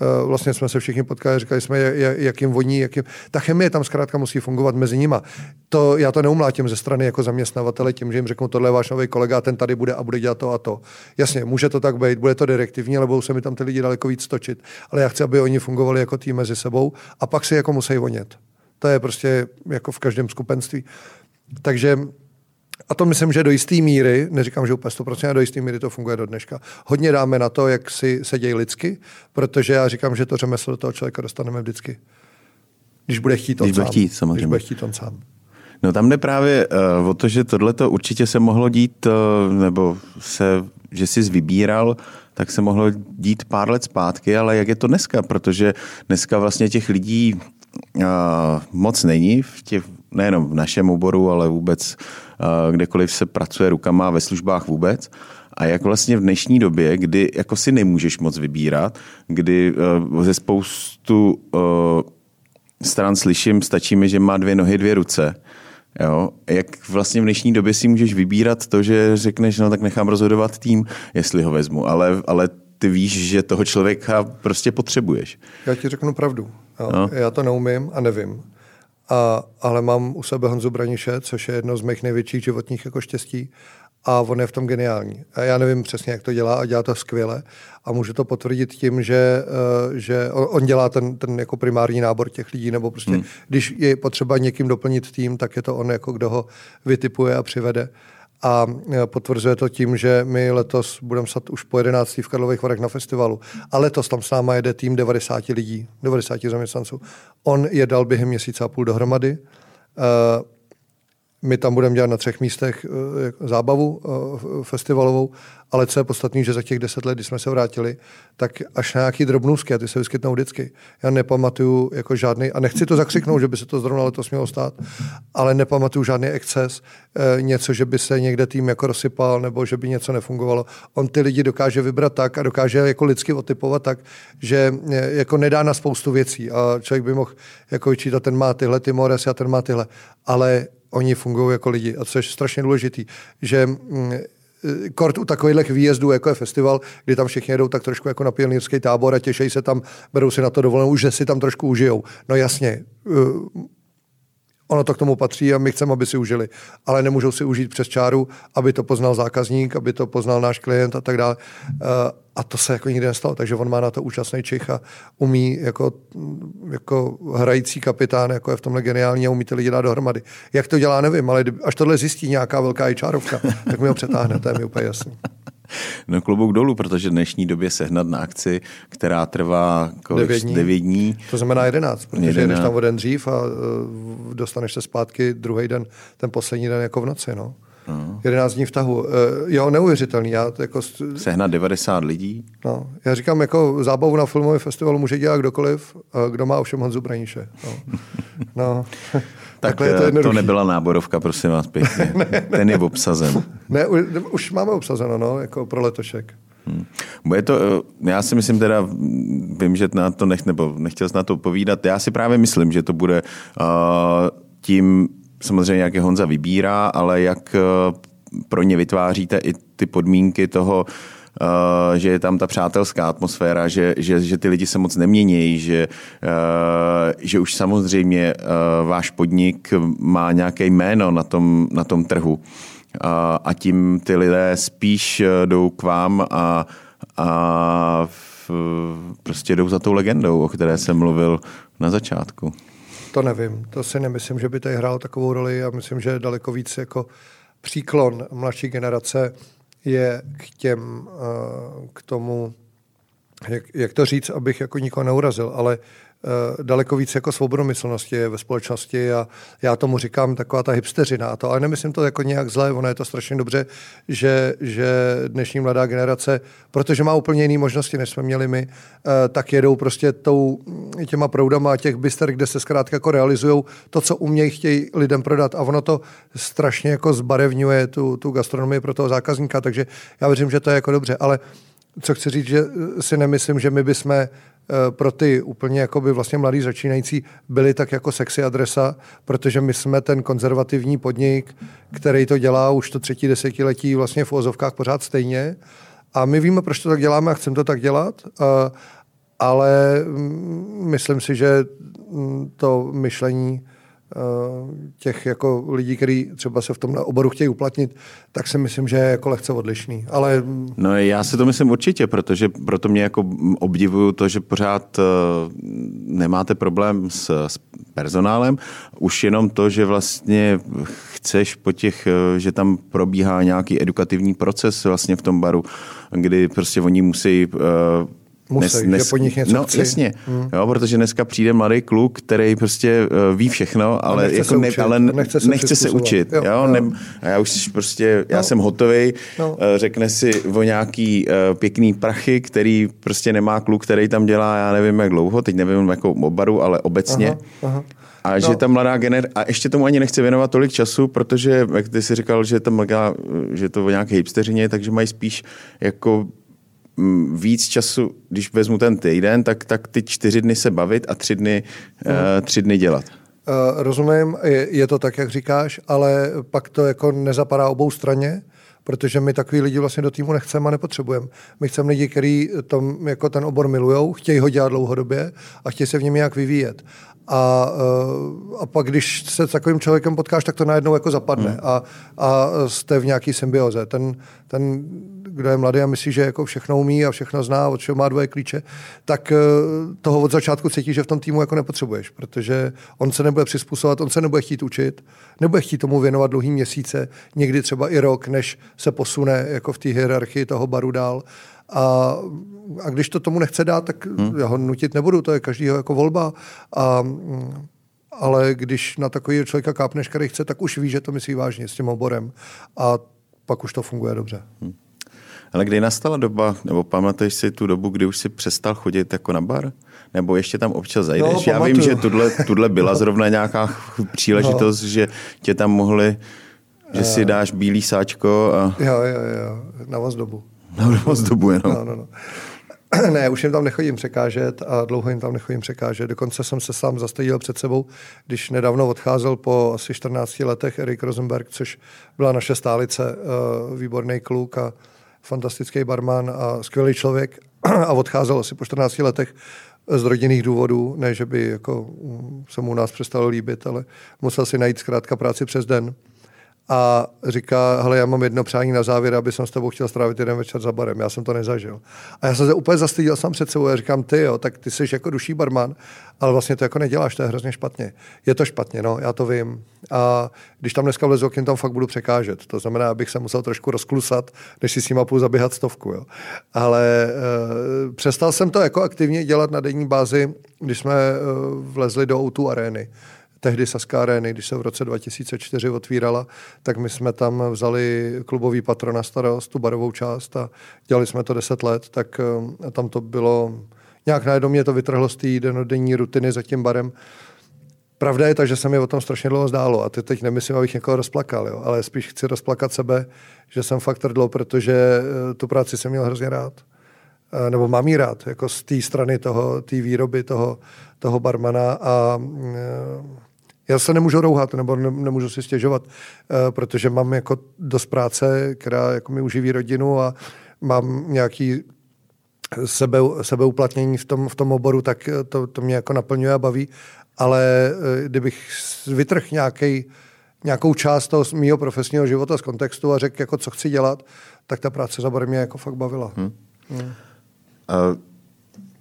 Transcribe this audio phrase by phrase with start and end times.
[0.00, 1.78] Eh, vlastně jsme se všichni potkali, říkali jsme,
[2.16, 3.04] jak jim voní, jak jim...
[3.30, 5.22] Ta chemie tam zkrátka musí fungovat mezi nima.
[5.68, 8.90] To, já to neumlátím ze strany jako zaměstnavatele tím, že jim řeknu, tohle je váš
[8.90, 10.80] nový kolega, ten tady bude a bude dělat to a to.
[11.18, 13.82] Jasně, může to tak být, bude to direktivní, ale budou se mi tam ty lidi
[13.82, 14.62] daleko víc točit.
[14.90, 17.96] Ale já chci, aby oni fungovali jako tým mezi sebou a pak si jako musí
[17.96, 18.36] vonět.
[18.82, 20.84] To je prostě jako v každém skupenství.
[21.62, 21.98] Takže
[22.88, 25.78] a to myslím, že do jisté míry, neříkám, že úplně 100%, ale do jisté míry
[25.78, 26.60] to funguje do dneška.
[26.86, 28.98] Hodně dáme na to, jak si sedějí lidsky,
[29.32, 31.98] protože já říkám, že to řemeslo do toho člověka dostaneme vždycky.
[33.06, 33.90] Když bude chtít on Když bude sám.
[33.90, 34.34] chtít, samozřejmě.
[34.34, 35.20] Když bude chtít on sám.
[35.82, 36.68] No tam jde právě
[37.00, 39.12] uh, o to, že tohle to určitě se mohlo dít, uh,
[39.52, 41.96] nebo se, že jsi vybíral,
[42.34, 45.22] tak se mohlo dít pár let zpátky, ale jak je to dneska?
[45.22, 45.74] Protože
[46.08, 47.40] dneska vlastně těch lidí
[48.72, 51.96] moc není, v těch, nejenom v našem oboru, ale vůbec
[52.70, 55.10] kdekoliv se pracuje rukama ve službách vůbec.
[55.56, 59.74] A jak vlastně v dnešní době, kdy jako si nemůžeš moc vybírat, kdy
[60.12, 61.60] uh, ze spoustu uh,
[62.82, 65.34] stran slyším, stačí mi, že má dvě nohy, dvě ruce.
[66.00, 66.30] Jo?
[66.50, 70.58] Jak vlastně v dnešní době si můžeš vybírat to, že řekneš, no tak nechám rozhodovat
[70.58, 72.48] tým, jestli ho vezmu, ale, ale
[72.82, 75.38] ty víš, že toho člověka prostě potřebuješ.
[75.66, 76.50] Já ti řeknu pravdu.
[76.92, 77.10] No.
[77.12, 78.42] Já to neumím a nevím.
[79.08, 83.00] A, ale mám u sebe Honzu Braniše, což je jedno z mých největších životních jako
[83.00, 83.50] štěstí
[84.04, 85.24] a on je v tom geniální.
[85.34, 87.42] A já nevím přesně, jak to dělá a dělá to skvěle
[87.84, 89.44] a můžu to potvrdit tím, že,
[89.88, 93.24] uh, že on dělá ten, ten jako primární nábor těch lidí, nebo prostě, hmm.
[93.48, 96.46] když je potřeba někým doplnit tým, tak je to on, jako kdo ho
[96.84, 97.88] vytipuje a přivede
[98.42, 102.18] a e, potvrzuje to tím, že my letos budeme sat už po 11.
[102.18, 103.40] v Karlových Varech na festivalu.
[103.70, 107.00] A letos tam s náma jede tým 90 lidí, 90 zaměstnanců.
[107.42, 109.30] On je dal během měsíce a půl dohromady.
[109.30, 109.38] E,
[111.42, 114.00] my tam budeme dělat na třech místech e, zábavu
[114.62, 115.30] festivalovou
[115.72, 117.96] ale co je podstatné, že za těch deset let, kdy jsme se vrátili,
[118.36, 120.72] tak až na nějaký drobnůzky, a ty se vyskytnou vždycky.
[121.02, 124.46] Já nepamatuju jako žádný, a nechci to zakřiknout, že by se to zrovna letos mělo
[124.46, 124.74] stát,
[125.34, 126.82] ale nepamatuju žádný exces,
[127.38, 130.66] e, něco, že by se někde tým jako rozsypal, nebo že by něco nefungovalo.
[130.94, 133.98] On ty lidi dokáže vybrat tak a dokáže jako lidsky otypovat tak,
[134.42, 134.74] že
[135.08, 137.32] jako nedá na spoustu věcí a člověk by mohl
[137.70, 139.86] jako vyčítat, ten má tyhle ty mores a ten má tyhle,
[140.26, 143.06] ale oni fungují jako lidi a co je strašně důležitý,
[143.42, 144.12] že mm,
[144.94, 148.30] kort u takových výjezdů, jako je festival, kdy tam všichni jedou tak trošku jako na
[148.30, 149.82] pionýrský tábor a těší se tam,
[150.12, 152.02] berou si na to dovolenou, že si tam trošku užijou.
[152.28, 153.10] No jasně, eh,
[154.72, 156.48] ono to k tomu patří a my chceme, aby si užili.
[156.86, 160.96] Ale nemůžou si užít přes čáru, aby to poznal zákazník, aby to poznal náš klient
[160.96, 161.36] a tak dále.
[161.68, 164.80] Eh, a to se jako nikdy nestalo, takže on má na to úžasný čich a
[165.18, 165.92] umí jako,
[166.70, 170.22] jako hrající kapitán, jako je v tomhle geniální a umí ty lidi dát dohromady.
[170.52, 174.38] Jak to dělá, nevím, ale až tohle zjistí nějaká velká čárovka, tak mi ho přetáhne,
[174.38, 175.12] to je mi úplně jasný.
[176.08, 180.54] No klobouk dolů, protože v dnešní době sehnat na akci, která trvá kolik, 9 dní.
[180.54, 181.18] 9 dní.
[181.30, 182.48] To znamená 11, protože 11.
[182.48, 186.82] jdeš tam o den dřív a uh, dostaneš se zpátky druhý den, ten poslední den
[186.82, 187.34] jako v noci.
[187.36, 187.54] No.
[187.88, 188.20] No.
[188.24, 189.02] 11 dní v tahu.
[189.02, 189.08] Uh,
[189.46, 190.30] jo, neuvěřitelný.
[190.30, 190.80] Já to jako...
[191.16, 192.46] Sehnat 90 lidí?
[192.64, 192.86] No.
[193.04, 195.96] Já říkám, jako zábavu na filmovém festivalu může dělat kdokoliv,
[196.30, 197.48] kdo má ovšem Honzu Braníše.
[197.64, 197.70] No.
[198.56, 198.84] no.
[199.60, 202.12] tak je to, to nebyla náborovka, prosím vás pěkně.
[202.16, 203.42] ne, ne, Ten je obsazen.
[203.68, 203.86] Ne,
[204.30, 206.34] už máme obsazeno, no, jako pro letošek.
[206.66, 206.84] Hmm.
[207.24, 208.88] Bude to, eh, já si myslím teda,
[209.60, 212.72] vím, že na to nech, nebo nechtěl jsi na to povídat, já si právě myslím,
[212.72, 213.66] že to bude uh,
[214.60, 215.08] tím,
[215.42, 217.56] samozřejmě jak je Honza vybírá, ale jak
[217.90, 217.98] uh,
[218.48, 220.84] pro ně vytváříte i ty podmínky toho,
[221.40, 225.58] Uh, že je tam ta přátelská atmosféra, že, že, že ty lidi se moc nemění,
[225.58, 228.34] že, uh, že už samozřejmě
[228.84, 232.40] váš podnik má nějaké jméno na tom, na tom trhu
[233.44, 236.66] a tím ty lidé spíš jdou k vám a,
[237.16, 238.50] a v,
[239.22, 241.40] prostě jdou za tou legendou, o které jsem mluvil
[241.80, 242.52] na začátku.
[243.12, 245.58] To nevím, to si nemyslím, že by tady hrál takovou roli.
[245.58, 247.06] Já myslím, že daleko víc jako
[247.60, 249.34] příklon mladší generace
[249.84, 252.54] je k těm, eh, k tomu,
[253.48, 255.82] jak, jak to říct, abych jako nikoho neurazil, ale uh,
[256.62, 259.28] daleko víc jako svobodomyslnosti ve společnosti a
[259.62, 262.88] já tomu říkám taková ta hipsteřina a to, ale nemyslím to jako nějak zlé, ono
[262.88, 263.66] je to strašně dobře,
[264.08, 269.12] že, že dnešní mladá generace, protože má úplně jiné možnosti, než jsme měli my, uh,
[269.28, 270.58] tak jedou prostě tou,
[271.06, 275.54] těma proudama těch byster, kde se zkrátka jako realizují to, co umějí, chtějí lidem prodat
[275.54, 276.00] a ono to
[276.36, 279.86] strašně jako zbarevňuje tu, tu gastronomii pro toho zákazníka, takže
[280.20, 281.38] já věřím, že to je jako dobře, ale
[282.00, 282.64] co chci říct, že
[283.00, 284.28] si nemyslím, že my bychom
[284.70, 289.74] Eh, pro ty úplně jakoby vlastně mladý začínající byli tak jako sexy adresa, protože my
[289.74, 291.54] jsme ten konzervativní podnik,
[291.94, 295.56] který to dělá už to třetí desetiletí vlastně v ozovkách pořád stejně.
[296.14, 298.44] A my víme, proč to tak děláme a chceme to tak dělat, eh,
[299.38, 301.64] ale mm, myslím si, že
[302.10, 303.71] mm, to myšlení Eh,
[304.98, 307.96] těch jako lidí, kteří třeba se v tom oboru chtějí uplatnit,
[308.32, 310.06] tak si myslím, že je jako lehce odlišný.
[310.10, 310.42] Ale...
[310.76, 313.24] No já si to myslím určitě, protože proto mě jako
[313.58, 315.02] obdivuju to, že pořád eh,
[316.06, 317.58] nemáte problém s, s
[317.94, 318.58] personálem,
[318.98, 324.84] už jenom to, že vlastně chceš po těch, eh, že tam probíhá nějaký edukativní proces
[324.84, 325.62] vlastně v tom baru,
[326.10, 327.48] kdy prostě oni musí
[328.52, 329.78] Musí, dnes, dnes, že po nich něco No chci.
[329.78, 330.48] jasně, hmm.
[330.52, 334.58] jo, protože dneska přijde mladý kluk, který prostě uh, ví všechno, ale, nechce, jako se,
[334.58, 336.32] ne, učit, ale nechce se, nechce se učit.
[336.32, 336.66] Jo, jo, jo.
[336.66, 336.80] Ne,
[337.22, 338.42] a já už prostě, já no.
[338.42, 339.50] jsem hotový, no.
[339.50, 344.56] uh, řekne si o nějaký uh, pěkný prachy, který prostě nemá kluk, který tam dělá,
[344.56, 347.28] já nevím jak dlouho, teď nevím jako obaru, ale obecně.
[347.28, 347.84] Aha, aha.
[348.24, 348.40] A no.
[348.40, 349.28] že ta mladá gener...
[349.34, 352.70] A ještě tomu ani nechce věnovat tolik času, protože, jak ty jsi říkal, že, to
[352.70, 353.14] mladá,
[353.52, 355.42] že to o nějaké hipsteřině, takže mají spíš
[355.80, 356.26] jako
[357.34, 361.36] víc času, když vezmu ten týden, tak, tak ty čtyři dny se bavit a tři
[361.36, 361.62] dny,
[362.06, 362.12] uh,
[362.44, 363.04] tři dny dělat.
[363.48, 368.42] Uh, rozumím, je, je to tak, jak říkáš, ale pak to jako nezapadá obou straně,
[368.84, 371.26] protože my takový lidi vlastně do týmu nechceme a nepotřebujeme.
[371.60, 372.50] My chceme lidi, kteří
[373.06, 375.32] jako ten obor milují, chtějí ho dělat dlouhodobě
[375.64, 376.82] a chtějí se v něm nějak vyvíjet.
[377.28, 381.50] A, eh, a pak, když se s takovým člověkem potkáš, tak to najednou jako zapadne
[381.50, 381.60] hmm.
[381.62, 381.82] a,
[382.18, 383.86] a jste v nějaký symbioze.
[383.86, 384.16] Ten,
[384.48, 384.84] ten,
[385.34, 388.08] kdo je mladý a myslí, že jako všechno umí a všechno zná, od čeho má
[388.08, 388.62] dvoje klíče,
[389.04, 389.36] tak eh,
[390.00, 394.00] toho od začátku cítí, že v tom týmu jako nepotřebuješ, protože on se nebude přizpůsobovat,
[394.00, 395.04] on se nebude chtít učit,
[395.40, 399.78] nebude chtít tomu věnovat dlouhý měsíce, někdy třeba i rok, než se posune jako v
[399.78, 401.22] té hierarchii toho baru dál.
[401.68, 402.16] A,
[402.82, 404.38] a když to tomu nechce dát, tak hmm.
[404.38, 406.32] já ho nutit nebudu, to je každýho jako volba.
[406.76, 407.04] A,
[408.12, 411.68] ale když na takový člověka kápneš, který chce, tak už ví, že to myslí vážně
[411.68, 412.32] s tím oborem.
[412.76, 412.98] A
[413.46, 414.42] pak už to funguje dobře.
[414.60, 414.74] Hmm.
[415.52, 419.32] Ale kdy nastala doba, nebo pamatuješ si tu dobu, kdy už si přestal chodit jako
[419.32, 419.72] na bar?
[420.14, 421.46] Nebo ještě tam občas zajdeš?
[421.46, 423.70] No, Já vím, že tuhle, tuhle byla zrovna nějaká
[424.12, 424.88] příležitost, no.
[424.88, 425.08] že
[425.42, 426.16] tě tam mohli,
[426.92, 428.76] že si dáš bílý sáčko a...
[428.84, 430.44] Jo, jo, jo, na vás dobu.
[430.76, 431.74] Na vás dobu jenom.
[431.74, 432.08] No, no, no.
[433.10, 436.10] Ne, už jim tam nechodím překážet a dlouho jim tam nechodím překážet.
[436.10, 437.86] Dokonce jsem se sám zastavil před sebou,
[438.26, 441.78] když nedávno odcházel po asi 14 letech Erik Rosenberg, což
[442.18, 443.16] byla naše stálice,
[443.70, 444.72] uh, výborný kluk a
[445.22, 447.38] fantastický barman a skvělý člověk
[447.86, 449.34] a odcházel asi po 14 letech
[449.86, 453.84] z rodinných důvodů, ne, že by jako mm, se mu u nás přestalo líbit, ale
[454.22, 455.94] musel si najít zkrátka práci přes den.
[456.68, 460.18] A říká, hele, já mám jedno přání na závěr, aby jsem s tebou chtěl strávit
[460.18, 461.00] jeden večer za barem.
[461.00, 461.80] Já jsem to nezažil.
[462.22, 463.68] A já jsem se úplně zastyděl sám před sebou.
[463.68, 465.74] Já říkám, ty jo, tak ty jsi jako duší barman,
[466.20, 467.92] ale vlastně to jako neděláš, to je hrozně špatně.
[468.26, 469.64] Je to špatně, no, já to vím.
[469.90, 472.46] A když tam dneska vlezu okým, tam fakt budu překážet.
[472.46, 474.30] To znamená, abych se musel trošku rozklusat,
[474.62, 475.92] než si s ním půl zaběhat stovku.
[475.92, 476.04] Jo.
[476.54, 481.14] Ale e, přestal jsem to jako aktivně dělat na denní bázi, když jsme e,
[481.60, 482.88] vlezli do o arény
[483.42, 486.26] tehdy Saska Areny, když se v roce 2004 otvírala,
[486.62, 490.50] tak my jsme tam vzali klubový patron na starost, tu barovou část a
[490.86, 493.60] dělali jsme to 10 let, tak eh, tam to bylo,
[494.06, 496.92] nějak najednou mě to vytrhlo z té denodenní rutiny za tím barem.
[497.98, 500.56] Pravda je ta, že se mi o tom strašně dlouho zdálo a ty teď nemyslím,
[500.56, 503.06] abych někoho rozplakal, jo, ale spíš chci rozplakat sebe,
[503.48, 506.52] že jsem fakt trdlo, protože eh, tu práci jsem měl hrozně rád
[507.32, 510.58] eh, nebo mám jí rád, jako z té strany toho, té výroby toho,
[510.98, 512.20] toho barmana a
[513.68, 515.90] já se nemůžu rouhat nebo ne, nemůžu si stěžovat, uh,
[516.50, 520.14] protože mám jako dost práce, která jako mi uživí rodinu a
[520.60, 521.62] mám nějaký
[522.64, 526.68] sebe, sebeuplatnění v tom, v tom oboru, tak to, to mě jako naplňuje a baví,
[527.18, 528.48] ale uh, kdybych
[528.86, 529.84] vytrhl nějaký
[530.44, 534.02] nějakou část toho mého profesního života z kontextu a řekl, jako co chci dělat,
[534.46, 536.12] tak ta práce za mě jako fakt bavila.
[536.16, 536.32] Hmm.
[536.70, 536.92] Hmm.
[537.68, 538.11] Uh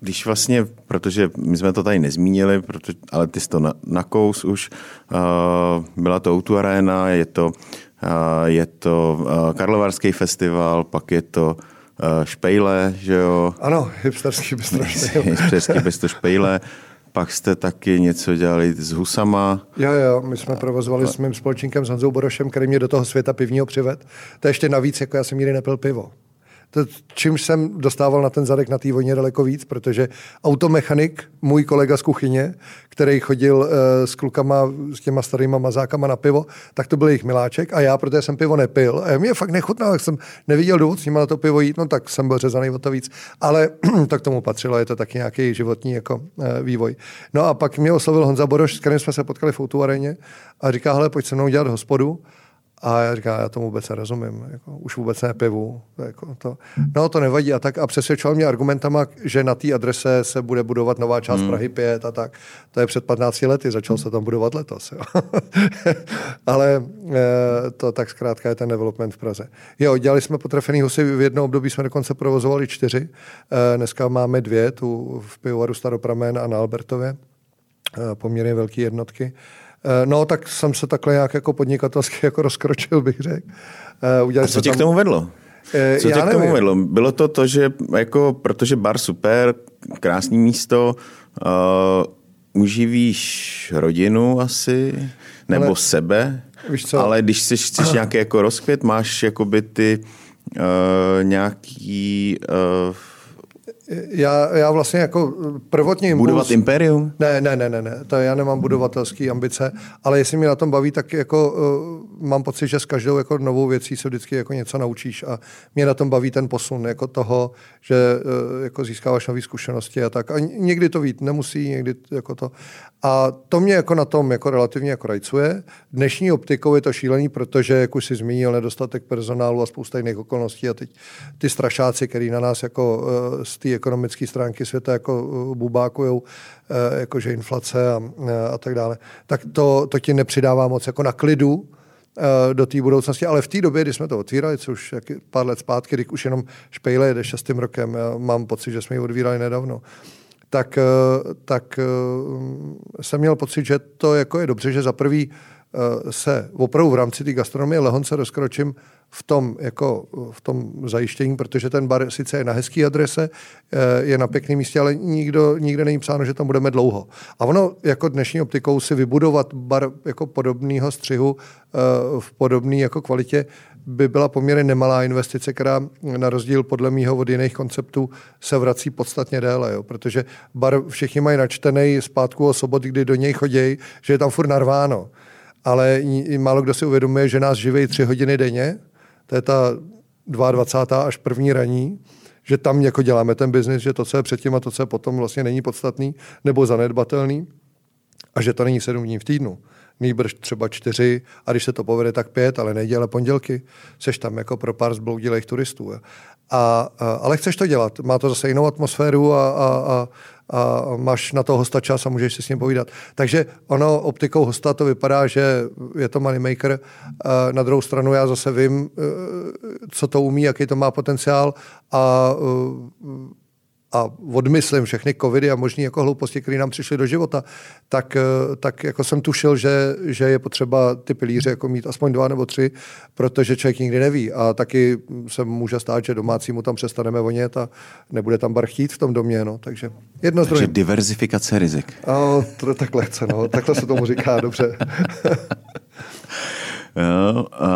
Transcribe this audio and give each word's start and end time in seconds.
když 0.02 0.26
vlastně, 0.26 0.66
protože 0.86 1.30
my 1.38 1.58
jsme 1.58 1.74
to 1.74 1.84
tady 1.84 2.00
nezmínili, 2.00 2.62
protože, 2.62 2.98
ale 3.12 3.28
ty 3.28 3.40
jsi 3.40 3.50
to 3.50 3.60
na, 3.60 3.74
nakous 3.86 4.46
už, 4.46 4.70
uh, 5.12 5.86
byla 6.04 6.20
to 6.20 6.34
Outu 6.34 6.58
Arena, 6.58 7.10
je 7.10 7.26
to, 7.26 7.46
uh, 7.46 8.46
je 8.46 8.66
to 8.66 9.20
uh, 9.20 9.54
Karlovarský 9.54 10.12
festival, 10.12 10.84
pak 10.84 11.12
je 11.12 11.22
to 11.22 11.58
uh, 11.58 12.26
Špejle, 12.26 12.94
že 12.98 13.14
jo? 13.14 13.54
Ano, 13.62 13.92
hipsterský 14.04 14.56
bistro 14.56 14.84
Špejle. 14.86 15.24
hipsterský 15.24 15.80
bistro 15.80 16.10
Špejle. 16.10 16.60
Pak 17.12 17.32
jste 17.32 17.56
taky 17.56 18.00
něco 18.00 18.36
dělali 18.36 18.74
s 18.74 18.92
husama. 18.92 19.68
Jo, 19.78 19.92
jo, 19.92 20.22
my 20.22 20.38
jsme 20.38 20.56
provozovali 20.56 21.08
s 21.08 21.18
mým 21.18 21.34
společníkem 21.34 21.86
s 21.86 21.90
Honzou 21.90 22.12
Borošem, 22.12 22.50
který 22.50 22.68
mě 22.68 22.80
do 22.80 22.88
toho 22.88 23.06
světa 23.06 23.34
pivního 23.34 23.66
přived. 23.66 24.06
To 24.40 24.48
je 24.48 24.50
ještě 24.50 24.70
navíc, 24.70 25.02
jako 25.02 25.18
já 25.18 25.24
jsem 25.24 25.38
nikdy 25.38 25.54
nepil 25.54 25.78
pivo 25.78 26.12
to, 26.72 26.86
čímž 27.14 27.42
jsem 27.42 27.78
dostával 27.78 28.22
na 28.22 28.30
ten 28.30 28.46
zadek 28.46 28.70
na 28.70 28.78
té 28.78 28.94
vojně 28.94 29.16
daleko 29.16 29.44
víc, 29.44 29.66
protože 29.66 30.10
automechanik, 30.44 31.24
můj 31.42 31.64
kolega 31.64 31.98
z 31.98 32.02
kuchyně, 32.02 32.56
který 32.90 33.20
chodil 33.20 33.58
uh, 33.58 33.68
s 34.06 34.16
klukama, 34.16 34.74
s 34.94 35.00
těma 35.00 35.22
starýma 35.22 35.58
mazákama 35.58 36.08
na 36.08 36.16
pivo, 36.16 36.46
tak 36.74 36.88
to 36.88 36.98
byl 36.98 37.08
jejich 37.08 37.24
miláček 37.24 37.74
a 37.74 37.82
já, 37.82 37.98
protože 37.98 38.22
jsem 38.22 38.38
pivo 38.38 38.56
nepil, 38.56 39.04
a 39.06 39.18
mě 39.18 39.34
fakt 39.34 39.50
nechutnal, 39.50 39.92
tak 39.92 40.02
jsem 40.02 40.18
neviděl 40.48 40.78
důvod 40.78 41.00
s 41.00 41.06
nimi 41.06 41.20
na 41.20 41.26
to 41.26 41.38
pivo 41.38 41.62
jít, 41.62 41.78
no 41.78 41.88
tak 41.88 42.10
jsem 42.10 42.28
byl 42.28 42.38
řezaný 42.38 42.70
o 42.70 42.80
to 42.80 42.92
víc. 42.92 43.10
Ale 43.42 43.70
to 44.08 44.18
k 44.18 44.22
tomu 44.22 44.42
patřilo, 44.42 44.78
je 44.78 44.86
to 44.86 44.96
taky 44.96 45.18
nějaký 45.18 45.54
životní 45.54 45.92
jako, 45.92 46.16
uh, 46.16 46.46
vývoj. 46.62 46.96
No 47.34 47.46
a 47.46 47.54
pak 47.54 47.78
mě 47.78 47.92
oslovil 47.92 48.26
Honza 48.26 48.48
Boroš, 48.48 48.76
s 48.76 48.80
kterým 48.80 49.00
jsme 49.00 49.14
se 49.14 49.24
potkali 49.24 49.52
v 49.52 49.60
Outuareně 49.60 50.18
a 50.62 50.72
říká, 50.72 50.94
hele, 50.94 51.10
pojď 51.10 51.26
se 51.26 51.36
mnou 51.36 51.48
dělat 51.48 51.68
hospodu. 51.68 52.20
A 52.82 53.02
já 53.02 53.16
říkám, 53.16 53.40
já 53.40 53.50
tomu 53.50 53.66
vůbec 53.66 53.90
nerozumím, 53.90 54.46
jako, 54.52 54.78
už 54.78 54.98
vůbec 54.98 55.22
nepivu. 55.22 55.82
Jako 56.06 56.36
to. 56.36 56.58
No 56.96 57.10
to 57.10 57.20
nevadí 57.20 57.54
a 57.54 57.60
tak 57.60 57.78
a 57.78 57.88
přesvědčoval 57.88 58.36
mě 58.36 58.46
argumentama, 58.46 59.06
že 59.24 59.44
na 59.44 59.56
té 59.56 59.74
adrese 59.74 60.24
se 60.24 60.42
bude 60.42 60.64
budovat 60.64 61.00
nová 61.00 61.22
část 61.22 61.40
hmm. 61.40 61.50
Prahy 61.50 61.70
5 61.70 62.06
a 62.06 62.12
tak. 62.12 62.32
To 62.72 62.80
je 62.80 62.88
před 62.88 63.06
15 63.06 63.42
lety, 63.42 63.72
začal 63.72 63.98
se 63.98 64.12
tam 64.12 64.24
budovat 64.24 64.54
letos. 64.54 64.92
Jo. 64.92 65.22
Ale 66.48 66.84
e, 67.14 67.72
to 67.72 67.92
tak 67.92 68.10
zkrátka 68.10 68.50
je 68.50 68.56
ten 68.56 68.70
development 68.70 69.14
v 69.14 69.18
Praze. 69.18 69.48
Jo, 69.80 69.98
dělali 69.98 70.22
jsme 70.22 70.38
potrefený 70.38 70.82
husy, 70.82 71.04
v 71.04 71.22
jednom 71.22 71.46
období 71.46 71.70
jsme 71.70 71.84
dokonce 71.84 72.14
provozovali 72.14 72.68
čtyři, 72.68 73.10
e, 73.74 73.78
dneska 73.78 74.08
máme 74.08 74.42
dvě, 74.42 74.72
tu 74.72 75.22
v 75.28 75.40
pivovaru 75.40 75.74
Staropramen 75.74 76.38
a 76.38 76.48
na 76.48 76.58
Albertově, 76.58 77.10
e, 77.10 78.16
poměrně 78.16 78.54
velké 78.54 78.82
jednotky. 78.82 79.34
Eh, 79.86 80.06
no, 80.06 80.26
tak 80.26 80.48
jsem 80.48 80.74
se 80.74 80.88
takhle 80.88 81.14
nějak 81.14 81.34
jako 81.34 81.54
podnikatelsky 81.54 82.16
jako 82.26 82.42
rozkročil, 82.42 83.02
bych 83.02 83.20
řekl. 83.20 83.48
Eh, 84.02 84.24
udělali 84.24 84.50
A 84.50 84.52
co 84.52 84.62
tě 84.62 84.70
tam... 84.70 84.76
k 84.76 84.80
tomu 84.80 84.94
vedlo? 84.94 85.30
Eh, 85.74 85.98
co 86.02 86.12
tě 86.12 86.22
k 86.22 86.32
tomu 86.32 86.54
vedlo? 86.54 86.76
Bylo 86.76 87.12
to 87.12 87.28
to, 87.28 87.48
že 87.48 87.74
jako, 87.98 88.34
protože 88.42 88.76
bar 88.76 88.98
super, 88.98 89.56
krásný 90.00 90.38
místo, 90.38 90.96
uh, 91.46 92.62
uživíš 92.62 93.74
rodinu 93.76 94.42
asi, 94.42 95.10
nebo 95.50 95.66
ale, 95.66 95.76
sebe, 95.76 96.44
víš 96.70 96.86
co? 96.86 97.00
ale 97.00 97.22
když 97.22 97.40
chceš, 97.40 97.66
chceš 97.66 97.92
nějaký 97.92 98.18
jako 98.18 98.42
rozkvět, 98.42 98.84
máš 98.84 99.24
jakoby 99.24 99.62
ty 99.62 100.00
uh, 100.58 101.24
nějaký 101.24 102.38
uh, 102.90 102.96
já, 104.10 104.58
já 104.58 104.72
vlastně 104.72 105.00
jako 105.00 105.34
prvotně 105.70 106.10
impuls... 106.10 106.28
Budovat 106.28 106.52
impérium? 106.52 107.14
Ne, 107.20 107.42
ne, 107.42 107.56
ne, 107.56 107.70
ne, 107.70 107.82
ne, 107.82 108.04
to 108.08 108.16
já 108.16 108.36
nemám 108.36 108.60
budovatelské 108.60 109.30
ambice, 109.30 109.72
ale 110.04 110.18
jestli 110.18 110.38
mě 110.38 110.48
na 110.48 110.56
tom 110.56 110.72
baví, 110.72 110.92
tak 110.92 111.14
jako 111.14 111.52
uh, 111.52 112.28
mám 112.30 112.44
pocit, 112.44 112.68
že 112.68 112.80
s 112.80 112.86
každou 112.86 113.18
jako 113.18 113.38
novou 113.38 113.68
věcí 113.68 113.98
se 113.98 114.10
vždycky 114.10 114.36
jako 114.36 114.54
něco 114.54 114.78
naučíš 114.78 115.24
a 115.24 115.40
mě 115.76 115.86
na 115.86 115.94
tom 115.94 116.10
baví 116.10 116.32
ten 116.32 116.50
posun 116.50 116.88
jako 116.88 117.08
toho, 117.08 117.52
že 117.82 117.96
uh, 118.16 118.64
jako 118.64 118.86
získáváš 118.86 119.28
nové 119.28 119.42
zkušenosti 119.42 120.04
a 120.04 120.10
tak. 120.10 120.32
A 120.32 120.40
někdy 120.40 120.90
to 120.90 121.02
vít 121.02 121.22
nemusí, 121.22 121.70
někdy 121.70 121.96
jako 122.12 122.36
to. 122.36 122.52
A 123.04 123.32
to 123.50 123.60
mě 123.60 123.74
jako 123.74 123.96
na 123.96 124.06
tom 124.06 124.32
jako 124.32 124.50
relativně 124.50 124.90
jako 124.90 125.08
rajcuje. 125.08 125.64
Dnešní 125.94 126.32
optikou 126.32 126.76
je 126.76 126.82
to 126.82 126.94
šílený, 126.94 127.30
protože, 127.30 127.74
jak 127.74 127.96
už 127.96 128.06
si 128.06 128.16
zmínil, 128.16 128.52
nedostatek 128.52 129.04
personálu 129.04 129.62
a 129.62 129.66
spousta 129.66 129.98
jiných 129.98 130.18
okolností 130.18 130.70
a 130.70 130.74
teď 130.74 130.90
ty 131.38 131.50
strašáci, 131.50 132.08
který 132.08 132.30
na 132.30 132.40
nás 132.40 132.64
jako 132.64 132.98
uh, 132.98 133.44
z 133.44 133.58
té 133.58 133.70
ekonomické 133.82 134.28
stránky 134.28 134.66
světa 134.66 134.94
jako 134.94 135.24
uh, 135.24 135.56
bubákujou, 135.56 136.20
uh, 136.20 137.00
jakože 137.00 137.34
inflace 137.34 137.94
a, 137.94 137.98
uh, 137.98 138.30
a 138.54 138.58
tak 138.58 138.76
dále, 138.76 138.98
tak 139.28 139.42
to, 139.54 139.88
to 139.88 140.00
ti 140.00 140.14
nepřidává 140.14 140.68
moc 140.68 140.88
jako 140.88 141.04
na 141.04 141.12
klidu, 141.12 141.66
do 142.54 142.66
té 142.66 142.82
budoucnosti, 142.82 143.26
ale 143.26 143.42
v 143.42 143.48
té 143.48 143.62
době, 143.62 143.82
kdy 143.82 143.94
jsme 143.94 144.08
to 144.08 144.20
otvírali, 144.20 144.58
což 144.58 144.94
pár 145.30 145.46
let 145.48 145.60
zpátky, 145.60 145.96
kdy 145.96 146.06
už 146.06 146.26
jenom 146.26 146.44
špejle 146.72 147.08
jede 147.08 147.24
šestým 147.24 147.60
rokem, 147.60 147.94
já 147.94 148.18
mám 148.18 148.46
pocit, 148.46 148.72
že 148.72 148.82
jsme 148.82 148.96
ji 148.96 149.00
otvírali 149.00 149.40
nedávno, 149.40 149.82
tak, 150.50 150.80
tak 151.46 151.80
jsem 153.02 153.20
měl 153.20 153.36
pocit, 153.36 153.66
že 153.66 153.80
to 153.80 154.16
jako 154.16 154.40
je 154.40 154.48
dobře, 154.48 154.72
že 154.72 154.82
za 154.82 154.94
prvý 154.94 155.32
se 156.10 156.50
opravdu 156.54 156.92
v 156.92 156.96
rámci 156.96 157.24
té 157.24 157.34
gastronomie 157.34 157.80
lehonce 157.80 158.16
rozkročím 158.16 158.76
v 159.14 159.24
tom, 159.24 159.56
jako, 159.60 160.06
v 160.32 160.42
tom 160.42 160.72
zajištění, 160.86 161.38
protože 161.38 161.70
ten 161.70 161.88
bar 161.88 162.12
sice 162.12 162.38
je 162.38 162.44
na 162.44 162.54
hezký 162.54 162.86
adrese, 162.86 163.30
eh, 163.72 163.78
je 164.04 164.18
na 164.18 164.28
pěkném 164.28 164.58
místě, 164.58 164.80
ale 164.80 164.96
nikdo, 164.96 165.58
nikde 165.58 165.86
není 165.86 166.00
psáno, 166.00 166.26
že 166.26 166.34
tam 166.34 166.48
budeme 166.48 166.72
dlouho. 166.72 167.08
A 167.40 167.46
ono 167.46 167.76
jako 167.84 168.10
dnešní 168.10 168.42
optikou 168.42 168.80
si 168.80 168.96
vybudovat 168.96 169.54
bar 169.54 169.92
jako 170.06 170.28
podobného 170.28 170.92
střihu 170.92 171.36
eh, 171.40 171.78
v 172.20 172.32
podobné 172.32 172.76
jako 172.76 173.02
kvalitě 173.02 173.46
by 173.86 174.08
byla 174.08 174.30
poměrně 174.30 174.64
nemalá 174.64 175.04
investice, 175.04 175.54
která 175.54 175.82
na 176.18 176.30
rozdíl 176.30 176.64
podle 176.64 176.92
mýho 176.92 177.16
od 177.16 177.30
jiných 177.30 177.54
konceptů 177.54 178.10
se 178.42 178.58
vrací 178.58 178.90
podstatně 178.90 179.42
déle, 179.42 179.74
jo? 179.74 179.84
protože 179.84 180.26
bar 180.54 180.82
všichni 180.88 181.22
mají 181.22 181.38
načtený 181.38 181.98
zpátku 182.02 182.48
o 182.48 182.54
sobot, 182.54 182.84
kdy 182.84 183.06
do 183.06 183.16
něj 183.16 183.34
chodí, 183.34 183.78
že 184.02 184.14
je 184.14 184.18
tam 184.18 184.30
furt 184.30 184.48
narváno. 184.48 185.10
Ale 185.64 186.02
málo 186.38 186.62
kdo 186.62 186.74
si 186.74 186.86
uvědomuje, 186.86 187.28
že 187.30 187.40
nás 187.40 187.58
živí 187.58 187.88
tři 187.88 188.04
hodiny 188.04 188.38
denně, 188.38 188.80
to 189.26 189.36
je 189.36 189.42
ta 189.42 189.78
22. 190.28 191.04
až 191.04 191.18
první 191.18 191.54
raní, 191.54 192.00
že 192.44 192.58
tam 192.58 192.82
jako 192.82 193.02
děláme 193.02 193.36
ten 193.36 193.52
biznis, 193.52 193.82
že 193.82 193.94
to, 193.94 194.06
co 194.06 194.18
je 194.18 194.24
předtím 194.24 194.56
a 194.56 194.60
to, 194.60 194.72
co 194.72 194.82
je 194.82 194.86
potom, 194.86 195.18
vlastně 195.18 195.44
není 195.44 195.62
podstatný 195.62 196.16
nebo 196.44 196.66
zanedbatelný 196.66 197.48
a 198.36 198.42
že 198.42 198.54
to 198.54 198.64
není 198.64 198.82
sedm 198.82 199.04
dní 199.04 199.20
v 199.20 199.24
týdnu. 199.24 199.60
nýbrž 200.00 200.34
třeba 200.34 200.68
čtyři 200.68 201.22
a 201.46 201.52
když 201.52 201.64
se 201.64 201.74
to 201.74 201.84
povede, 201.84 202.12
tak 202.12 202.30
pět, 202.30 202.60
ale 202.60 202.74
neděle, 202.74 203.08
pondělky, 203.08 203.62
seš 204.00 204.18
tam 204.18 204.38
jako 204.38 204.58
pro 204.58 204.74
pár 204.74 204.94
zbloudilých 204.94 205.46
turistů. 205.46 205.94
A, 206.52 206.90
a, 207.00 207.12
ale 207.12 207.38
chceš 207.38 207.56
to 207.56 207.68
dělat, 207.68 208.00
má 208.00 208.20
to 208.20 208.30
zase 208.30 208.48
jinou 208.48 208.66
atmosféru 208.66 209.34
a, 209.34 209.50
a, 209.50 209.68
a, 209.68 210.08
a 210.50 210.96
máš 210.98 211.34
na 211.34 211.44
to 211.44 211.58
hosta 211.58 211.80
čas 211.80 212.06
a 212.06 212.10
můžeš 212.10 212.34
si 212.34 212.42
s 212.42 212.50
ním 212.50 212.60
povídat. 212.60 212.88
Takže 213.16 213.46
ono 213.68 214.00
optikou 214.00 214.46
hosta 214.46 214.74
to 214.74 214.86
vypadá, 214.86 215.28
že 215.28 215.64
je 215.96 216.10
to 216.10 216.20
moneymaker. 216.20 216.80
Na 217.52 217.64
druhou 217.64 217.82
stranu 217.82 218.14
já 218.14 218.28
zase 218.28 218.52
vím, 218.52 218.90
e, 218.98 219.02
co 219.92 220.08
to 220.08 220.22
umí, 220.22 220.42
jaký 220.42 220.68
to 220.68 220.76
má 220.76 220.92
potenciál 220.92 221.54
a 221.92 222.34
e, 222.36 223.41
a 223.92 224.10
odmyslím 224.34 224.86
všechny 224.86 225.14
covidy 225.22 225.52
a 225.52 225.56
možné 225.56 225.84
jako 225.84 226.02
hlouposti, 226.02 226.42
které 226.42 226.58
nám 226.58 226.70
přišly 226.70 226.98
do 226.98 227.06
života, 227.06 227.44
tak, 227.90 228.16
eh, 228.16 228.56
tak 228.56 228.84
jako 228.84 229.04
jsem 229.04 229.22
tušil, 229.22 229.56
že, 229.56 229.96
že 230.06 230.26
je 230.26 230.40
potřeba 230.40 230.96
ty 230.96 231.14
pilíře 231.14 231.50
jako 231.50 231.70
mít 231.70 231.88
aspoň 231.88 232.12
dva 232.12 232.28
nebo 232.28 232.46
tři, 232.46 232.72
protože 233.14 233.56
člověk 233.56 233.80
nikdy 233.80 234.00
neví. 234.00 234.32
A 234.32 234.54
taky 234.54 234.98
se 235.28 235.46
může 235.46 235.80
stát, 235.80 236.06
že 236.06 236.14
domácímu 236.14 236.62
tam 236.62 236.76
přestaneme 236.76 237.22
vonět 237.22 237.58
a 237.58 237.70
nebude 238.12 238.38
tam 238.38 238.54
bar 238.54 238.66
chtít 238.66 238.94
v 238.94 238.98
tom 238.98 239.14
domě. 239.14 239.46
No. 239.46 239.58
Takže 239.58 239.90
jedno 240.22 240.46
Takže 240.46 240.68
diverzifikace 240.68 241.60
rizik. 241.60 241.94
A, 242.08 242.46
to, 242.58 242.74
takhle 242.74 243.06
chce, 243.06 243.28
no. 243.28 243.48
takhle 243.48 243.76
se 243.76 243.86
tomu 243.86 244.06
říká, 244.06 244.40
dobře. 244.40 244.78
jo, 246.96 247.46
uh, 247.62 247.68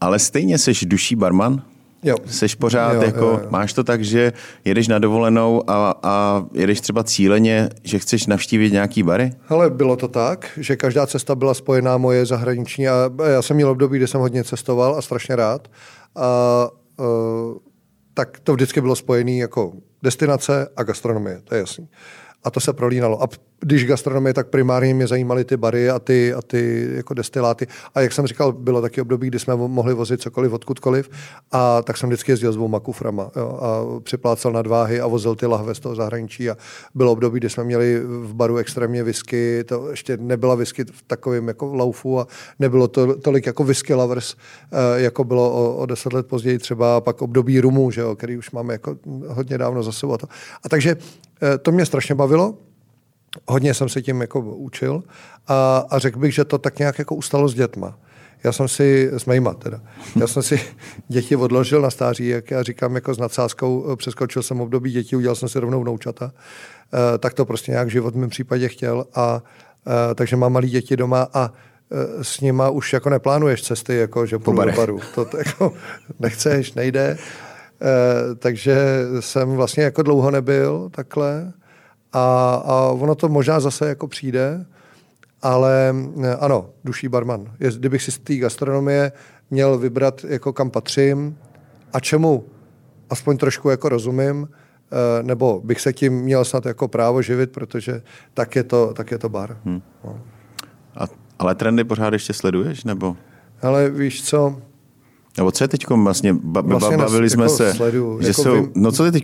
ale 0.00 0.18
stejně 0.18 0.58
jsi 0.58 0.86
duší 0.86 1.16
barman? 1.16 1.62
Jo. 2.06 2.16
Seš 2.26 2.54
pořád 2.54 2.92
jo, 2.92 3.02
jako, 3.02 3.24
jo, 3.24 3.40
jo. 3.42 3.46
máš 3.50 3.72
to 3.72 3.84
tak, 3.84 4.04
že 4.04 4.32
jedeš 4.64 4.88
na 4.88 4.98
dovolenou 4.98 5.70
a, 5.70 5.94
a 6.02 6.44
jedeš 6.52 6.80
třeba 6.80 7.04
cíleně, 7.04 7.68
že 7.82 7.98
chceš 7.98 8.26
navštívit 8.26 8.72
nějaký 8.72 9.02
bary? 9.02 9.32
Ale 9.48 9.70
bylo 9.70 9.96
to 9.96 10.08
tak, 10.08 10.50
že 10.56 10.76
každá 10.76 11.06
cesta 11.06 11.34
byla 11.34 11.54
spojená 11.54 11.98
moje 11.98 12.26
zahraniční 12.26 12.88
a 12.88 13.10
já 13.30 13.42
jsem 13.42 13.56
měl 13.56 13.70
období, 13.70 13.98
kdy 13.98 14.06
jsem 14.06 14.20
hodně 14.20 14.44
cestoval 14.44 14.96
a 14.96 15.02
strašně 15.02 15.36
rád. 15.36 15.68
A, 16.16 16.22
a 16.22 16.68
tak 18.14 18.40
to 18.40 18.54
vždycky 18.54 18.80
bylo 18.80 18.96
spojené 18.96 19.32
jako 19.32 19.72
destinace 20.02 20.68
a 20.76 20.82
gastronomie, 20.82 21.40
to 21.44 21.54
je 21.54 21.60
jasný. 21.60 21.88
A 22.44 22.50
to 22.50 22.60
se 22.60 22.72
prolínalo. 22.72 23.22
A 23.22 23.28
když 23.60 23.86
gastronomie, 23.86 24.34
tak 24.34 24.46
primárně 24.46 24.94
mě 24.94 25.06
zajímaly 25.06 25.44
ty 25.44 25.56
bary 25.56 25.90
a 25.90 25.98
ty, 25.98 26.34
a 26.34 26.42
ty 26.42 26.88
jako 26.94 27.14
destiláty. 27.14 27.66
A 27.94 28.00
jak 28.00 28.12
jsem 28.12 28.26
říkal, 28.26 28.52
bylo 28.52 28.82
taky 28.82 29.00
období, 29.00 29.26
kdy 29.26 29.38
jsme 29.38 29.56
mohli 29.56 29.94
vozit 29.94 30.20
cokoliv 30.20 30.52
odkudkoliv. 30.52 31.10
A 31.52 31.82
tak 31.82 31.96
jsem 31.96 32.08
vždycky 32.08 32.32
jezdil 32.32 32.52
s 32.52 32.56
dvouma 32.56 32.80
kuframa 32.80 33.30
jo, 33.36 33.58
a 33.62 34.00
připlácal 34.00 34.52
nadváhy 34.52 35.00
a 35.00 35.06
vozil 35.06 35.34
ty 35.34 35.46
lahve 35.46 35.74
z 35.74 35.80
toho 35.80 35.94
zahraničí. 35.94 36.50
A 36.50 36.56
bylo 36.94 37.12
období, 37.12 37.40
kdy 37.40 37.50
jsme 37.50 37.64
měli 37.64 38.00
v 38.00 38.34
baru 38.34 38.56
extrémně 38.56 39.02
whisky. 39.02 39.64
To 39.64 39.90
ještě 39.90 40.16
nebyla 40.16 40.54
whisky 40.54 40.84
v 40.84 41.02
takovém 41.06 41.48
jako 41.48 41.74
laufu 41.74 42.20
a 42.20 42.26
nebylo 42.58 42.88
to 42.88 43.14
tolik 43.14 43.46
jako 43.46 43.64
whisky 43.64 43.94
lovers, 43.94 44.34
eh, 44.72 45.00
jako 45.00 45.24
bylo 45.24 45.52
o, 45.52 45.76
o 45.76 45.86
deset 45.86 46.12
let 46.12 46.26
později 46.26 46.58
třeba. 46.58 47.00
Pak 47.00 47.22
období 47.22 47.60
rumu, 47.60 47.90
že 47.90 48.00
jo, 48.00 48.16
který 48.16 48.36
už 48.36 48.50
máme 48.50 48.74
jako 48.74 48.96
hodně 49.28 49.58
dávno 49.58 49.82
za 49.82 49.92
sebou. 49.92 50.14
A, 50.14 50.18
a 50.62 50.68
takže 50.68 50.96
to 51.62 51.72
mě 51.72 51.86
strašně 51.86 52.14
bavilo 52.14 52.54
hodně 53.48 53.74
jsem 53.74 53.88
se 53.88 54.02
tím 54.02 54.20
jako 54.20 54.40
učil 54.40 55.02
a, 55.46 55.84
a 55.90 55.98
řekl 55.98 56.18
bych, 56.18 56.34
že 56.34 56.44
to 56.44 56.58
tak 56.58 56.78
nějak 56.78 56.98
jako 56.98 57.14
ustalo 57.14 57.48
s 57.48 57.54
dětma. 57.54 57.98
Já 58.44 58.52
jsem 58.52 58.68
si, 58.68 59.10
s 59.12 59.26
mýma 59.26 59.54
teda, 59.54 59.80
já 60.20 60.26
jsem 60.26 60.42
si 60.42 60.60
děti 61.08 61.36
odložil 61.36 61.82
na 61.82 61.90
stáří, 61.90 62.28
jak 62.28 62.50
já 62.50 62.62
říkám, 62.62 62.94
jako 62.94 63.14
s 63.14 63.18
nadsázkou, 63.18 63.96
přeskočil 63.96 64.42
jsem 64.42 64.60
období 64.60 64.92
dětí, 64.92 65.16
udělal 65.16 65.34
jsem 65.36 65.48
si 65.48 65.58
rovnou 65.58 65.80
vnoučata. 65.80 66.32
E, 67.14 67.18
tak 67.18 67.34
to 67.34 67.44
prostě 67.44 67.72
nějak 67.72 67.90
život 67.90 68.14
v 68.14 68.18
mém 68.18 68.30
případě 68.30 68.68
chtěl 68.68 69.06
a 69.14 69.42
e, 70.10 70.14
takže 70.14 70.36
mám 70.36 70.52
malí 70.52 70.70
děti 70.70 70.96
doma 70.96 71.28
a 71.32 71.52
e, 71.90 72.24
s 72.24 72.40
nima 72.40 72.70
už 72.70 72.92
jako 72.92 73.10
neplánuješ 73.10 73.62
cesty, 73.62 73.96
jako 73.96 74.26
že 74.26 74.38
půjdu 74.38 74.64
do 74.64 74.72
baru. 74.72 75.00
To, 75.14 75.24
to 75.24 75.38
jako 75.38 75.72
nechceš, 76.20 76.74
nejde. 76.74 77.18
E, 77.82 78.34
takže 78.34 78.76
jsem 79.20 79.48
vlastně 79.48 79.84
jako 79.84 80.02
dlouho 80.02 80.30
nebyl 80.30 80.88
takhle. 80.90 81.52
A, 82.12 82.54
a 82.54 82.90
ono 82.90 83.14
to 83.14 83.28
možná 83.28 83.60
zase 83.60 83.88
jako 83.88 84.08
přijde, 84.08 84.66
ale 85.42 85.94
eh, 86.22 86.36
ano, 86.36 86.70
duší 86.84 87.08
barman. 87.08 87.52
Je, 87.60 87.70
kdybych 87.70 88.02
si 88.02 88.12
z 88.12 88.18
té 88.18 88.36
gastronomie 88.36 89.12
měl 89.50 89.78
vybrat, 89.78 90.24
jako 90.28 90.52
kam 90.52 90.70
patřím 90.70 91.38
a 91.92 92.00
čemu 92.00 92.44
aspoň 93.10 93.36
trošku 93.36 93.70
jako 93.70 93.88
rozumím, 93.88 94.48
eh, 94.48 95.22
nebo 95.22 95.60
bych 95.64 95.80
se 95.80 95.92
tím 95.92 96.12
měl 96.12 96.44
snad 96.44 96.66
jako 96.66 96.88
právo 96.88 97.22
živit, 97.22 97.52
protože 97.52 98.02
tak 98.34 98.56
je 98.56 98.64
to, 98.64 98.92
tak 98.94 99.10
je 99.10 99.18
to 99.18 99.28
bar. 99.28 99.58
Hmm. 99.64 99.82
No. 100.04 100.20
A, 100.96 101.04
ale 101.38 101.54
trendy 101.54 101.84
pořád 101.84 102.12
ještě 102.12 102.32
sleduješ, 102.32 102.84
nebo? 102.84 103.16
Ale 103.62 103.90
víš 103.90 104.22
co, 104.24 104.62
nebo 105.38 105.50
co 105.50 105.64
je 105.64 105.68
teď 105.68 105.86
vlastně, 105.88 106.34
ba, 106.42 106.60
vlastně 106.60 106.96
bavili 106.96 107.30
jsme 107.30 107.44
jako 107.44 107.56
se, 107.56 107.74
sleduju, 107.74 108.22
že 108.22 108.28
jako 108.28 108.42
jsou, 108.42 108.54
vím, 108.54 108.72
no 108.74 108.92
co 108.92 109.04
je 109.04 109.12
teď, 109.12 109.22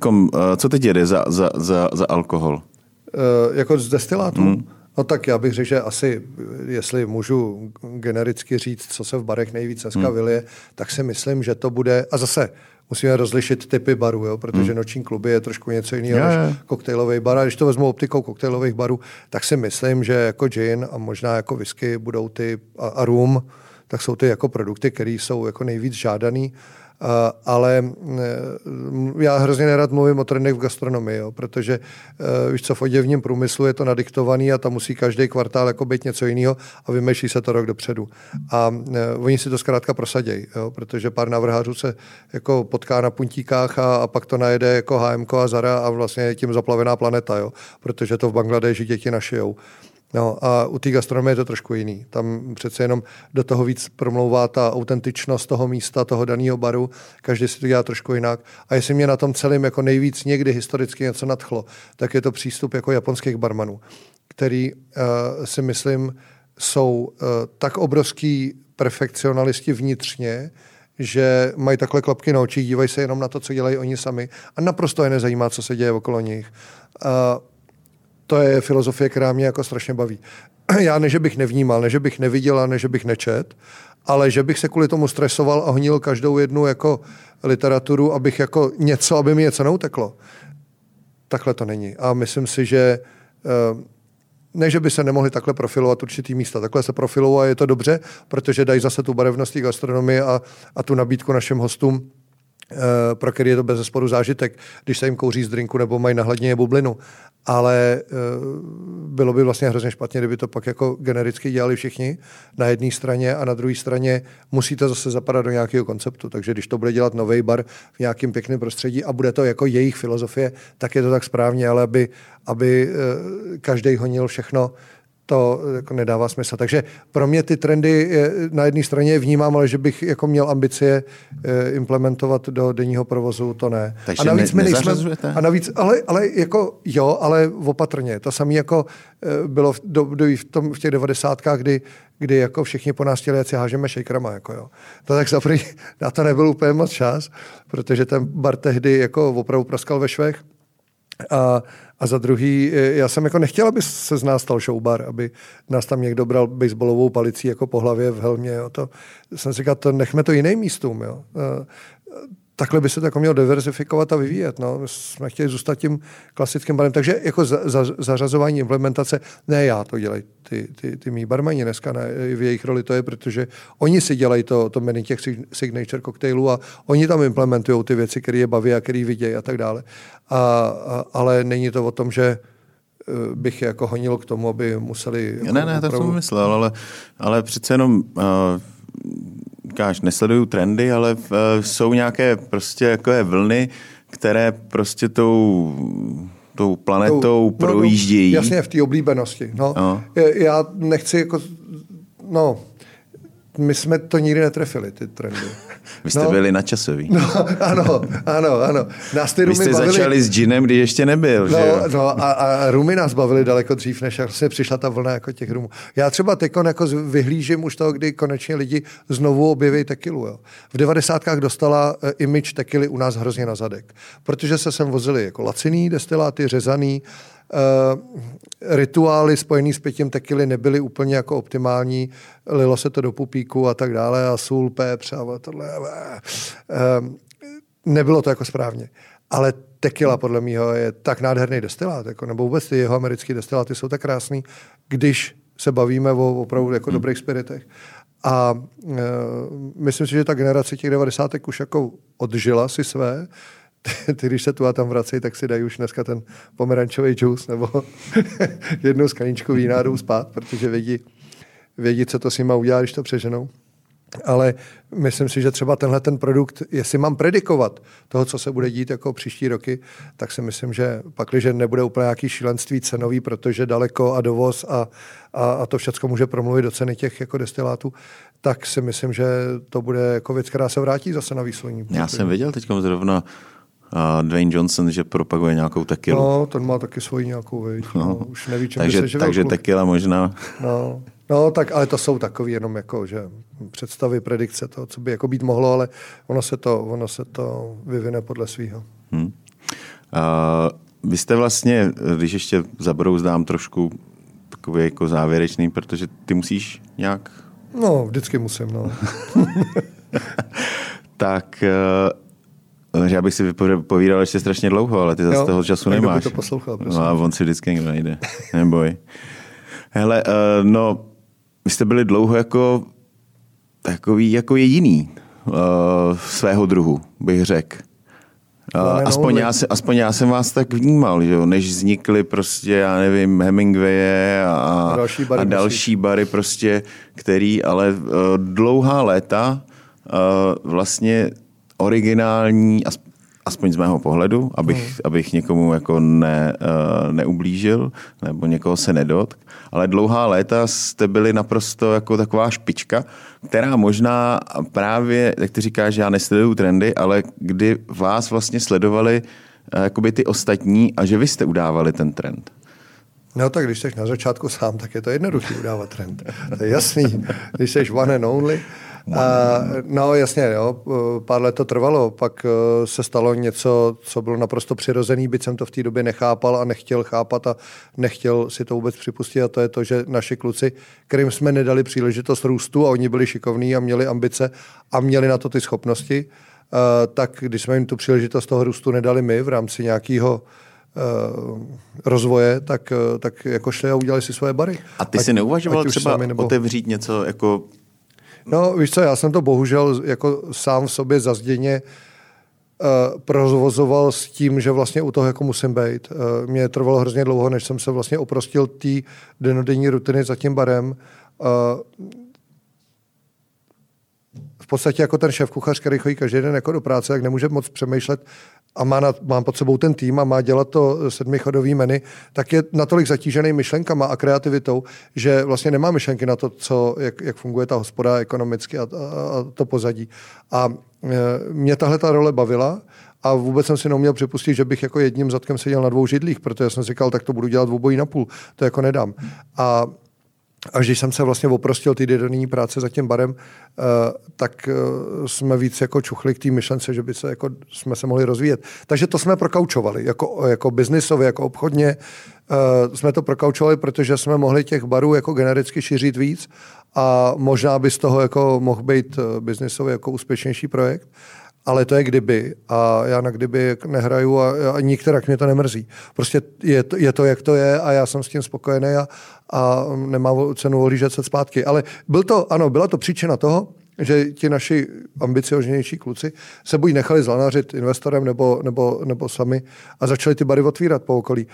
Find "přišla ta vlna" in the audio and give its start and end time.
214.49-215.11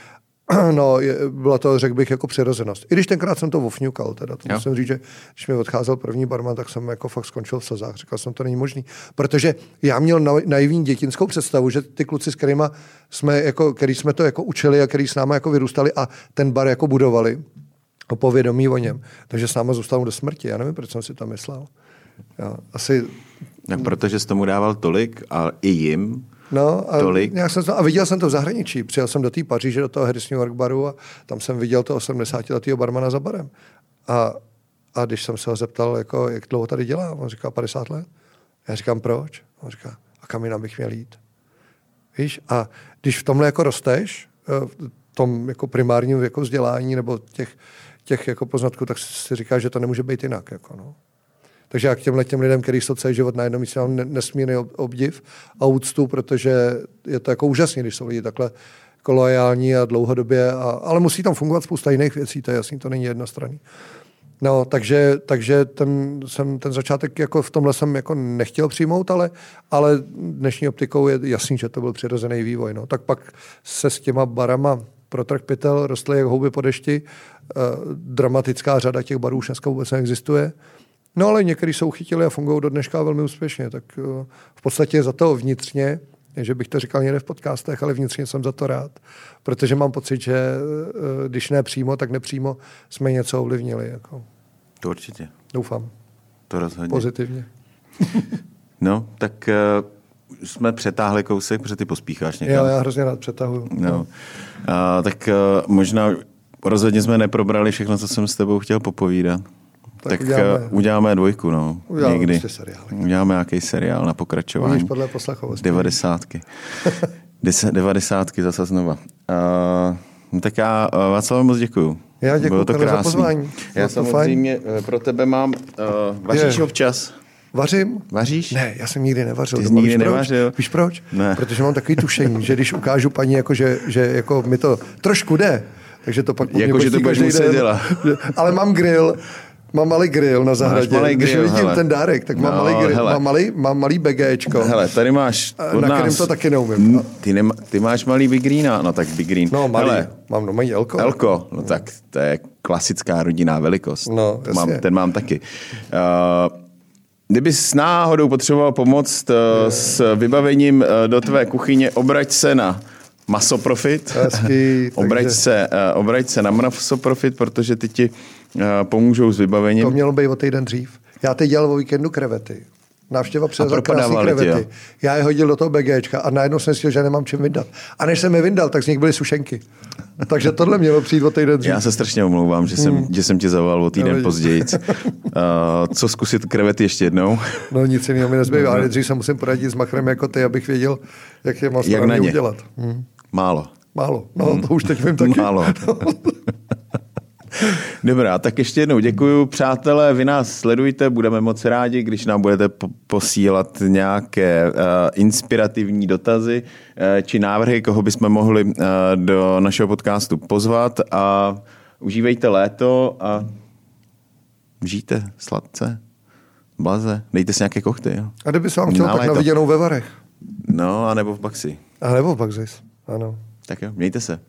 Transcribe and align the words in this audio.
No, 0.73 1.01
je, 1.01 1.19
byla 1.29 1.59
to, 1.59 1.79
řekl 1.79 1.95
bych, 1.95 2.11
jako 2.11 2.27
přirozenost. 2.27 2.87
I 2.91 2.95
když 2.95 3.07
tenkrát 3.07 3.39
jsem 3.39 3.51
to 3.51 3.61
vofňukal, 3.61 4.15
teda 4.15 4.37
to 4.37 4.49
jo. 4.49 4.55
musím 4.55 4.75
říct, 4.75 4.87
že 4.87 5.01
když 5.35 5.47
mi 5.49 5.55
odcházel 5.55 5.97
první 5.97 6.27
barman, 6.27 6.57
tak 6.57 6.69
jsem 6.69 6.89
jako 6.89 7.09
fakt 7.09 7.25
skončil 7.25 7.59
v 7.59 7.65
slzách. 7.65 7.97
Říkal 7.97 8.19
jsem, 8.19 8.33
to 8.33 8.45
není 8.45 8.57
možný. 8.57 8.85
Protože 9.15 9.55
já 9.83 9.99
měl 9.99 10.21
naivní 10.47 10.85
dětinskou 10.85 11.27
představu, 11.27 11.71
že 11.71 11.83
ty 11.83 12.05
kluci, 12.05 12.33
s 12.33 12.35
kterými 12.35 12.65
jsme, 13.11 13.43
jako, 13.43 13.75
který 13.75 13.95
jsme 13.95 14.13
to 14.13 14.23
jako 14.23 14.43
učili 14.43 14.83
a 14.83 14.87
který 14.87 15.09
s 15.09 15.15
námi 15.15 15.35
jako 15.35 15.51
vyrůstali 15.51 15.93
a 15.93 16.09
ten 16.35 16.51
bar 16.51 16.67
jako 16.67 16.87
budovali, 16.87 17.43
o 18.11 18.17
povědomí 18.17 18.69
o 18.69 18.79
něm, 18.79 19.01
takže 19.29 19.49
s 19.49 19.55
námi 19.55 19.75
zůstanou 19.75 20.05
do 20.05 20.13
smrti. 20.13 20.49
Já 20.49 20.59
nevím, 20.59 20.75
proč 20.75 20.91
jsem 20.91 21.03
si 21.03 21.15
to 21.15 21.27
myslel. 21.27 21.67
Já, 22.39 22.57
asi... 22.73 23.05
Tak 23.67 23.83
protože 23.83 24.19
jsi 24.19 24.27
tomu 24.27 24.45
dával 24.45 24.75
tolik 24.75 25.23
a 25.31 25.51
i 25.63 25.69
jim, 25.69 26.27
No, 26.53 26.95
a, 26.95 26.99
Tolik. 26.99 27.33
Nějak 27.33 27.51
jsem 27.51 27.65
to, 27.65 27.79
a 27.79 27.83
viděl 27.83 28.07
jsem 28.07 28.21
to 28.21 28.27
v 28.27 28.31
zahraničí. 28.31 28.85
Přijel 28.85 29.09
jsem 29.09 29.23
do 29.23 29.31
té 29.31 29.45
Paříže, 29.45 29.81
do 29.81 29.89
toho 29.89 30.07
Harris 30.07 30.31
New 30.31 30.39
York 30.39 30.53
baru 30.53 30.87
a 30.87 30.95
tam 31.27 31.41
jsem 31.41 31.59
viděl 31.59 31.83
to 31.83 31.97
80-letého 31.97 32.77
barmana 32.77 33.11
za 33.11 33.21
barem. 33.21 33.51
A, 34.09 34.35
a 34.95 35.05
když 35.05 35.25
jsem 35.25 35.37
se 35.37 35.51
ho 35.51 35.57
zeptal, 35.57 35.97
jako, 35.97 36.29
jak 36.29 36.49
dlouho 36.51 36.67
tady 36.67 36.85
dělá, 36.85 37.11
on 37.11 37.29
říká 37.29 37.51
50 37.51 37.91
let. 37.91 38.07
Já 38.69 38.75
říkám, 38.75 39.01
proč? 39.01 39.43
On 39.61 39.71
říká, 39.71 39.97
a 40.23 40.27
kam 40.27 40.45
jinam 40.45 40.63
bych 40.63 40.79
měl 40.79 40.93
jít? 40.93 41.15
Víš, 42.19 42.41
a 42.49 42.69
když 43.03 43.19
v 43.19 43.23
tomhle 43.23 43.47
jako 43.47 43.63
rosteš, 43.63 44.29
eh, 44.49 44.67
v 44.67 45.15
tom 45.15 45.49
jako 45.49 45.67
primárním 45.67 46.23
jako 46.23 46.41
vzdělání 46.41 46.97
nebo 46.97 47.19
těch, 47.19 47.57
těch 48.05 48.29
jako 48.29 48.47
poznatků, 48.47 48.87
tak 48.87 48.99
si 48.99 49.37
říká, 49.37 49.59
že 49.59 49.71
to 49.71 49.79
nemůže 49.79 50.03
být 50.03 50.23
jinak. 50.23 50.51
Jako, 50.53 50.77
no. 50.77 50.95
Takže 51.69 51.89
já 51.89 51.95
k 51.95 52.01
těmhle 52.01 52.25
těm 52.25 52.41
lidem, 52.41 52.63
kteří 52.63 52.81
jsou 52.81 52.95
celý 52.95 53.15
život 53.15 53.37
na 53.37 53.45
jednom 53.45 53.61
místě, 53.61 53.81
mám 53.81 53.97
nesmírný 53.97 54.57
obdiv 54.57 55.23
a 55.61 55.67
úctu, 55.67 56.07
protože 56.07 56.77
je 57.07 57.21
to 57.21 57.31
jako 57.31 57.47
úžasné, 57.47 57.83
když 57.83 57.97
jsou 57.97 58.07
lidi 58.07 58.23
takhle 58.23 58.51
jako 58.97 59.13
loajální 59.13 59.77
a 59.77 59.85
dlouhodobě, 59.85 60.53
a, 60.53 60.71
ale 60.71 61.01
musí 61.01 61.23
tam 61.23 61.35
fungovat 61.35 61.65
spousta 61.65 61.91
jiných 61.91 62.15
věcí, 62.15 62.43
to 62.43 62.51
je 62.51 62.57
jasný, 62.57 62.79
to 62.79 62.89
není 62.89 63.05
jednostranný. 63.05 63.61
No, 64.43 64.65
takže, 64.65 65.15
takže 65.27 65.65
ten, 65.65 66.21
jsem, 66.27 66.59
ten 66.59 66.73
začátek 66.73 67.19
jako 67.19 67.43
v 67.43 67.51
tomhle 67.51 67.73
jsem 67.73 67.95
jako 67.95 68.15
nechtěl 68.15 68.69
přijmout, 68.69 69.11
ale, 69.11 69.31
ale 69.71 69.99
dnešní 70.17 70.69
optikou 70.69 71.09
je 71.09 71.19
jasný, 71.23 71.59
že 71.59 71.69
to 71.69 71.81
byl 71.81 71.93
přirozený 71.93 72.43
vývoj. 72.43 72.75
No. 72.75 72.87
Tak 72.87 73.03
pak 73.03 73.33
se 73.65 73.91
s 73.91 74.01
těma 74.01 74.27
barama 74.27 74.81
pro 75.09 75.25
trh 75.25 75.43
pytel 75.43 75.87
rostly 75.87 76.19
jak 76.19 76.27
houby 76.27 76.51
po 76.51 76.61
dešti. 76.61 77.03
E, 77.03 77.61
dramatická 77.95 78.79
řada 78.79 79.03
těch 79.03 79.17
barů 79.17 79.37
už 79.37 79.47
dneska 79.47 79.71
vůbec 79.71 79.91
neexistuje. 79.91 80.53
No 81.19 81.29
ale 81.29 81.45
některý 81.45 81.73
jsou 81.73 81.91
chytili 81.91 82.25
a 82.25 82.31
fungují 82.31 82.61
do 82.61 82.69
dneška 82.69 83.03
velmi 83.03 83.23
úspěšně, 83.23 83.71
tak 83.71 83.85
eh, 83.99 84.27
v 84.55 84.63
podstatě 84.63 85.03
za 85.03 85.13
to 85.13 85.37
vnitřně, 85.37 86.01
že 86.37 86.55
bych 86.55 86.69
to 86.69 86.79
říkal 86.79 87.03
někde 87.03 87.19
v 87.19 87.25
podcastech, 87.25 87.83
ale 87.83 87.95
vnitřně 87.95 88.27
jsem 88.27 88.45
za 88.45 88.53
to 88.53 88.67
rád, 88.67 88.91
protože 89.43 89.75
mám 89.75 89.93
pocit, 89.93 90.21
že 90.21 90.35
eh, 90.35 91.29
když 91.29 91.51
ne 91.51 91.63
přímo, 91.63 91.97
tak 91.97 92.11
nepřímo 92.11 92.57
jsme 92.91 93.13
něco 93.13 93.41
ovlivnili. 93.41 93.89
Jako. 93.89 94.25
To 94.81 94.91
určitě. 94.91 95.29
Doufám. 95.55 95.91
To 96.49 96.59
rozhodně. 96.59 96.89
Pozitivně. 96.89 97.47
no, 98.81 99.09
tak 99.19 99.49
uh, 99.49 100.47
jsme 100.47 100.73
přetáhli 100.73 101.25
kousek, 101.25 101.63
protože 101.63 101.77
ty 101.77 101.85
pospícháš 101.85 102.39
někam. 102.41 102.57
Jo, 102.57 102.65
já 102.65 102.79
hrozně 102.79 103.05
rád 103.05 103.21
přetahuju. 103.21 103.69
No. 103.71 103.91
no. 103.91 103.99
Uh, 103.99 105.03
tak 105.03 105.29
uh, 105.29 105.75
možná 105.75 106.11
rozhodně 106.65 107.03
jsme 107.03 107.19
neprobrali 107.19 107.71
všechno, 107.71 107.99
co 107.99 108.09
jsem 108.09 108.29
s 108.29 108.37
tebou 108.37 108.59
chtěl 108.59 108.81
popovídat. 108.81 109.41
Tak, 110.03 110.11
tak 110.11 110.21
uděláme, 110.21 110.61
eh, 110.65 110.69
uděláme 110.71 111.15
dvojku, 111.15 111.51
no. 111.51 111.81
Uděláme 111.89 112.19
někdy. 112.19 112.39
Prostě 112.39 112.57
seriál. 112.57 112.85
Uděláme 112.93 113.35
nějaký 113.35 113.61
seriál 113.61 114.05
na 114.05 114.15
pokračování. 114.15 114.87
Podle 114.87 115.09
poslachovosti. 115.09 115.65
Devadesátky. 115.65 116.41
Devadesátky 117.73 118.43
zase 118.43 118.65
znova. 118.65 118.93
Uh, 118.93 119.97
no 120.33 120.41
tak 120.41 120.59
já 120.59 120.89
uh, 120.93 120.99
Václav 120.99 121.45
moc 121.45 121.59
děkuju. 121.59 121.99
Já 122.21 122.39
děkuji 122.39 122.65
to 122.65 122.79
za 122.79 123.03
pozvání. 123.03 123.51
Já 123.75 123.89
samozřejmě 123.89 124.61
fajn. 124.61 124.85
pro 124.85 124.99
tebe 124.99 125.27
mám, 125.27 125.51
uh, 125.51 126.27
vaříš 126.27 126.57
Je. 126.57 126.65
občas? 126.65 127.13
Vařím? 127.53 127.99
Vaříš? 128.13 128.53
Ne, 128.53 128.75
já 128.77 128.87
jsem 128.87 129.05
nikdy 129.05 129.25
nevařil. 129.25 129.59
Ty 129.59 129.65
jsi 129.65 129.73
nikdy 129.73 129.89
víš 129.89 129.99
nevařil? 129.99 130.45
Proč? 130.51 130.59
Víš 130.59 130.69
proč? 130.69 131.03
Ne. 131.13 131.35
Protože 131.37 131.63
mám 131.63 131.75
takový 131.75 131.97
tušení, 131.97 132.45
že 132.45 132.55
když 132.55 132.73
ukážu 132.73 133.11
paní, 133.11 133.33
jako 133.33 133.55
že, 133.55 133.79
že 133.87 134.01
jako 134.01 134.43
mi 134.47 134.59
to 134.59 134.79
trošku 135.01 135.37
jde, 135.37 135.63
takže 136.05 136.23
to 136.23 136.35
pak 136.35 136.55
Jako, 136.55 136.81
že 136.81 136.91
to 136.91 137.01
budeš 137.01 137.19
muset 137.19 137.53
dělat. 137.53 137.81
Ale 138.37 138.53
mám 138.53 138.73
grill, 138.73 139.17
Mám 139.73 139.89
malý 139.89 140.09
grill 140.09 140.45
na 140.45 140.55
zahradě. 140.55 140.89
Máš 140.89 141.01
malý 141.01 141.17
grill, 141.17 141.41
Když 141.41 141.51
vidím 141.53 141.67
hele. 141.67 141.75
ten 141.75 141.89
dárek, 141.89 142.25
tak 142.25 142.39
mám 142.39 142.53
no, 142.53 142.59
malý 142.59 142.75
grill. 142.75 142.97
Hele. 142.97 143.13
Mám 143.13 143.23
malý, 143.23 143.53
mám 143.55 143.79
malý 143.79 143.99
BGčko. 143.99 144.65
Hele, 144.65 144.89
tady 144.89 145.13
máš 145.13 145.55
od 145.77 145.81
Na 145.81 145.89
nás... 145.89 146.17
to 146.17 146.27
taky 146.27 146.51
neumím. 146.51 146.93
No. 146.93 147.03
Ty, 147.21 147.33
nema, 147.33 147.55
ty 147.71 147.81
máš 147.81 148.05
malý 148.05 148.29
Big 148.29 148.43
Greena, 148.43 148.83
no 148.83 148.93
tak 148.93 149.09
Big 149.09 149.29
Green. 149.29 149.49
No 149.53 149.69
malý, 149.69 149.91
hele, 149.91 150.09
mám 150.31 150.47
no 150.47 150.53
malý 150.53 150.73
Elko. 150.73 150.99
Elko, 150.99 151.49
no, 151.53 151.63
tak 151.63 151.83
to 152.11 152.19
je 152.19 152.39
klasická 152.63 153.23
rodinná 153.23 153.59
velikost. 153.59 154.09
No, 154.09 154.43
mám, 154.55 154.71
ten 154.81 154.95
mám 154.95 155.13
taky. 155.13 155.41
Uh, 155.93 156.59
Kdyby 157.31 157.53
s 157.53 157.75
náhodou 157.75 158.29
potřeboval 158.29 158.73
pomoct 158.73 159.31
uh, 159.31 159.37
s 159.69 160.15
vybavením 160.15 160.81
uh, 160.81 160.87
do 161.07 161.21
tvé 161.21 161.47
kuchyně, 161.47 161.91
obrať 161.91 162.33
se 162.33 162.55
na 162.55 162.81
Masoprofit. 163.29 164.17
Hezký, 164.17 164.91
obrať, 164.95 165.25
takže... 165.25 165.37
se, 165.37 165.69
uh, 165.73 166.01
obrať 166.01 166.29
se 166.29 166.43
na 166.43 166.51
Masoprofit, 166.51 167.37
protože 167.37 167.77
ty 167.77 167.89
ti 167.89 168.11
uh, 168.11 168.17
pomůžou 168.83 169.33
s 169.33 169.39
vybavením. 169.39 169.85
To 169.85 169.91
mělo 169.91 170.13
být 170.13 170.29
o 170.29 170.37
týden 170.37 170.65
dřív. 170.65 170.91
Já 171.23 171.35
teď 171.35 171.51
dělal 171.51 171.73
o 171.73 171.77
víkendu 171.77 172.11
krevety. 172.11 172.63
Návštěva 173.11 173.49
přivezla 173.49 173.81
krásný 173.81 174.17
krevety. 174.17 174.65
Tě, 174.65 174.69
já 175.03 175.17
je 175.17 175.23
hodil 175.23 175.49
do 175.49 175.57
toho 175.57 175.71
BGčka 175.71 176.21
a 176.21 176.31
najednou 176.31 176.59
jsem 176.59 176.75
si 176.75 176.93
že 176.93 177.03
nemám 177.03 177.25
čím 177.25 177.43
vyndat. 177.43 177.67
A 177.99 178.07
než 178.07 178.21
jsem 178.21 178.35
je 178.35 178.43
vyndal, 178.43 178.69
tak 178.69 178.83
z 178.83 178.87
nich 178.87 178.99
byly 178.99 179.13
sušenky. 179.13 179.61
Takže 180.27 180.53
tohle 180.53 180.79
mělo 180.79 181.01
přijít 181.01 181.23
o 181.23 181.31
týden 181.31 181.59
dřív. 181.61 181.71
Já 181.71 181.81
se 181.81 181.93
strašně 181.93 182.25
omlouvám, 182.25 182.67
že 182.67 182.77
jsem, 182.77 182.97
hmm. 182.97 183.07
že 183.11 183.23
jsem 183.23 183.39
tě 183.39 183.49
zavolal 183.49 183.85
o 183.85 183.91
týden 183.91 184.17
no, 184.17 184.23
později. 184.23 184.63
Uh, 184.63 185.33
co 185.95 186.09
zkusit 186.09 186.47
krevety 186.47 186.85
ještě 186.85 187.05
jednou? 187.05 187.39
No 187.73 187.87
nic 187.87 188.09
jiného 188.09 188.29
mi 188.29 188.37
nezbývá, 188.37 188.73
ale 188.73 188.89
dřív 188.89 189.07
se 189.07 189.15
musím 189.15 189.37
poradit 189.37 189.71
s 189.71 189.75
machrem 189.75 190.09
jako 190.09 190.29
ty, 190.29 190.45
abych 190.45 190.69
věděl, 190.69 190.99
jak 191.45 191.63
je 191.63 191.71
jak 191.87 192.05
na 192.05 192.17
ně. 192.17 192.29
udělat. 192.29 192.57
Hmm. 192.77 193.05
Málo. 193.33 193.67
Málo, 193.95 194.27
no 194.37 194.47
hmm. 194.47 194.63
to 194.63 194.75
už 194.75 194.85
teď 194.85 195.05
vím 195.05 195.17
taky. 195.17 195.41
Málo. 195.41 195.65
Dobrá, 198.05 198.39
tak 198.39 198.59
ještě 198.59 198.81
jednou 198.81 198.99
děkuji. 198.99 199.47
Přátelé, 199.47 200.15
vy 200.15 200.25
nás 200.25 200.53
sledujte, 200.53 201.11
budeme 201.11 201.41
moc 201.41 201.65
rádi, 201.65 202.03
když 202.03 202.27
nám 202.27 202.43
budete 202.43 202.69
posílat 203.07 203.83
nějaké 203.87 204.71
uh, 204.71 204.81
inspirativní 205.15 206.07
dotazy 206.07 206.63
uh, 206.63 207.23
či 207.23 207.39
návrhy, 207.39 207.83
koho 207.83 208.03
bychom 208.03 208.29
mohli 208.29 208.65
uh, 208.65 208.73
do 209.15 209.61
našeho 209.61 209.89
podcastu 209.89 210.37
pozvat 210.37 211.01
a 211.11 211.55
užívejte 212.01 212.49
léto 212.49 213.17
a 213.21 213.45
žijte 214.85 215.33
sladce, 215.39 216.01
blaze, 216.79 217.23
dejte 217.33 217.53
si 217.53 217.63
nějaké 217.63 217.81
kochty. 217.81 218.15
Jo. 218.17 218.31
A 218.45 218.51
kdyby 218.51 218.71
se 218.71 218.81
vám 218.81 218.91
chtěl, 218.91 219.07
tak 219.07 219.27
na 219.27 219.33
viděnou 219.33 219.67
ve 219.67 219.77
Varech. 219.77 220.05
No, 220.69 221.07
a 221.07 221.15
nebo 221.15 221.35
v 221.35 221.41
Baxi. 221.41 221.79
A 222.01 222.13
nebo 222.13 222.35
v 222.35 222.39
Baxis, 222.39 222.83
ano. 223.07 223.39
Tak 223.67 223.83
jo, 223.83 223.91
mějte 223.95 224.21
se. 224.21 224.41